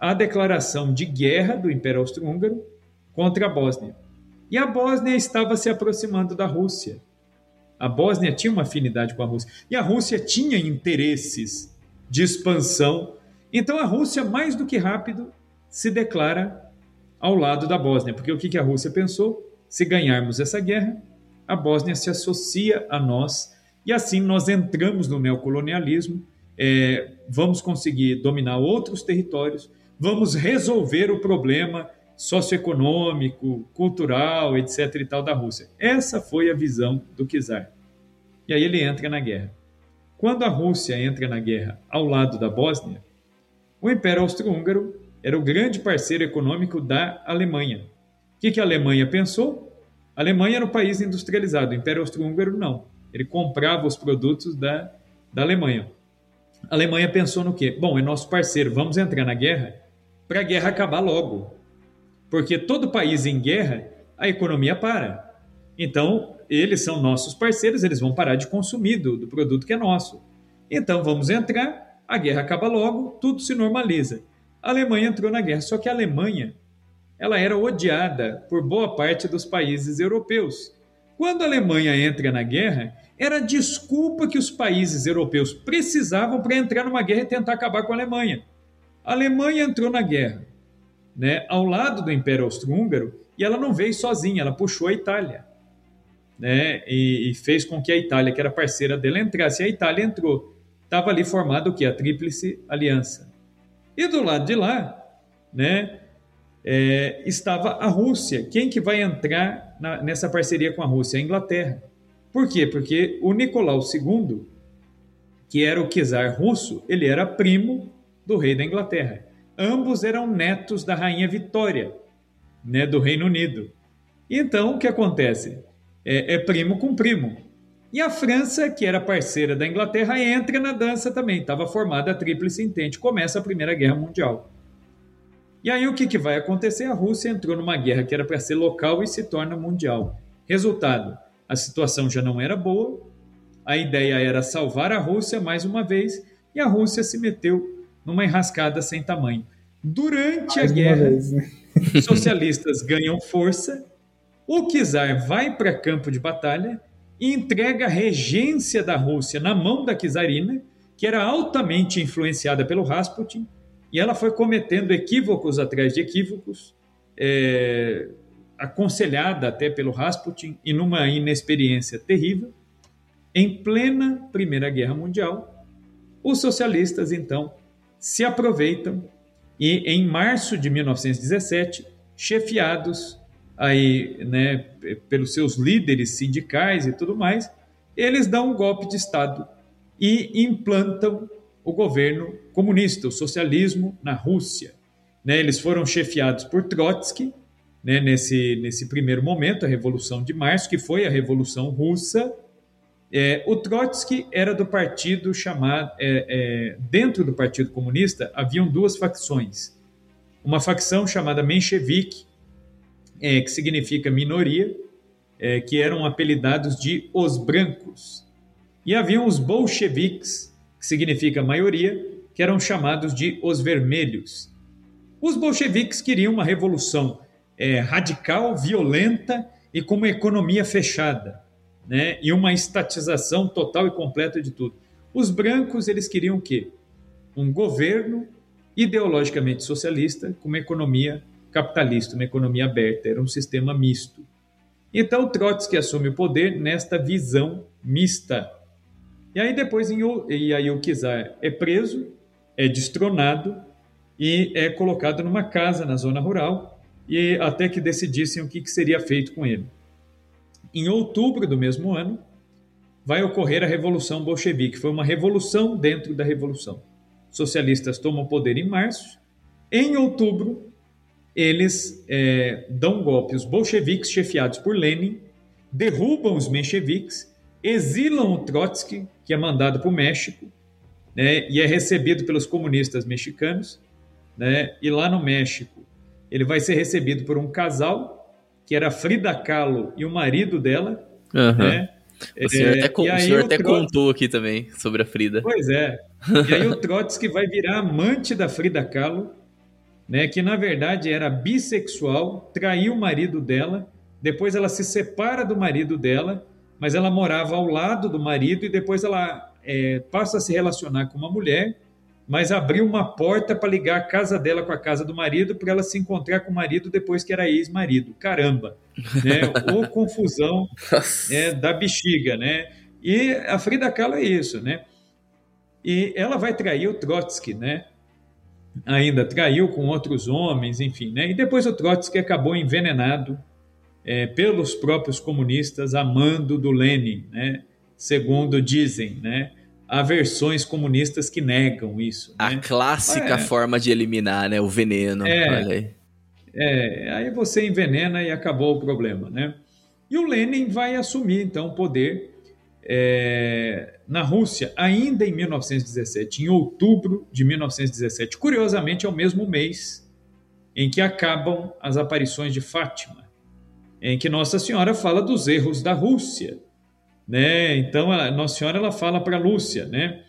[0.03, 2.61] a declaração de guerra do Império Austro-Húngaro
[3.15, 3.95] contra a Bósnia.
[4.51, 7.01] E a Bósnia estava se aproximando da Rússia.
[7.79, 9.49] A Bósnia tinha uma afinidade com a Rússia.
[9.71, 11.73] E a Rússia tinha interesses
[12.11, 13.15] de expansão.
[13.53, 15.33] Então a Rússia, mais do que rápido,
[15.69, 16.62] se declara
[17.23, 18.13] ao lado da Bósnia.
[18.13, 19.51] Porque o que a Rússia pensou?
[19.67, 21.03] Se ganharmos essa guerra,
[21.49, 26.23] a Bósnia se associa a nós e assim nós entramos no neocolonialismo,
[26.59, 29.71] é, vamos conseguir dominar outros territórios
[30.03, 34.97] vamos resolver o problema socioeconômico, cultural, etc.
[34.97, 35.69] e tal da Rússia.
[35.79, 37.71] Essa foi a visão do czar.
[38.49, 39.55] E aí ele entra na guerra.
[40.19, 43.01] Quando a Rússia entra na guerra ao lado da Bósnia,
[43.81, 47.87] o Império Austro-Húngaro era o grande parceiro econômico da Alemanha.
[48.37, 49.73] O que, que a Alemanha pensou?
[50.17, 52.87] A Alemanha era um país industrializado, o Império Austro-Húngaro não.
[53.13, 54.91] Ele comprava os produtos da,
[55.33, 55.91] da Alemanha.
[56.71, 57.71] A Alemanha pensou no quê?
[57.71, 59.75] Bom, é nosso parceiro, vamos entrar na guerra
[60.27, 61.55] para a guerra acabar logo.
[62.31, 63.87] Porque todo país em guerra,
[64.17, 65.31] a economia para.
[65.79, 69.77] Então, eles são nossos parceiros, eles vão parar de consumir do, do produto que é
[69.77, 70.23] nosso.
[70.71, 74.23] Então, vamos entrar, a guerra acaba logo, tudo se normaliza.
[74.63, 76.55] A Alemanha entrou na guerra, só que a Alemanha
[77.19, 80.75] ela era odiada por boa parte dos países europeus.
[81.17, 86.57] Quando a Alemanha entra na guerra, era a desculpa que os países europeus precisavam para
[86.57, 88.45] entrar numa guerra e tentar acabar com a Alemanha.
[89.05, 90.45] A Alemanha entrou na guerra
[91.15, 95.45] né, ao lado do Império Austro-Húngaro e ela não veio sozinha, ela puxou a Itália.
[96.39, 99.63] Né, e, e, fez com que a Itália, que era parceira dela, entrasse.
[99.63, 100.57] E a Itália entrou.
[100.83, 101.85] Estava ali formado o que?
[101.85, 103.32] A Tríplice Aliança.
[103.97, 104.99] E do lado de lá,
[105.53, 106.01] né,
[106.65, 108.45] é, estava a Rússia.
[108.51, 111.19] Quem que vai entrar na, nessa parceria com a Rússia?
[111.19, 111.83] A Inglaterra.
[112.33, 112.67] Por quê?
[112.67, 114.47] Porque o Nicolau II,
[115.49, 117.93] que era o czar russo, ele era primo
[118.27, 119.27] do rei da Inglaterra.
[119.59, 121.93] Ambos eram netos da rainha Vitória,
[122.65, 123.71] né, do Reino Unido.
[124.31, 125.59] Então, o que acontece?
[126.05, 127.37] É, é primo com primo.
[127.93, 131.43] E a França, que era parceira da Inglaterra, entra na dança também.
[131.43, 132.99] Estava formada a Tríplice Entente.
[132.99, 134.51] Começa a Primeira Guerra Mundial.
[135.63, 136.85] E aí o que, que vai acontecer?
[136.85, 140.19] A Rússia entrou numa guerra que era para ser local e se torna mundial.
[140.49, 141.17] Resultado:
[141.47, 143.01] a situação já não era boa,
[143.65, 146.25] a ideia era salvar a Rússia mais uma vez,
[146.55, 149.47] e a Rússia se meteu numa enrascada sem tamanho.
[149.85, 151.51] Durante mais a guerra, vez, né?
[151.95, 153.85] os socialistas ganham força,
[154.49, 156.81] o czar vai para campo de batalha
[157.23, 160.61] e entrega a regência da Rússia na mão da czarina,
[160.97, 163.47] que era altamente influenciada pelo Rasputin,
[163.93, 166.75] e ela foi cometendo equívocos atrás de equívocos,
[167.17, 168.09] é,
[168.59, 172.53] aconselhada até pelo Rasputin e numa inexperiência terrível.
[173.33, 175.65] Em plena Primeira Guerra Mundial,
[176.25, 177.55] os socialistas então
[178.01, 179.09] se aproveitam
[179.61, 181.87] e em março de 1917,
[182.17, 183.22] chefiados
[183.63, 184.67] aí, né,
[185.09, 187.49] pelos seus líderes sindicais e tudo mais,
[187.97, 189.47] eles dão um golpe de Estado
[190.01, 191.31] e implantam
[191.63, 194.75] o governo comunista, o socialismo na Rússia.
[195.25, 197.33] Né, eles foram chefiados por Trotsky,
[197.85, 202.35] né, nesse, nesse primeiro momento, a Revolução de Março, que foi a Revolução Russa.
[203.13, 205.93] É, o Trotsky era do partido chamado.
[206.01, 209.73] É, é, dentro do Partido Comunista haviam duas facções.
[210.43, 212.27] Uma facção chamada Menchevique,
[213.23, 214.77] é, que significa minoria,
[215.39, 218.27] é, que eram apelidados de os brancos.
[218.85, 222.05] E haviam os bolcheviques, que significa maioria,
[222.35, 224.53] que eram chamados de os vermelhos.
[225.21, 227.21] Os bolcheviques queriam uma revolução
[227.57, 231.41] é, radical, violenta e com uma economia fechada,
[231.87, 232.19] né?
[232.21, 234.75] E uma estatização total e completa de tudo.
[235.15, 236.69] Os brancos eles queriam o quê?
[237.37, 238.27] Um governo
[238.77, 241.23] ideologicamente socialista com uma economia
[241.53, 244.27] capitalista, uma economia aberta, era um sistema misto.
[244.93, 248.51] Então Trotsky assume o poder nesta visão mista.
[249.35, 252.09] E aí depois e aí o Kizar é preso,
[252.57, 253.57] é destronado
[254.19, 258.71] e é colocado numa casa na zona rural e até que decidissem o que, que
[258.71, 259.67] seria feito com ele.
[260.75, 262.19] Em outubro do mesmo ano,
[263.05, 264.79] vai ocorrer a Revolução Bolchevique.
[264.79, 266.83] Foi uma revolução dentro da revolução.
[267.31, 269.19] Socialistas tomam poder em março.
[269.71, 270.72] Em outubro,
[271.35, 273.35] eles é, dão golpe.
[273.35, 275.21] Os bolcheviques, chefiados por Lenin,
[275.71, 277.33] derrubam os mencheviques,
[277.63, 280.51] exilam o Trotsky, que é mandado para o México,
[281.17, 283.81] né, e é recebido pelos comunistas mexicanos.
[284.37, 285.87] Né, e lá no México,
[286.31, 288.19] ele vai ser recebido por um casal,
[288.67, 291.09] que era Frida Kahlo e o marido dela.
[291.35, 291.53] Uhum.
[291.57, 291.89] Né,
[292.41, 293.63] o senhor até, o senhor até Trotsky...
[293.65, 295.43] contou aqui também sobre a Frida.
[295.43, 295.99] Pois é.
[296.49, 299.42] E aí o Trotsky vai virar amante da Frida Kahlo
[300.09, 303.89] né, que na verdade era bissexual, traiu o marido dela,
[304.21, 306.47] depois ela se separa do marido dela,
[306.79, 311.07] mas ela morava ao lado do marido e depois ela é, passa a se relacionar
[311.07, 311.77] com uma mulher,
[312.27, 315.73] mas abriu uma porta para ligar a casa dela com a casa do marido para
[315.73, 318.15] ela se encontrar com o marido depois que era ex-marido.
[318.19, 318.77] Caramba,
[319.25, 319.53] né?
[319.75, 320.69] Ou confusão
[321.29, 322.71] né, da bexiga, né?
[323.03, 324.85] E a Frida Kahlo é isso, né?
[325.85, 327.87] E ela vai trair o Trotsky, né?
[328.87, 331.13] Ainda traiu com outros homens, enfim.
[331.13, 331.31] Né?
[331.31, 333.39] E depois o Trotsky acabou envenenado
[334.05, 337.63] é, pelos próprios comunistas, amando do Lenin, né?
[337.97, 339.19] segundo dizem.
[339.23, 339.53] Né?
[339.87, 342.35] Há versões comunistas que negam isso.
[342.39, 342.61] A né?
[342.63, 344.61] clássica é, forma de eliminar né?
[344.61, 345.27] o veneno.
[345.27, 345.91] É, aí.
[346.55, 349.31] É, aí você envenena e acabou o problema.
[349.31, 349.55] Né?
[350.11, 352.33] E o Lenin vai assumir, então, o poder
[352.85, 358.37] é, na Rússia, ainda em 1917, em outubro de 1917.
[358.37, 360.07] Curiosamente, é o mesmo mês
[360.77, 363.27] em que acabam as aparições de Fátima,
[364.03, 366.59] em que Nossa Senhora fala dos erros da Rússia.
[367.27, 367.79] Né?
[367.79, 370.23] Então, Nossa Senhora ela fala para Lúcia, né?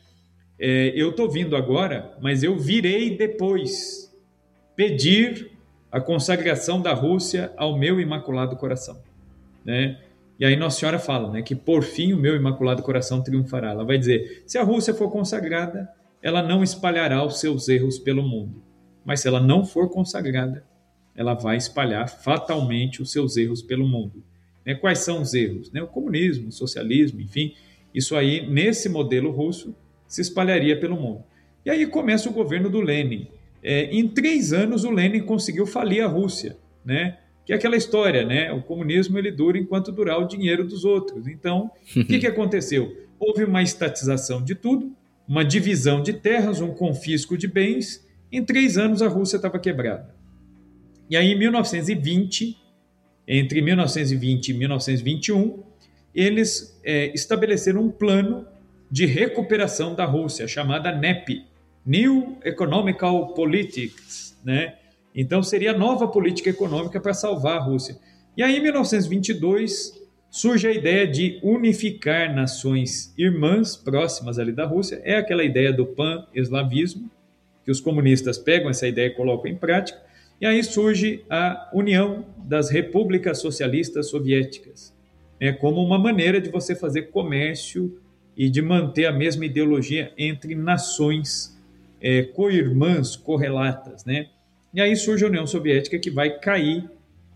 [0.57, 4.09] É, eu estou vindo agora, mas eu virei depois
[4.77, 5.51] pedir
[5.91, 9.03] a consagração da Rússia ao meu Imaculado Coração.
[9.65, 9.99] Né?
[10.39, 13.71] E aí Nossa Senhora fala né, que por fim o meu Imaculado Coração triunfará.
[13.71, 15.89] Ela vai dizer: se a Rússia for consagrada,
[16.21, 18.63] ela não espalhará os seus erros pelo mundo.
[19.05, 20.65] Mas se ela não for consagrada,
[21.15, 24.23] ela vai espalhar fatalmente os seus erros pelo mundo.
[24.65, 25.71] Né, quais são os erros?
[25.71, 27.53] Né, o comunismo, o socialismo, enfim.
[27.93, 29.75] Isso aí, nesse modelo russo,
[30.07, 31.23] se espalharia pelo mundo.
[31.65, 33.27] E aí começa o governo do Lenin.
[33.61, 37.19] É, em três anos, o Lenin conseguiu falir a Rússia, né?
[37.45, 38.51] Que é aquela história, né?
[38.51, 41.27] O comunismo ele dura enquanto durar o dinheiro dos outros.
[41.27, 42.95] Então, o que, que aconteceu?
[43.19, 44.95] Houve uma estatização de tudo,
[45.27, 48.05] uma divisão de terras, um confisco de bens.
[48.31, 50.15] Em três anos, a Rússia estava quebrada.
[51.09, 52.57] E aí, em 1920,
[53.27, 55.63] entre 1920 e 1921,
[56.13, 58.45] eles é, estabeleceram um plano
[58.89, 61.45] de recuperação da Rússia, chamada NEP,
[61.85, 64.75] New Economical Politics, né?
[65.15, 67.97] Então seria a nova política econômica para salvar a Rússia.
[68.35, 74.99] E aí, em 1922, surge a ideia de unificar nações irmãs próximas ali da Rússia.
[75.03, 77.09] É aquela ideia do pan-eslavismo,
[77.63, 80.01] que os comunistas pegam essa ideia e colocam em prática.
[80.41, 84.93] E aí surge a União das Repúblicas Socialistas Soviéticas,
[85.39, 88.01] né, como uma maneira de você fazer comércio
[88.35, 91.55] e de manter a mesma ideologia entre nações
[92.01, 94.03] é, co-irmãs, correlatas.
[94.03, 94.27] Né?
[94.73, 96.89] E aí surge a União Soviética que vai cair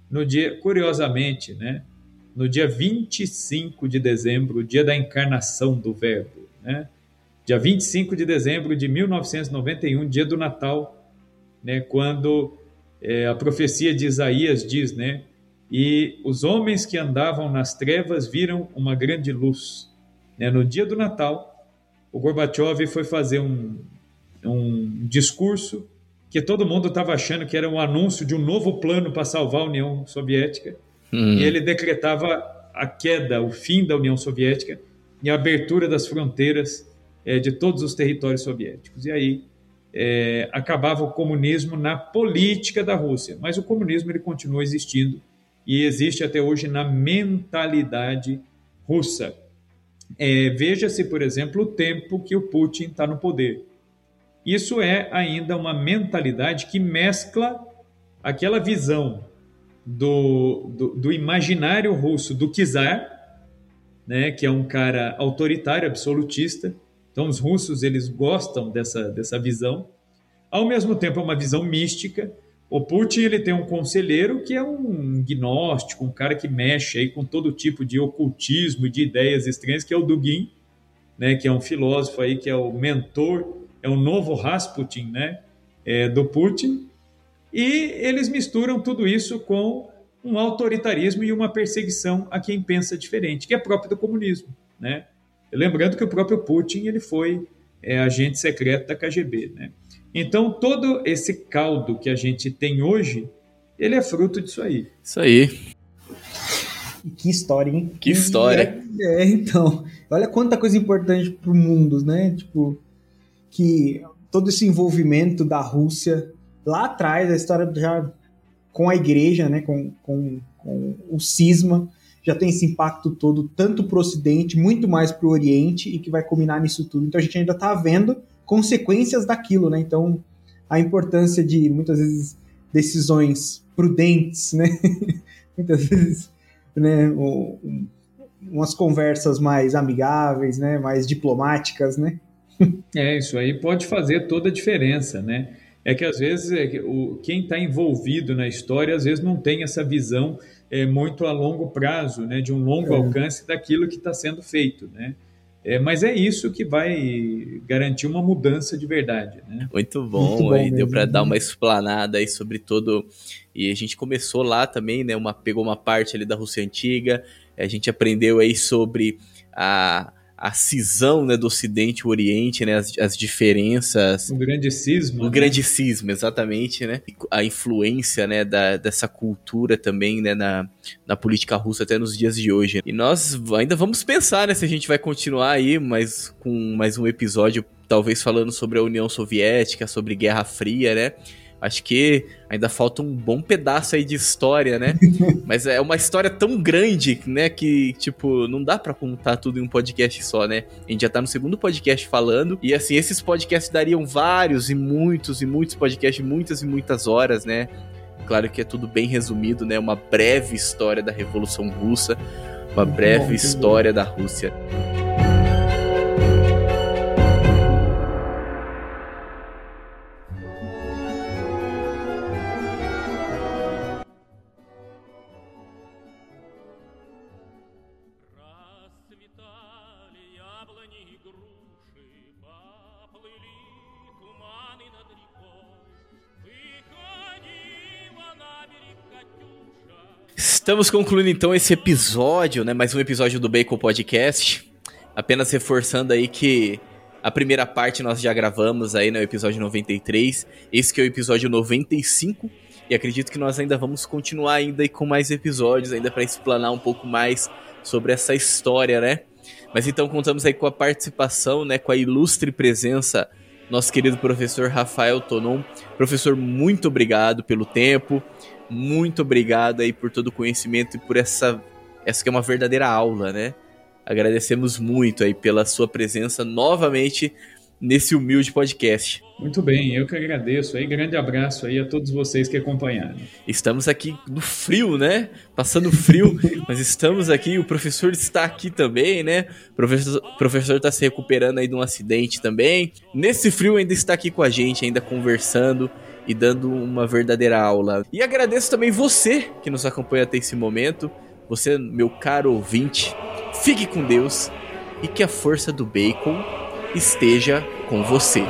[0.10, 1.84] no dia, curiosamente, né,
[2.36, 6.48] no dia 25 de dezembro, dia da encarnação do Verbo.
[6.64, 6.88] Né?
[7.46, 11.12] Dia 25 de dezembro de 1991, dia do Natal,
[11.64, 12.58] né, quando
[13.02, 15.24] é, a profecia de Isaías diz, né?
[15.72, 19.90] E os homens que andavam nas trevas viram uma grande luz.
[20.38, 20.50] Né?
[20.50, 21.68] No dia do Natal,
[22.12, 23.78] o Gorbachev foi fazer um,
[24.46, 25.86] um discurso
[26.30, 29.62] que todo mundo estava achando que era um anúncio de um novo plano para salvar
[29.62, 30.76] a União Soviética.
[31.12, 31.34] Hum.
[31.34, 32.44] E ele decretava
[32.74, 34.80] a queda, o fim da União Soviética
[35.24, 36.88] e a abertura das fronteiras
[37.26, 39.06] é, de todos os territórios soviéticos.
[39.06, 39.44] E aí
[39.94, 45.22] é, acabava o comunismo na política da Rússia, mas o comunismo ele continua existindo
[45.66, 48.40] e existe até hoje na mentalidade
[48.88, 49.36] russa.
[50.18, 53.66] É, Veja-se, por exemplo, o tempo que o Putin está no poder.
[54.48, 57.64] Isso é ainda uma mentalidade que mescla
[58.24, 59.26] aquela visão
[59.86, 63.16] do, do, do imaginário russo do czar,
[64.08, 66.74] né, que é um cara autoritário, absolutista,
[67.18, 69.90] então, os russos eles gostam dessa, dessa visão.
[70.52, 72.32] Ao mesmo tempo, é uma visão mística.
[72.70, 77.10] O Putin ele tem um conselheiro que é um gnóstico, um cara que mexe aí
[77.10, 80.52] com todo tipo de ocultismo de ideias estranhas, que é o Dugin,
[81.18, 85.40] né, que é um filósofo aí, que é o mentor, é o novo Rasputin né,
[85.86, 86.90] é, do Putin.
[87.54, 89.90] E eles misturam tudo isso com
[90.24, 94.50] um autoritarismo e uma perseguição a quem pensa diferente, que é próprio do comunismo.
[94.80, 95.06] Né?
[95.52, 97.48] Lembrando que o próprio Putin ele foi
[97.82, 99.54] é, agente secreto da KGB.
[99.56, 99.72] Né?
[100.14, 103.30] Então, todo esse caldo que a gente tem hoje,
[103.80, 104.88] ele é fruto disso aí.
[105.04, 105.50] Isso aí.
[107.16, 107.94] Que história, hein?
[108.00, 108.84] Que história.
[109.00, 109.86] É, é então.
[110.10, 112.36] Olha quanta coisa importante para o mundo, né?
[112.36, 112.78] Tipo,
[113.58, 116.32] que todo esse envolvimento da Rússia
[116.64, 118.08] lá atrás, a história já
[118.72, 119.62] com a igreja, né?
[119.62, 121.90] Com, com, com o cisma
[122.22, 125.98] já tem esse impacto todo, tanto para o Ocidente, muito mais para o Oriente, e
[125.98, 127.08] que vai culminar nisso tudo.
[127.08, 129.80] Então a gente ainda está vendo consequências daquilo, né?
[129.80, 130.24] Então
[130.70, 132.38] a importância de muitas vezes
[132.72, 134.68] decisões prudentes, né?
[135.58, 136.30] muitas vezes,
[136.76, 137.10] né?
[138.52, 140.78] umas conversas mais amigáveis, né?
[140.78, 142.20] Mais diplomáticas, né?
[142.96, 145.56] É, isso aí pode fazer toda a diferença, né?
[145.84, 149.64] É que às vezes é o, quem está envolvido na história às vezes não tem
[149.64, 150.38] essa visão
[150.70, 152.98] é, muito a longo prazo, né, de um longo é.
[152.98, 155.16] alcance daquilo que está sendo feito, né?
[155.64, 159.68] É, mas é isso que vai garantir uma mudança de verdade, né?
[159.74, 163.06] Muito bom, muito bom aí deu para dar uma explanada aí sobre todo
[163.54, 165.14] e a gente começou lá também, né?
[165.16, 167.22] Uma pegou uma parte ali da Rússia antiga,
[167.58, 169.18] a gente aprendeu aí sobre
[169.52, 174.30] a a cisão né, do Ocidente e o Oriente, né, as, as diferenças.
[174.30, 175.22] O grande cisma.
[175.22, 175.32] O né?
[175.32, 177.02] grande cisma, exatamente, né?
[177.32, 180.70] A influência né, da, dessa cultura também né, na,
[181.08, 182.82] na política russa até nos dias de hoje.
[182.86, 186.98] E nós ainda vamos pensar né, se a gente vai continuar aí mas com mais
[186.98, 191.14] um episódio, talvez falando sobre a União Soviética, sobre Guerra Fria, né?
[191.60, 194.94] Acho que ainda falta um bom pedaço aí de história, né?
[195.44, 197.50] Mas é uma história tão grande, né?
[197.50, 200.66] Que, tipo, não dá para contar tudo em um podcast só, né?
[200.88, 202.60] A gente já tá no segundo podcast falando.
[202.62, 207.44] E, assim, esses podcasts dariam vários e muitos e muitos podcasts, muitas e muitas horas,
[207.44, 207.68] né?
[208.28, 209.80] Claro que é tudo bem resumido, né?
[209.80, 212.18] Uma breve história da Revolução Russa,
[212.74, 214.54] uma breve história da Rússia.
[240.68, 242.74] Estamos concluindo então esse episódio, né?
[242.74, 244.70] Mais um episódio do Bacon Podcast.
[245.16, 246.78] Apenas reforçando aí que
[247.24, 250.46] a primeira parte nós já gravamos aí no episódio 93.
[250.70, 252.52] Esse que é o episódio 95.
[252.90, 256.80] E acredito que nós ainda vamos continuar ainda com mais episódios, ainda para explanar um
[256.80, 257.50] pouco mais
[257.82, 259.22] sobre essa história, né?
[259.74, 263.30] Mas então contamos aí com a participação, né, com a ilustre presença
[263.70, 265.62] nosso querido professor Rafael Tonon.
[265.98, 268.22] Professor, muito obrigado pelo tempo,
[268.70, 271.62] muito obrigado aí por todo o conhecimento e por essa
[272.06, 273.54] essa que é uma verdadeira aula, né?
[274.06, 277.34] Agradecemos muito aí pela sua presença novamente
[277.80, 279.22] nesse humilde podcast.
[279.40, 280.88] Muito bem, eu que agradeço aí.
[280.88, 283.18] Grande abraço aí a todos vocês que acompanharam.
[283.48, 285.30] Estamos aqui no frio, né?
[285.56, 287.60] Passando frio, mas estamos aqui.
[287.60, 289.46] O professor está aqui também, né?
[289.72, 292.94] O professor, professor está se recuperando aí de um acidente também.
[293.14, 295.92] Nesse frio ainda está aqui com a gente, ainda conversando
[296.28, 298.06] e dando uma verdadeira aula.
[298.12, 301.10] E agradeço também você que nos acompanha até esse momento.
[301.50, 303.16] Você, meu caro ouvinte,
[303.64, 304.52] fique com Deus
[305.02, 306.44] e que a força do bacon
[306.94, 308.44] esteja com você.